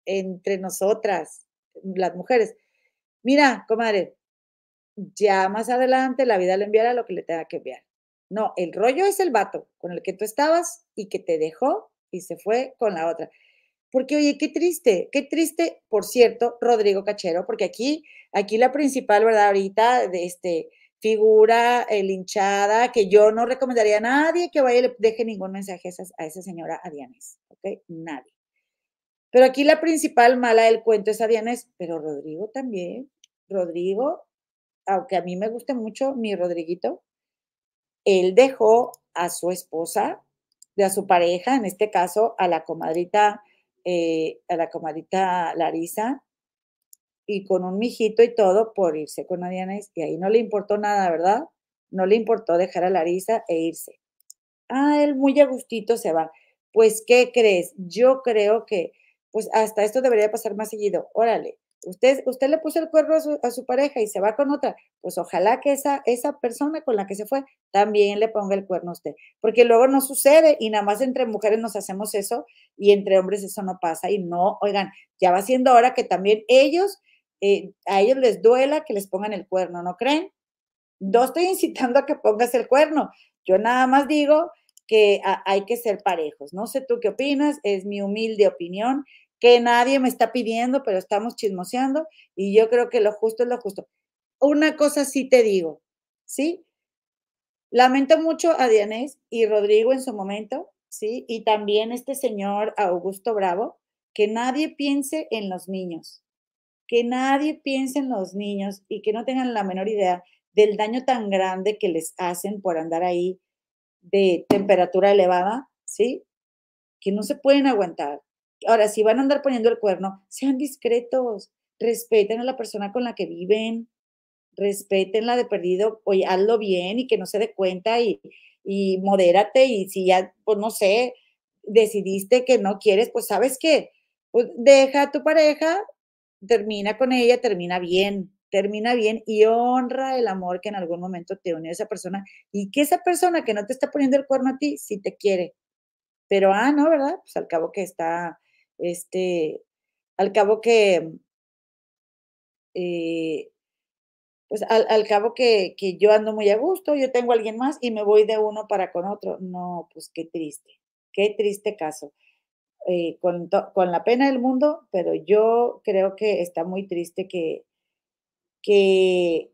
entre 0.07 0.59
nosotras, 0.59 1.47
las 1.83 2.15
mujeres. 2.17 2.57
Mira, 3.23 3.65
comadre, 3.69 4.17
ya 4.97 5.49
más 5.49 5.69
adelante 5.71 6.27
la 6.27 6.39
vida 6.39 6.57
le 6.57 6.67
enviará 6.67 6.95
lo 6.95 7.05
que 7.07 7.15
le 7.15 7.23
tenga 7.23 7.47
que 7.47 7.59
enviar. 7.59 7.83
No, 8.31 8.53
el 8.57 8.73
rollo 8.73 9.05
es 9.07 9.21
el 9.21 9.31
vato 9.31 9.69
con 9.79 9.93
el 9.93 10.03
que 10.03 10.13
tú 10.13 10.25
estabas 10.25 10.87
y 10.95 11.09
que 11.09 11.19
te 11.19 11.39
dejó 11.39 11.91
y 12.11 12.23
se 12.23 12.37
fue 12.37 12.75
con 12.79 12.95
la 12.95 13.09
otra. 13.09 13.31
Porque, 13.95 14.17
oye, 14.17 14.37
qué 14.39 14.49
triste, 14.49 15.09
qué 15.13 15.23
triste, 15.23 15.81
por 15.89 16.03
cierto, 16.03 16.59
Rodrigo 16.61 17.05
Cachero, 17.05 17.47
porque 17.47 17.63
aquí, 17.63 18.03
aquí 18.33 18.59
la 18.59 18.73
principal, 18.73 19.25
¿verdad? 19.25 19.47
Ahorita, 19.47 20.09
de 20.09 20.25
este, 20.25 20.69
figura 20.99 21.83
el 21.83 22.11
hinchada, 22.11 22.91
que 22.91 23.09
yo 23.09 23.31
no 23.31 23.47
recomendaría 23.47 23.99
a 23.99 24.01
nadie 24.01 24.51
que 24.53 24.63
vaya 24.63 24.81
y 24.81 24.83
le 24.83 24.97
deje 24.99 25.25
ningún 25.25 25.53
mensaje 25.53 25.87
a 25.87 25.91
esa, 25.91 26.03
a 26.19 26.29
señora 26.29 26.81
Adianes, 26.83 27.39
¿ok? 27.47 27.83
Nadie. 27.87 28.35
Pero 29.31 29.45
aquí 29.45 29.63
la 29.63 29.81
principal 29.81 30.39
mala 30.39 30.65
del 30.65 30.83
cuento 30.83 31.13
es 31.13 31.21
Adianes, 31.21 31.71
pero 31.77 32.01
Rodrigo 32.01 32.51
también. 32.53 33.13
Rodrigo, 33.49 34.27
aunque 34.87 35.15
a 35.15 35.23
mí 35.23 35.37
me 35.37 35.47
guste 35.47 35.73
mucho 35.73 36.17
mi 36.17 36.35
Rodriguito, 36.35 37.05
él 38.05 38.35
dejó 38.35 38.91
a 39.15 39.31
su 39.31 39.53
esposa, 39.53 40.21
de 40.75 40.83
a 40.83 40.91
su 40.91 41.07
pareja, 41.07 41.55
en 41.55 41.65
este 41.65 41.93
caso 41.93 42.35
a 42.39 42.49
la 42.49 42.65
comadrita 42.65 43.41
eh, 43.85 44.41
a 44.49 44.57
la 44.57 44.71
comadita 44.71 45.55
Larisa 45.57 46.23
y 47.27 47.45
con 47.45 47.65
un 47.65 47.79
mijito 47.79 48.23
y 48.23 48.35
todo 48.35 48.73
por 48.75 48.97
irse 48.97 49.27
con 49.27 49.49
Diana 49.49 49.79
y 49.95 50.03
ahí 50.03 50.19
no 50.19 50.29
le 50.29 50.39
importó 50.39 50.77
nada, 50.79 51.11
¿verdad? 51.11 51.45
No 51.91 52.07
le 52.07 52.17
importó 52.17 52.57
dejar 52.59 52.85
a 52.85 52.91
Larisa 52.91 53.45
e 53.49 53.57
irse. 53.59 53.99
Ah, 54.69 55.03
él 55.05 55.17
muy 55.17 55.39
a 55.41 55.47
gustito 55.47 55.97
se 55.97 56.13
va. 56.13 56.33
Pues, 56.73 57.05
¿qué 57.07 57.31
crees? 57.33 57.75
Yo 57.79 58.23
creo 58.25 58.67
que, 58.67 58.93
pues, 59.33 59.49
hasta 59.53 59.85
esto 59.85 60.03
debería 60.03 60.31
pasar 60.31 60.57
más 60.57 60.71
seguido. 60.71 61.09
Órale, 61.15 61.59
Usted, 61.87 62.23
usted 62.27 62.49
le 62.49 62.59
puso 62.59 62.79
el 62.79 62.91
cuerno 62.91 63.15
a 63.43 63.51
su, 63.51 63.67
pareja 63.67 64.01
y 64.01 64.07
se 64.07 64.21
va 64.21 64.37
con 64.37 64.51
otra, 64.51 64.77
pues 65.01 65.19
ojalá 65.19 65.61
que 65.61 65.73
esa, 65.73 66.03
esa 66.07 66.39
persona 66.39 66.83
con 66.83 66.97
la 66.97 67.07
que 67.07 67.15
se 67.15 67.27
fue 67.27 67.45
también 67.71 68.21
le 68.21 68.29
ponga 68.29 68.55
el 68.55 68.67
cuerno 68.67 68.91
a 68.91 68.93
usted, 68.93 69.13
porque 69.41 69.65
luego 69.65 69.87
no 69.87 70.01
sucede 70.01 70.57
y 70.61 70.71
nada 70.71 70.85
más 70.85 71.01
entre 71.01 71.27
mujeres 71.27 71.59
nos 71.59 71.77
hacemos 71.77 72.15
eso 72.15 72.47
y 72.77 72.93
entre 72.93 73.19
hombres 73.19 73.43
eso 73.43 73.63
no 73.63 73.79
pasa 73.81 74.11
y 74.11 74.19
no, 74.19 74.59
oigan, 74.61 74.91
ya 75.21 75.31
va 75.31 75.43
siendo 75.43 75.73
hora 75.73 75.95
que 75.95 76.05
también 76.05 76.43
ellos, 76.49 76.99
eh, 77.41 77.73
a 77.87 78.01
ellos 78.01 78.19
les 78.19 78.43
duela 78.43 78.85
que 78.85 78.95
les 78.95 79.09
pongan 79.09 79.33
el 79.33 79.47
cuerno, 79.47 79.83
¿no 79.83 79.97
creen? 79.97 80.31
No 81.01 81.25
estoy 81.25 81.45
incitando 81.47 81.99
a 81.99 82.07
que 82.07 82.17
pongas 82.17 82.55
el 82.55 82.69
cuerno, 82.69 83.11
yo 83.45 83.59
nada 83.59 83.87
más 83.87 84.09
digo 84.09 84.51
que 84.87 85.21
hay 85.47 85.65
que 85.65 85.77
ser 85.77 86.03
parejos. 86.03 86.53
No 86.53 86.67
sé 86.67 86.83
tú 86.83 86.99
qué 87.01 87.09
opinas, 87.09 87.59
es 87.63 87.85
mi 87.85 88.03
humilde 88.03 88.47
opinión 88.47 89.05
que 89.45 89.61
nadie 89.61 89.99
me 89.99 90.09
está 90.09 90.33
pidiendo, 90.33 90.83
pero 90.83 90.97
estamos 90.97 91.37
chismoseando 91.37 92.07
y 92.35 92.57
yo 92.57 92.71
creo 92.71 92.89
que 92.89 93.03
lo 93.03 93.13
justo 93.13 93.43
es 93.43 93.49
lo 93.51 93.61
justo. 93.61 93.87
Una 94.41 94.75
cosa 94.75 95.05
sí 95.05 95.29
te 95.29 95.43
digo, 95.43 95.83
¿sí? 96.25 96.65
Lamento 97.71 98.19
mucho 98.19 98.59
a 98.59 98.69
Dianés 98.69 99.19
y 99.29 99.45
Rodrigo 99.45 99.93
en 99.93 100.01
su 100.01 100.15
momento, 100.15 100.71
¿sí? 100.89 101.27
Y 101.29 101.45
también 101.45 101.93
este 101.93 102.15
señor 102.15 102.73
Augusto 102.79 103.35
Bravo, 103.35 103.79
que 104.15 104.29
nadie 104.29 104.71
piense 104.71 105.29
en 105.31 105.51
los 105.51 105.69
niños, 105.69 106.25
que 106.89 107.05
nadie 107.05 107.61
piense 107.63 107.99
en 107.99 108.09
los 108.09 108.33
niños 108.35 108.81
y 108.89 109.03
que 109.03 109.13
no 109.13 109.27
tengan 109.27 109.53
la 109.53 109.63
menor 109.63 109.91
idea 109.91 110.25
del 110.55 110.79
daño 110.79 111.05
tan 111.05 111.29
grande 111.29 111.77
que 111.79 111.91
les 111.91 112.15
hacen 112.17 112.63
por 112.63 112.79
andar 112.79 113.05
ahí 113.05 113.39
de 114.01 114.47
temperatura 114.49 115.11
elevada, 115.11 115.69
¿sí? 115.85 116.25
Que 116.99 117.13
no 117.13 117.23
se 117.23 117.37
pueden 117.37 117.67
aguantar. 117.67 118.23
Ahora, 118.67 118.89
si 118.89 119.03
van 119.03 119.19
a 119.19 119.23
andar 119.23 119.43
poniendo 119.43 119.69
el 119.71 119.79
cuerno, 119.79 120.25
sean 120.29 120.59
discretos, 120.59 121.51
respeten 121.79 122.41
a 122.41 122.45
la 122.45 122.57
persona 122.57 122.93
con 122.93 123.05
la 123.05 123.15
que 123.15 123.27
viven, 123.27 123.89
la 124.57 125.37
de 125.37 125.45
perdido, 125.47 126.01
oye, 126.05 126.25
hazlo 126.27 126.59
bien 126.59 126.99
y 126.99 127.07
que 127.07 127.19
no 127.19 127.27
se 127.27 127.39
dé 127.39 127.55
cuenta 127.55 128.01
y, 128.01 128.21
y 128.65 128.99
modérate 128.99 129.65
y 129.67 129.89
si 129.89 130.07
ya, 130.07 130.35
pues 130.45 130.59
no 130.59 130.71
sé, 130.71 131.15
decidiste 131.63 132.45
que 132.45 132.59
no 132.59 132.79
quieres, 132.79 133.11
pues 133.13 133.27
sabes 133.27 133.59
qué, 133.59 133.91
pues 134.31 134.49
deja 134.57 135.03
a 135.03 135.11
tu 135.13 135.23
pareja, 135.23 135.79
termina 136.47 136.99
con 136.99 137.13
ella, 137.13 137.41
termina 137.41 137.79
bien, 137.79 138.33
termina 138.51 138.95
bien 138.95 139.23
y 139.27 139.45
honra 139.47 140.19
el 140.19 140.29
amor 140.29 140.61
que 140.61 140.69
en 140.71 140.77
algún 140.77 141.01
momento 141.01 141.37
te 141.43 141.55
unió 141.55 141.71
a 141.71 141.73
esa 141.73 141.87
persona 141.87 142.25
y 142.53 142.71
que 142.71 142.83
esa 142.83 142.99
persona 142.99 143.45
que 143.45 143.55
no 143.55 143.67
te 143.67 143.73
está 143.73 143.91
poniendo 143.91 144.17
el 144.17 144.27
cuerno 144.27 144.51
a 144.51 144.59
ti, 144.59 144.79
si 144.79 145.01
te 145.01 145.17
quiere. 145.17 145.55
Pero, 146.29 146.53
ah, 146.53 146.73
no, 146.73 146.89
¿verdad? 146.91 147.17
Pues 147.23 147.37
al 147.37 147.49
cabo 147.49 147.73
que 147.73 147.83
está 147.83 148.39
este, 148.79 149.63
al 150.17 150.33
cabo 150.33 150.61
que, 150.61 151.13
eh, 152.75 153.51
pues 154.49 154.63
al, 154.69 155.07
cabo 155.09 155.35
que, 155.35 155.75
yo 155.99 156.13
ando 156.13 156.33
muy 156.33 156.49
a 156.51 156.57
gusto, 156.59 156.95
yo 156.95 157.11
tengo 157.11 157.33
a 157.33 157.35
alguien 157.35 157.57
más 157.57 157.79
y 157.81 157.91
me 157.91 158.05
voy 158.05 158.25
de 158.25 158.39
uno 158.39 158.67
para 158.69 158.93
con 158.93 159.07
otro. 159.07 159.39
No, 159.41 159.89
pues 159.93 160.11
qué 160.15 160.25
triste, 160.27 160.71
qué 161.13 161.35
triste 161.37 161.77
caso. 161.77 162.13
Eh, 162.87 163.19
con, 163.21 163.49
la 163.51 164.05
pena 164.05 164.27
del 164.27 164.39
mundo, 164.41 164.87
pero 164.93 165.15
yo 165.15 165.81
creo 165.85 166.17
que 166.17 166.43
está 166.43 166.65
muy 166.65 166.87
triste 166.87 167.27
que, 167.29 167.65
que, 168.63 169.51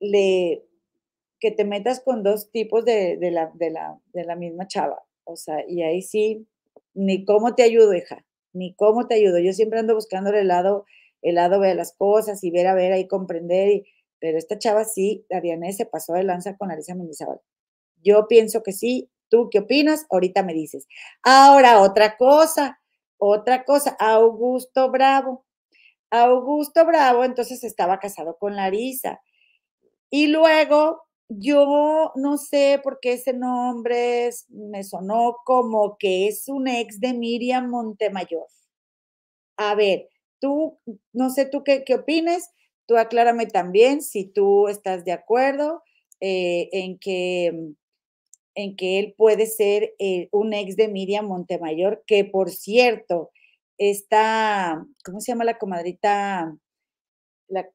le, 0.00 0.64
que 1.40 1.50
te 1.52 1.64
metas 1.64 2.00
con 2.00 2.22
dos 2.22 2.50
tipos 2.50 2.84
de, 2.84 3.18
la, 3.30 3.50
de, 3.54 3.70
la, 3.70 3.98
de 4.12 4.24
la 4.24 4.36
misma 4.36 4.66
chava. 4.66 5.04
O 5.24 5.36
sea, 5.36 5.64
y 5.68 5.82
ahí 5.82 6.02
sí, 6.02 6.46
ni 6.94 7.24
cómo 7.24 7.54
te 7.54 7.62
ayudo, 7.62 7.94
hija 7.94 8.24
ni 8.54 8.74
cómo 8.74 9.06
te 9.06 9.16
ayudo. 9.16 9.38
Yo 9.38 9.52
siempre 9.52 9.80
ando 9.80 9.94
buscando 9.94 10.30
el 10.30 10.48
lado, 10.48 10.86
el 11.22 11.36
lado 11.36 11.60
de 11.60 11.74
las 11.74 11.94
cosas 11.96 12.42
y 12.44 12.50
ver 12.50 12.66
a 12.66 12.74
ver 12.74 12.92
ahí 12.92 13.06
comprender, 13.06 13.82
pero 14.18 14.38
esta 14.38 14.58
chava 14.58 14.84
sí, 14.84 15.26
Ariane 15.30 15.72
se 15.72 15.86
pasó 15.86 16.14
de 16.14 16.24
lanza 16.24 16.56
con 16.56 16.70
Arisa 16.70 16.94
Mendizábal. 16.94 17.40
Yo 18.02 18.26
pienso 18.28 18.62
que 18.62 18.72
sí. 18.72 19.10
¿Tú 19.28 19.48
qué 19.50 19.60
opinas? 19.60 20.06
Ahorita 20.10 20.42
me 20.42 20.54
dices. 20.54 20.86
Ahora, 21.22 21.80
otra 21.80 22.16
cosa, 22.16 22.80
otra 23.18 23.64
cosa, 23.64 23.96
Augusto 23.98 24.90
Bravo. 24.90 25.44
Augusto 26.10 26.86
Bravo 26.86 27.24
entonces 27.24 27.64
estaba 27.64 27.98
casado 27.98 28.36
con 28.38 28.54
Larisa. 28.56 29.20
Y 30.10 30.28
luego 30.28 31.02
yo 31.28 32.12
no 32.16 32.38
sé 32.38 32.80
por 32.82 33.00
qué 33.00 33.14
ese 33.14 33.32
nombre 33.32 34.30
me 34.48 34.84
sonó 34.84 35.36
como 35.44 35.96
que 35.98 36.28
es 36.28 36.48
un 36.48 36.68
ex 36.68 37.00
de 37.00 37.14
Miriam 37.14 37.68
Montemayor. 37.70 38.46
A 39.56 39.74
ver, 39.74 40.08
tú, 40.40 40.78
no 41.12 41.30
sé 41.30 41.46
tú 41.46 41.62
qué, 41.64 41.84
qué 41.84 41.94
opines, 41.94 42.50
tú 42.86 42.96
aclárame 42.96 43.46
también 43.46 44.02
si 44.02 44.24
tú 44.26 44.68
estás 44.68 45.04
de 45.04 45.12
acuerdo 45.12 45.82
eh, 46.20 46.68
en, 46.72 46.98
que, 46.98 47.52
en 48.54 48.76
que 48.76 48.98
él 48.98 49.14
puede 49.16 49.46
ser 49.46 49.94
eh, 49.98 50.28
un 50.32 50.52
ex 50.54 50.76
de 50.76 50.88
Miriam 50.88 51.26
Montemayor, 51.26 52.04
que 52.06 52.24
por 52.24 52.50
cierto, 52.50 53.30
está, 53.78 54.84
¿cómo 55.04 55.20
se 55.20 55.32
llama 55.32 55.44
la 55.44 55.58
comadrita? 55.58 56.56
La 57.48 57.68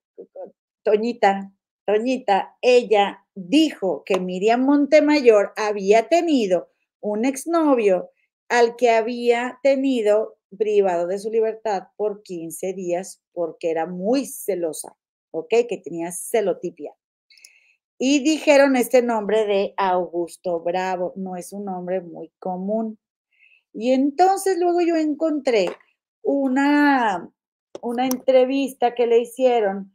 Toñita, 0.83 1.51
Toñita, 1.89 2.55
ella 2.61 3.25
dijo 3.33 4.03
que 4.05 4.19
Miriam 4.19 4.63
Montemayor 4.63 5.53
había 5.55 6.07
tenido 6.07 6.69
un 6.99 7.25
exnovio 7.25 8.11
al 8.47 8.75
que 8.75 8.91
había 8.91 9.57
tenido 9.63 10.37
privado 10.55 11.07
de 11.07 11.17
su 11.17 11.31
libertad 11.31 11.87
por 11.97 12.21
15 12.21 12.73
días 12.73 13.23
porque 13.33 13.71
era 13.71 13.87
muy 13.87 14.27
celosa, 14.27 14.95
¿ok? 15.31 15.49
Que 15.67 15.81
tenía 15.83 16.11
celotipia. 16.11 16.93
Y 17.97 18.19
dijeron 18.19 18.75
este 18.75 19.01
nombre 19.01 19.47
de 19.47 19.73
Augusto 19.75 20.59
Bravo, 20.59 21.13
no 21.15 21.37
es 21.37 21.53
un 21.53 21.65
nombre 21.65 22.01
muy 22.01 22.31
común. 22.37 22.99
Y 23.73 23.93
entonces 23.93 24.59
luego 24.59 24.81
yo 24.81 24.95
encontré 24.95 25.69
una, 26.21 27.31
una 27.81 28.05
entrevista 28.05 28.93
que 28.93 29.07
le 29.07 29.21
hicieron 29.21 29.91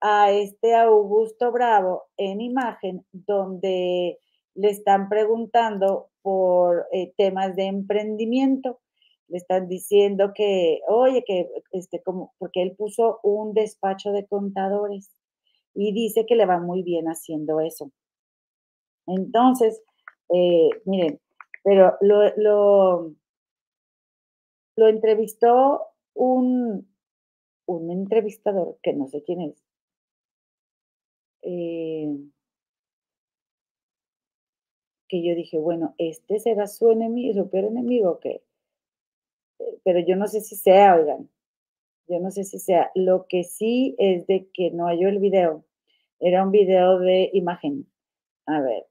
a 0.00 0.30
este 0.30 0.74
Augusto 0.74 1.52
Bravo 1.52 2.04
en 2.16 2.40
imagen 2.40 3.06
donde 3.12 4.18
le 4.54 4.68
están 4.70 5.08
preguntando 5.08 6.08
por 6.22 6.86
eh, 6.92 7.12
temas 7.16 7.54
de 7.56 7.64
emprendimiento. 7.64 8.80
Le 9.28 9.38
están 9.38 9.68
diciendo 9.68 10.32
que, 10.34 10.80
oye, 10.88 11.24
que 11.26 11.48
este, 11.72 12.02
como, 12.02 12.34
porque 12.38 12.62
él 12.62 12.74
puso 12.76 13.20
un 13.22 13.54
despacho 13.54 14.12
de 14.12 14.26
contadores 14.26 15.10
y 15.74 15.92
dice 15.92 16.26
que 16.26 16.36
le 16.36 16.46
va 16.46 16.58
muy 16.58 16.82
bien 16.82 17.06
haciendo 17.06 17.60
eso. 17.60 17.90
Entonces, 19.06 19.82
eh, 20.32 20.70
miren, 20.84 21.20
pero 21.62 21.96
lo, 22.00 22.22
lo, 22.36 23.14
lo 24.76 24.88
entrevistó 24.88 25.82
un, 26.14 26.88
un 27.66 27.90
entrevistador 27.90 28.78
que 28.82 28.92
no 28.92 29.08
sé 29.08 29.22
quién 29.24 29.42
es, 29.42 29.65
eh, 31.46 32.08
que 35.08 35.22
yo 35.22 35.34
dije, 35.34 35.58
bueno, 35.58 35.94
este 35.98 36.40
será 36.40 36.66
su 36.66 36.90
enemigo, 36.90 37.34
su 37.34 37.48
peor 37.50 37.66
enemigo, 37.66 38.18
que, 38.18 38.42
eh, 39.60 39.78
pero 39.84 40.00
yo 40.00 40.16
no 40.16 40.26
sé 40.26 40.40
si 40.40 40.56
sea, 40.56 40.96
oigan, 40.96 41.30
yo 42.08 42.20
no 42.20 42.30
sé 42.30 42.44
si 42.44 42.58
sea. 42.58 42.90
Lo 42.94 43.26
que 43.28 43.44
sí 43.44 43.94
es 43.98 44.26
de 44.26 44.48
que 44.52 44.70
no 44.70 44.86
halló 44.86 45.08
el 45.08 45.18
video. 45.18 45.64
Era 46.20 46.42
un 46.44 46.50
video 46.50 46.98
de 46.98 47.30
imagen. 47.32 47.86
A 48.46 48.60
ver, 48.60 48.86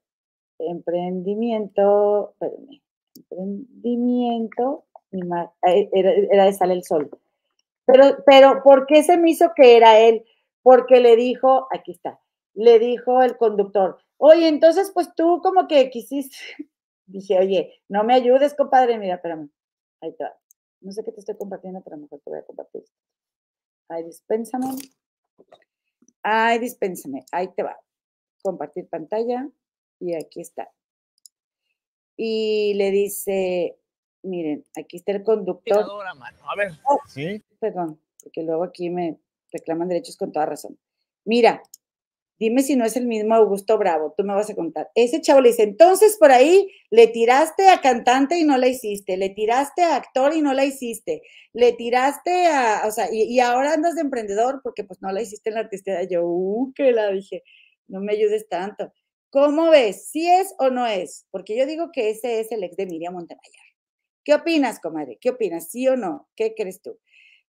emprendimiento, 0.58 2.32
espérenme, 2.32 2.82
emprendimiento, 3.30 4.84
eh, 5.66 5.88
era, 5.92 6.12
era 6.12 6.44
de 6.44 6.52
Sale 6.52 6.74
el 6.74 6.84
Sol. 6.84 7.10
Pero, 7.86 8.16
pero, 8.26 8.62
¿por 8.62 8.86
qué 8.86 9.02
se 9.02 9.16
me 9.16 9.30
hizo 9.30 9.52
que 9.54 9.76
era 9.76 9.98
él? 9.98 10.24
Porque 10.62 11.00
le 11.00 11.16
dijo, 11.16 11.68
aquí 11.72 11.92
está, 11.92 12.20
le 12.56 12.78
dijo 12.78 13.22
el 13.22 13.36
conductor, 13.36 13.98
oye, 14.16 14.48
entonces 14.48 14.90
pues 14.92 15.14
tú 15.14 15.40
como 15.42 15.68
que 15.68 15.90
quisiste, 15.90 16.36
dije, 17.06 17.38
oye, 17.38 17.82
no 17.88 18.02
me 18.02 18.14
ayudes, 18.14 18.54
compadre, 18.54 18.98
mira, 18.98 19.16
espérame, 19.16 19.50
ahí 20.00 20.12
te 20.16 20.24
va. 20.24 20.36
No 20.80 20.92
sé 20.92 21.04
qué 21.04 21.12
te 21.12 21.20
estoy 21.20 21.36
compartiendo, 21.36 21.80
pero 21.82 21.96
mejor 21.96 22.20
te 22.20 22.30
voy 22.30 22.38
a 22.38 22.44
compartir. 22.44 22.84
Ay, 23.88 24.04
dispénsame. 24.04 24.66
Ay, 26.22 26.58
dispénsame. 26.58 27.24
Ahí 27.32 27.48
te 27.54 27.62
va. 27.62 27.78
Compartir 28.42 28.88
pantalla. 28.88 29.48
Y 30.00 30.14
aquí 30.14 30.40
está. 30.40 30.70
Y 32.16 32.74
le 32.74 32.90
dice, 32.90 33.78
miren, 34.22 34.64
aquí 34.76 34.98
está 34.98 35.12
el 35.12 35.22
conductor. 35.22 35.84
A 36.42 36.56
ver, 36.56 36.72
oh, 36.88 36.98
¿sí? 37.08 37.42
Perdón, 37.58 38.00
porque 38.22 38.42
luego 38.42 38.64
aquí 38.64 38.90
me 38.90 39.18
reclaman 39.50 39.88
derechos 39.88 40.16
con 40.16 40.32
toda 40.32 40.46
razón. 40.46 40.78
Mira, 41.24 41.62
Dime 42.38 42.62
si 42.62 42.76
no 42.76 42.84
es 42.84 42.96
el 42.96 43.06
mismo 43.06 43.34
Augusto 43.34 43.78
Bravo, 43.78 44.12
tú 44.14 44.22
me 44.22 44.34
vas 44.34 44.50
a 44.50 44.54
contar. 44.54 44.90
Ese 44.94 45.22
chavo 45.22 45.40
le 45.40 45.50
dice, 45.50 45.62
entonces 45.62 46.18
por 46.18 46.32
ahí 46.32 46.70
le 46.90 47.06
tiraste 47.06 47.68
a 47.68 47.80
cantante 47.80 48.38
y 48.38 48.44
no 48.44 48.58
la 48.58 48.68
hiciste, 48.68 49.16
le 49.16 49.30
tiraste 49.30 49.82
a 49.82 49.96
actor 49.96 50.34
y 50.34 50.42
no 50.42 50.52
la 50.52 50.66
hiciste, 50.66 51.22
le 51.54 51.72
tiraste 51.72 52.46
a, 52.46 52.82
o 52.86 52.90
sea, 52.90 53.08
y, 53.10 53.40
ahora 53.40 53.72
andas 53.72 53.94
de 53.94 54.02
emprendedor 54.02 54.60
porque 54.62 54.84
pues 54.84 55.00
no 55.00 55.10
la 55.12 55.22
hiciste 55.22 55.48
en 55.48 55.54
la 55.54 55.60
artistía. 55.62 56.02
Yo, 56.04 56.26
uh, 56.26 56.72
que 56.74 56.92
la 56.92 57.10
dije, 57.10 57.42
no 57.88 58.00
me 58.00 58.12
ayudes 58.12 58.48
tanto. 58.48 58.92
¿Cómo 59.30 59.70
ves? 59.70 60.10
¿Sí 60.10 60.28
es 60.28 60.54
o 60.58 60.70
no 60.70 60.86
es? 60.86 61.26
Porque 61.30 61.56
yo 61.56 61.66
digo 61.66 61.90
que 61.92 62.10
ese 62.10 62.40
es 62.40 62.52
el 62.52 62.64
ex 62.64 62.76
de 62.76 62.86
Miriam 62.86 63.14
Montemayor. 63.14 63.64
¿Qué 64.24 64.34
opinas, 64.34 64.80
comadre? 64.80 65.18
¿Qué 65.20 65.30
opinas? 65.30 65.70
¿Sí 65.70 65.88
o 65.88 65.96
no? 65.96 66.28
¿Qué 66.36 66.54
crees 66.54 66.82
tú? 66.82 66.98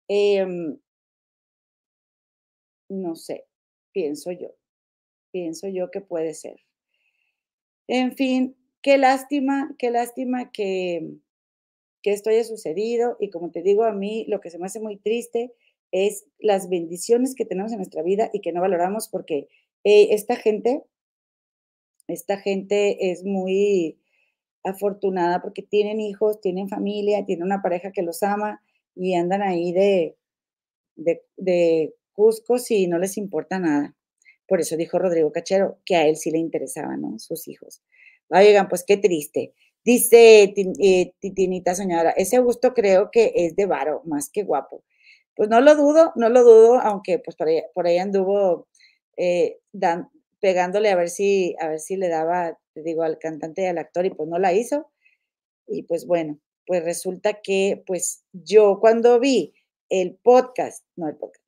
Em, 0.08 0.78
no 2.90 3.16
sé, 3.16 3.46
pienso 3.92 4.32
yo 4.32 4.57
pienso 5.38 5.68
yo 5.68 5.92
que 5.92 6.02
puede 6.02 6.34
ser. 6.34 6.58
En 7.88 8.16
fin, 8.16 8.58
qué 8.82 8.98
lástima, 8.98 9.76
qué 9.78 9.92
lástima 9.92 10.52
que, 10.52 11.14
que 12.02 12.12
esto 12.12 12.32
haya 12.32 12.44
sucedido 12.44 13.18
y 13.20 13.30
como 13.30 13.52
te 13.52 13.62
digo, 13.62 13.84
a 13.84 13.94
mí 13.94 14.26
lo 14.28 14.42
que 14.42 14.50
se 14.50 14.58
me 14.58 14.66
hace 14.66 14.80
muy 14.80 14.98
triste 14.98 15.54
es 15.92 16.26
las 16.40 16.70
bendiciones 16.70 17.36
que 17.36 17.46
tenemos 17.46 17.72
en 17.72 17.78
nuestra 17.78 18.02
vida 18.02 18.32
y 18.34 18.42
que 18.42 18.52
no 18.52 18.62
valoramos 18.62 19.10
porque 19.10 19.48
esta 19.84 20.36
gente, 20.36 20.84
esta 22.08 22.38
gente 22.38 23.12
es 23.12 23.24
muy 23.24 24.00
afortunada 24.64 25.42
porque 25.42 25.62
tienen 25.62 26.02
hijos, 26.02 26.42
tienen 26.42 26.68
familia, 26.68 27.26
tienen 27.26 27.46
una 27.46 27.62
pareja 27.62 27.92
que 27.92 28.02
los 28.02 28.24
ama 28.24 28.62
y 28.96 29.14
andan 29.14 29.44
ahí 29.44 29.72
de, 29.72 30.18
de, 30.96 31.22
de 31.38 31.96
Cusco 32.12 32.58
si 32.58 32.88
no 32.88 32.98
les 32.98 33.18
importa 33.18 33.60
nada. 33.60 33.97
Por 34.48 34.62
eso 34.62 34.78
dijo 34.78 35.00
Rodrigo 35.00 35.32
Cachero 35.32 35.80
que 35.86 35.96
a 35.96 36.08
él 36.08 36.16
sí 36.18 36.32
le 36.32 36.38
interesaban, 36.40 37.02
¿no? 37.02 37.20
Sus 37.20 37.48
hijos. 37.48 37.82
Oigan, 38.30 38.68
pues 38.68 38.84
qué 38.86 38.98
triste. 38.98 39.54
Dice 39.84 40.54
eh, 40.54 41.14
Titinita 41.20 41.74
Soñadora, 41.76 42.12
ese 42.12 42.40
gusto 42.40 42.74
creo 42.74 43.10
que 43.12 43.32
es 43.36 43.56
de 43.56 43.66
varo, 43.66 44.02
más 44.06 44.30
que 44.30 44.44
guapo. 44.44 44.84
Pues 45.36 45.50
no 45.50 45.62
lo 45.62 45.76
dudo, 45.76 46.12
no 46.16 46.30
lo 46.30 46.44
dudo, 46.44 46.80
aunque 46.80 47.20
pues 47.20 47.38
por 47.38 47.48
ahí, 47.48 47.62
por 47.74 47.88
ahí 47.88 47.98
anduvo 47.98 48.68
eh, 49.18 49.60
pegándole 50.40 50.90
a 50.90 50.96
ver 50.96 51.10
si, 51.10 51.56
a 51.60 51.70
ver 51.70 51.80
si 51.80 51.96
le 51.96 52.10
daba, 52.10 52.58
te 52.74 52.84
digo, 52.84 53.04
al 53.04 53.18
cantante 53.18 53.64
y 53.64 53.66
al 53.66 53.78
actor, 53.78 54.06
y 54.06 54.10
pues 54.10 54.28
no 54.28 54.40
la 54.40 54.54
hizo. 54.54 54.92
Y 55.68 55.84
pues 55.84 56.06
bueno, 56.06 56.40
pues 56.66 56.84
resulta 56.84 57.42
que 57.42 57.84
pues 57.88 58.26
yo 58.34 58.80
cuando 58.80 59.20
vi 59.20 59.54
el 59.90 60.16
podcast, 60.16 60.86
no 60.96 61.08
el 61.08 61.16
podcast, 61.16 61.46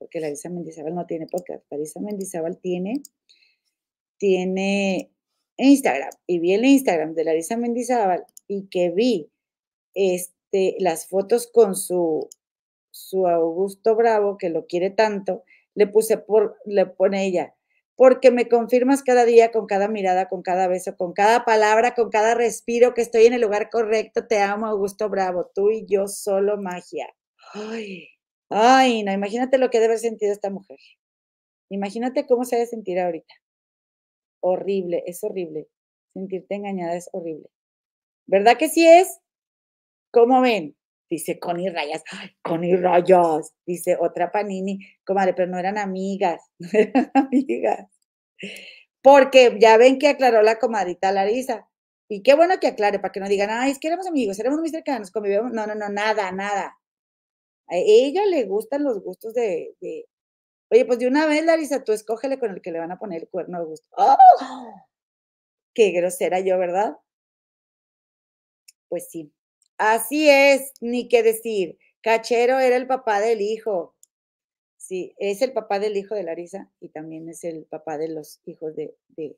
porque 0.00 0.18
Larisa 0.18 0.48
Mendizábal 0.48 0.94
no 0.94 1.06
tiene 1.06 1.26
podcast. 1.26 1.62
Larisa 1.70 2.00
Mendizábal 2.00 2.58
tiene, 2.58 3.02
tiene 4.16 5.12
Instagram. 5.58 6.10
Y 6.26 6.40
vi 6.40 6.54
el 6.54 6.64
Instagram 6.64 7.14
de 7.14 7.24
Larisa 7.24 7.56
Mendizábal 7.58 8.24
y 8.48 8.66
que 8.68 8.90
vi 8.90 9.30
este, 9.94 10.76
las 10.80 11.06
fotos 11.06 11.46
con 11.52 11.76
su, 11.76 12.28
su 12.90 13.28
Augusto 13.28 13.94
Bravo, 13.94 14.38
que 14.38 14.48
lo 14.48 14.66
quiere 14.66 14.90
tanto, 14.90 15.44
le 15.74 15.86
puse 15.86 16.16
por, 16.16 16.56
le 16.64 16.86
pone 16.86 17.26
ella, 17.26 17.54
porque 17.94 18.30
me 18.30 18.48
confirmas 18.48 19.02
cada 19.02 19.26
día, 19.26 19.52
con 19.52 19.66
cada 19.66 19.86
mirada, 19.86 20.30
con 20.30 20.40
cada 20.40 20.66
beso, 20.66 20.96
con 20.96 21.12
cada 21.12 21.44
palabra, 21.44 21.94
con 21.94 22.08
cada 22.08 22.34
respiro 22.34 22.94
que 22.94 23.02
estoy 23.02 23.26
en 23.26 23.34
el 23.34 23.42
lugar 23.42 23.68
correcto. 23.68 24.26
Te 24.26 24.38
amo, 24.38 24.66
Augusto 24.66 25.10
Bravo. 25.10 25.50
Tú 25.54 25.70
y 25.70 25.84
yo 25.86 26.08
solo 26.08 26.56
magia. 26.56 27.14
Ay, 27.52 28.08
Ay, 28.50 29.02
no, 29.04 29.12
imagínate 29.12 29.58
lo 29.58 29.70
que 29.70 29.78
debe 29.78 29.92
haber 29.94 29.98
sentido 30.00 30.32
esta 30.32 30.50
mujer. 30.50 30.78
Imagínate 31.70 32.26
cómo 32.26 32.44
se 32.44 32.56
debe 32.56 32.68
sentir 32.68 33.00
ahorita. 33.00 33.34
Horrible, 34.42 35.02
es 35.06 35.22
horrible. 35.24 35.68
Sentirte 36.14 36.54
engañada 36.54 36.94
es 36.96 37.08
horrible. 37.12 37.48
¿Verdad 38.26 38.58
que 38.58 38.68
sí 38.68 38.86
es? 38.86 39.20
¿Cómo 40.12 40.40
ven? 40.40 40.76
Dice 41.10 41.38
Connie 41.38 41.70
Rayas. 41.70 42.02
Ay, 42.12 42.30
Connie 42.42 42.76
Rayas. 42.76 43.52
Dice 43.66 43.96
otra 44.00 44.30
Panini. 44.32 44.78
Comadre, 45.04 45.34
pero 45.34 45.50
no 45.50 45.58
eran 45.58 45.78
amigas. 45.78 46.42
No 46.60 46.68
eran 46.72 47.10
amigas. 47.14 47.88
Porque 49.02 49.56
ya 49.60 49.76
ven 49.76 49.98
que 49.98 50.08
aclaró 50.08 50.42
la 50.42 50.58
comadita 50.58 51.12
Larisa. 51.12 51.66
Y 52.08 52.22
qué 52.22 52.34
bueno 52.34 52.58
que 52.60 52.66
aclare 52.68 52.98
para 52.98 53.12
que 53.12 53.20
no 53.20 53.28
digan, 53.28 53.50
ay, 53.50 53.70
es 53.70 53.78
que 53.78 53.88
éramos 53.88 54.06
amigos, 54.06 54.38
éramos 54.40 54.60
muy 54.60 54.68
cercanos, 54.68 55.10
convivíamos. 55.10 55.52
No, 55.52 55.66
no, 55.66 55.74
no, 55.74 55.88
nada, 55.88 56.32
nada. 56.32 56.76
A 57.70 57.76
ella 57.76 58.26
le 58.26 58.44
gustan 58.44 58.82
los 58.82 59.00
gustos 59.00 59.32
de. 59.32 59.74
Oye, 60.70 60.84
pues 60.84 60.98
de 60.98 61.06
una 61.06 61.26
vez, 61.26 61.44
Larisa, 61.44 61.84
tú 61.84 61.92
escógele 61.92 62.38
con 62.38 62.50
el 62.50 62.60
que 62.60 62.72
le 62.72 62.80
van 62.80 62.90
a 62.90 62.98
poner 62.98 63.22
el 63.22 63.28
cuerno 63.28 63.60
de 63.60 63.64
gusto. 63.66 63.86
¡Oh! 63.96 64.16
Qué 65.72 65.92
grosera 65.92 66.40
yo, 66.40 66.58
¿verdad? 66.58 66.96
Pues 68.88 69.08
sí. 69.08 69.32
Así 69.78 70.28
es, 70.28 70.72
ni 70.80 71.08
qué 71.08 71.22
decir. 71.22 71.78
Cachero 72.02 72.58
era 72.58 72.76
el 72.76 72.88
papá 72.88 73.20
del 73.20 73.40
hijo. 73.40 73.94
Sí, 74.76 75.14
es 75.18 75.40
el 75.42 75.52
papá 75.52 75.78
del 75.78 75.96
hijo 75.96 76.16
de 76.16 76.24
Larisa 76.24 76.70
y 76.80 76.88
también 76.88 77.28
es 77.28 77.44
el 77.44 77.66
papá 77.66 77.98
de 77.98 78.08
los 78.08 78.40
hijos 78.46 78.74
de, 78.74 78.96
de, 79.08 79.36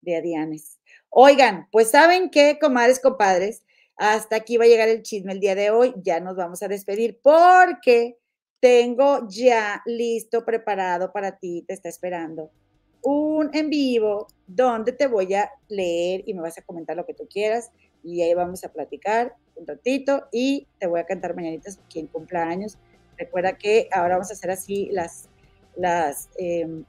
de 0.00 0.16
Adianes. 0.16 0.78
Oigan, 1.10 1.68
pues 1.70 1.90
saben 1.90 2.30
qué, 2.30 2.58
comadres, 2.58 3.00
compadres, 3.00 3.62
hasta 3.96 4.36
aquí 4.36 4.56
va 4.56 4.64
a 4.64 4.68
llegar 4.68 4.88
el 4.88 5.02
chisme 5.02 5.32
el 5.32 5.40
día 5.40 5.54
de 5.54 5.70
hoy. 5.70 5.94
Ya 6.02 6.20
nos 6.20 6.36
vamos 6.36 6.62
a 6.62 6.68
despedir 6.68 7.20
porque 7.22 8.18
tengo 8.60 9.26
ya 9.28 9.82
listo, 9.86 10.44
preparado 10.44 11.12
para 11.12 11.38
ti, 11.38 11.64
te 11.66 11.74
está 11.74 11.88
esperando 11.88 12.50
un 13.08 13.50
en 13.54 13.70
vivo 13.70 14.26
donde 14.48 14.90
te 14.90 15.06
voy 15.06 15.32
a 15.34 15.48
leer 15.68 16.24
y 16.26 16.34
me 16.34 16.40
vas 16.40 16.58
a 16.58 16.62
comentar 16.62 16.96
lo 16.96 17.06
que 17.06 17.14
tú 17.14 17.28
quieras 17.28 17.70
y 18.02 18.20
ahí 18.22 18.34
vamos 18.34 18.64
a 18.64 18.72
platicar 18.72 19.36
un 19.54 19.64
ratito 19.64 20.26
y 20.32 20.66
te 20.80 20.88
voy 20.88 20.98
a 20.98 21.06
cantar 21.06 21.36
mañanitas 21.36 21.78
quien 21.88 22.08
cumpla 22.08 22.48
años. 22.48 22.78
Recuerda 23.16 23.56
que 23.56 23.88
ahora 23.92 24.14
vamos 24.14 24.30
a 24.30 24.32
hacer 24.32 24.50
así 24.50 24.88
las, 24.90 25.28
las, 25.76 26.28
em, 26.36 26.84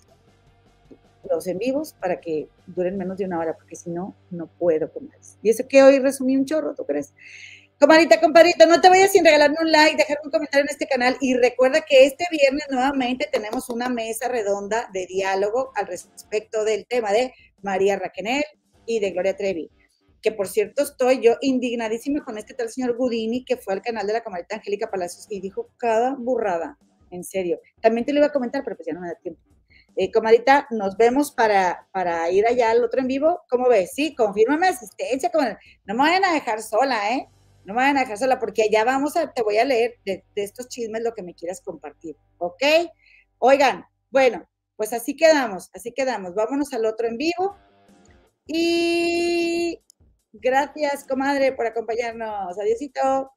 los 1.29 1.45
en 1.45 1.59
vivos 1.59 1.93
para 1.93 2.19
que 2.19 2.47
duren 2.67 2.97
menos 2.97 3.17
de 3.17 3.25
una 3.25 3.39
hora, 3.39 3.55
porque 3.55 3.75
si 3.75 3.89
no, 3.89 4.15
no 4.29 4.47
puedo 4.47 4.91
con 4.91 5.07
más. 5.07 5.37
Y 5.41 5.49
eso 5.49 5.67
que 5.67 5.81
hoy 5.83 5.99
resumí 5.99 6.37
un 6.37 6.45
chorro, 6.45 6.75
¿tú 6.75 6.85
crees? 6.85 7.13
Comadita, 7.79 8.19
compadrito, 8.19 8.65
no 8.65 8.81
te 8.81 8.89
vayas 8.89 9.11
sin 9.11 9.23
regalarme 9.23 9.57
un 9.61 9.71
like, 9.71 9.97
dejar 9.97 10.17
un 10.23 10.31
comentario 10.31 10.63
en 10.63 10.69
este 10.69 10.87
canal 10.87 11.15
y 11.21 11.35
recuerda 11.35 11.81
que 11.81 12.05
este 12.05 12.25
viernes 12.31 12.65
nuevamente 12.71 13.29
tenemos 13.31 13.69
una 13.69 13.87
mesa 13.87 14.27
redonda 14.27 14.89
de 14.93 15.05
diálogo 15.05 15.71
al 15.75 15.87
respecto 15.87 16.63
del 16.63 16.87
tema 16.87 17.11
de 17.11 17.33
María 17.61 17.97
Raquenel 17.99 18.43
y 18.87 18.99
de 18.99 19.11
Gloria 19.11 19.35
Trevi 19.35 19.69
que 20.21 20.31
por 20.31 20.47
cierto 20.47 20.83
estoy 20.83 21.21
yo 21.21 21.35
indignadísima 21.41 22.23
con 22.23 22.37
este 22.37 22.53
tal 22.53 22.69
señor 22.69 22.97
Gudini 22.97 23.45
que 23.45 23.57
fue 23.57 23.73
al 23.73 23.81
canal 23.81 24.07
de 24.07 24.13
la 24.13 24.21
camarita 24.21 24.55
Angélica 24.55 24.89
Palacios 24.89 25.27
y 25.29 25.39
dijo 25.39 25.69
cada 25.77 26.15
burrada, 26.15 26.77
en 27.11 27.23
serio. 27.23 27.61
También 27.81 28.05
te 28.05 28.13
lo 28.13 28.19
iba 28.19 28.27
a 28.27 28.31
comentar, 28.31 28.63
pero 28.63 28.75
pues 28.75 28.87
ya 28.87 28.93
no 28.93 29.01
me 29.01 29.07
da 29.07 29.15
tiempo. 29.15 29.41
Eh, 29.99 30.11
comadita, 30.11 30.67
nos 30.69 30.95
vemos 30.95 31.31
para, 31.31 31.87
para 31.91 32.29
ir 32.29 32.45
allá 32.45 32.71
al 32.71 32.83
otro 32.83 33.01
en 33.01 33.07
vivo. 33.07 33.41
¿Cómo 33.49 33.67
ves? 33.67 33.91
Sí, 33.93 34.15
confírmame 34.15 34.67
asistencia. 34.67 35.31
No 35.85 35.95
me 35.95 36.03
vayan 36.03 36.23
a 36.23 36.33
dejar 36.33 36.61
sola, 36.61 37.11
¿eh? 37.11 37.27
No 37.65 37.73
me 37.73 37.81
vayan 37.81 37.97
a 37.97 38.01
dejar 38.01 38.17
sola 38.17 38.39
porque 38.39 38.63
allá 38.63 38.85
vamos 38.85 39.17
a, 39.17 39.33
te 39.33 39.41
voy 39.41 39.57
a 39.57 39.65
leer 39.65 39.95
de, 40.05 40.23
de 40.35 40.43
estos 40.43 40.69
chismes 40.69 41.03
lo 41.03 41.13
que 41.13 41.23
me 41.23 41.33
quieras 41.33 41.61
compartir, 41.61 42.15
¿ok? 42.37 42.63
Oigan, 43.39 43.85
bueno, 44.09 44.47
pues 44.75 44.93
así 44.93 45.15
quedamos, 45.15 45.69
así 45.73 45.91
quedamos. 45.91 46.35
Vámonos 46.35 46.71
al 46.73 46.85
otro 46.85 47.07
en 47.07 47.17
vivo. 47.17 47.57
Y 48.45 49.81
Gracias, 50.39 51.03
comadre, 51.07 51.51
por 51.53 51.65
acompañarnos. 51.65 52.57
Adiósito. 52.59 53.31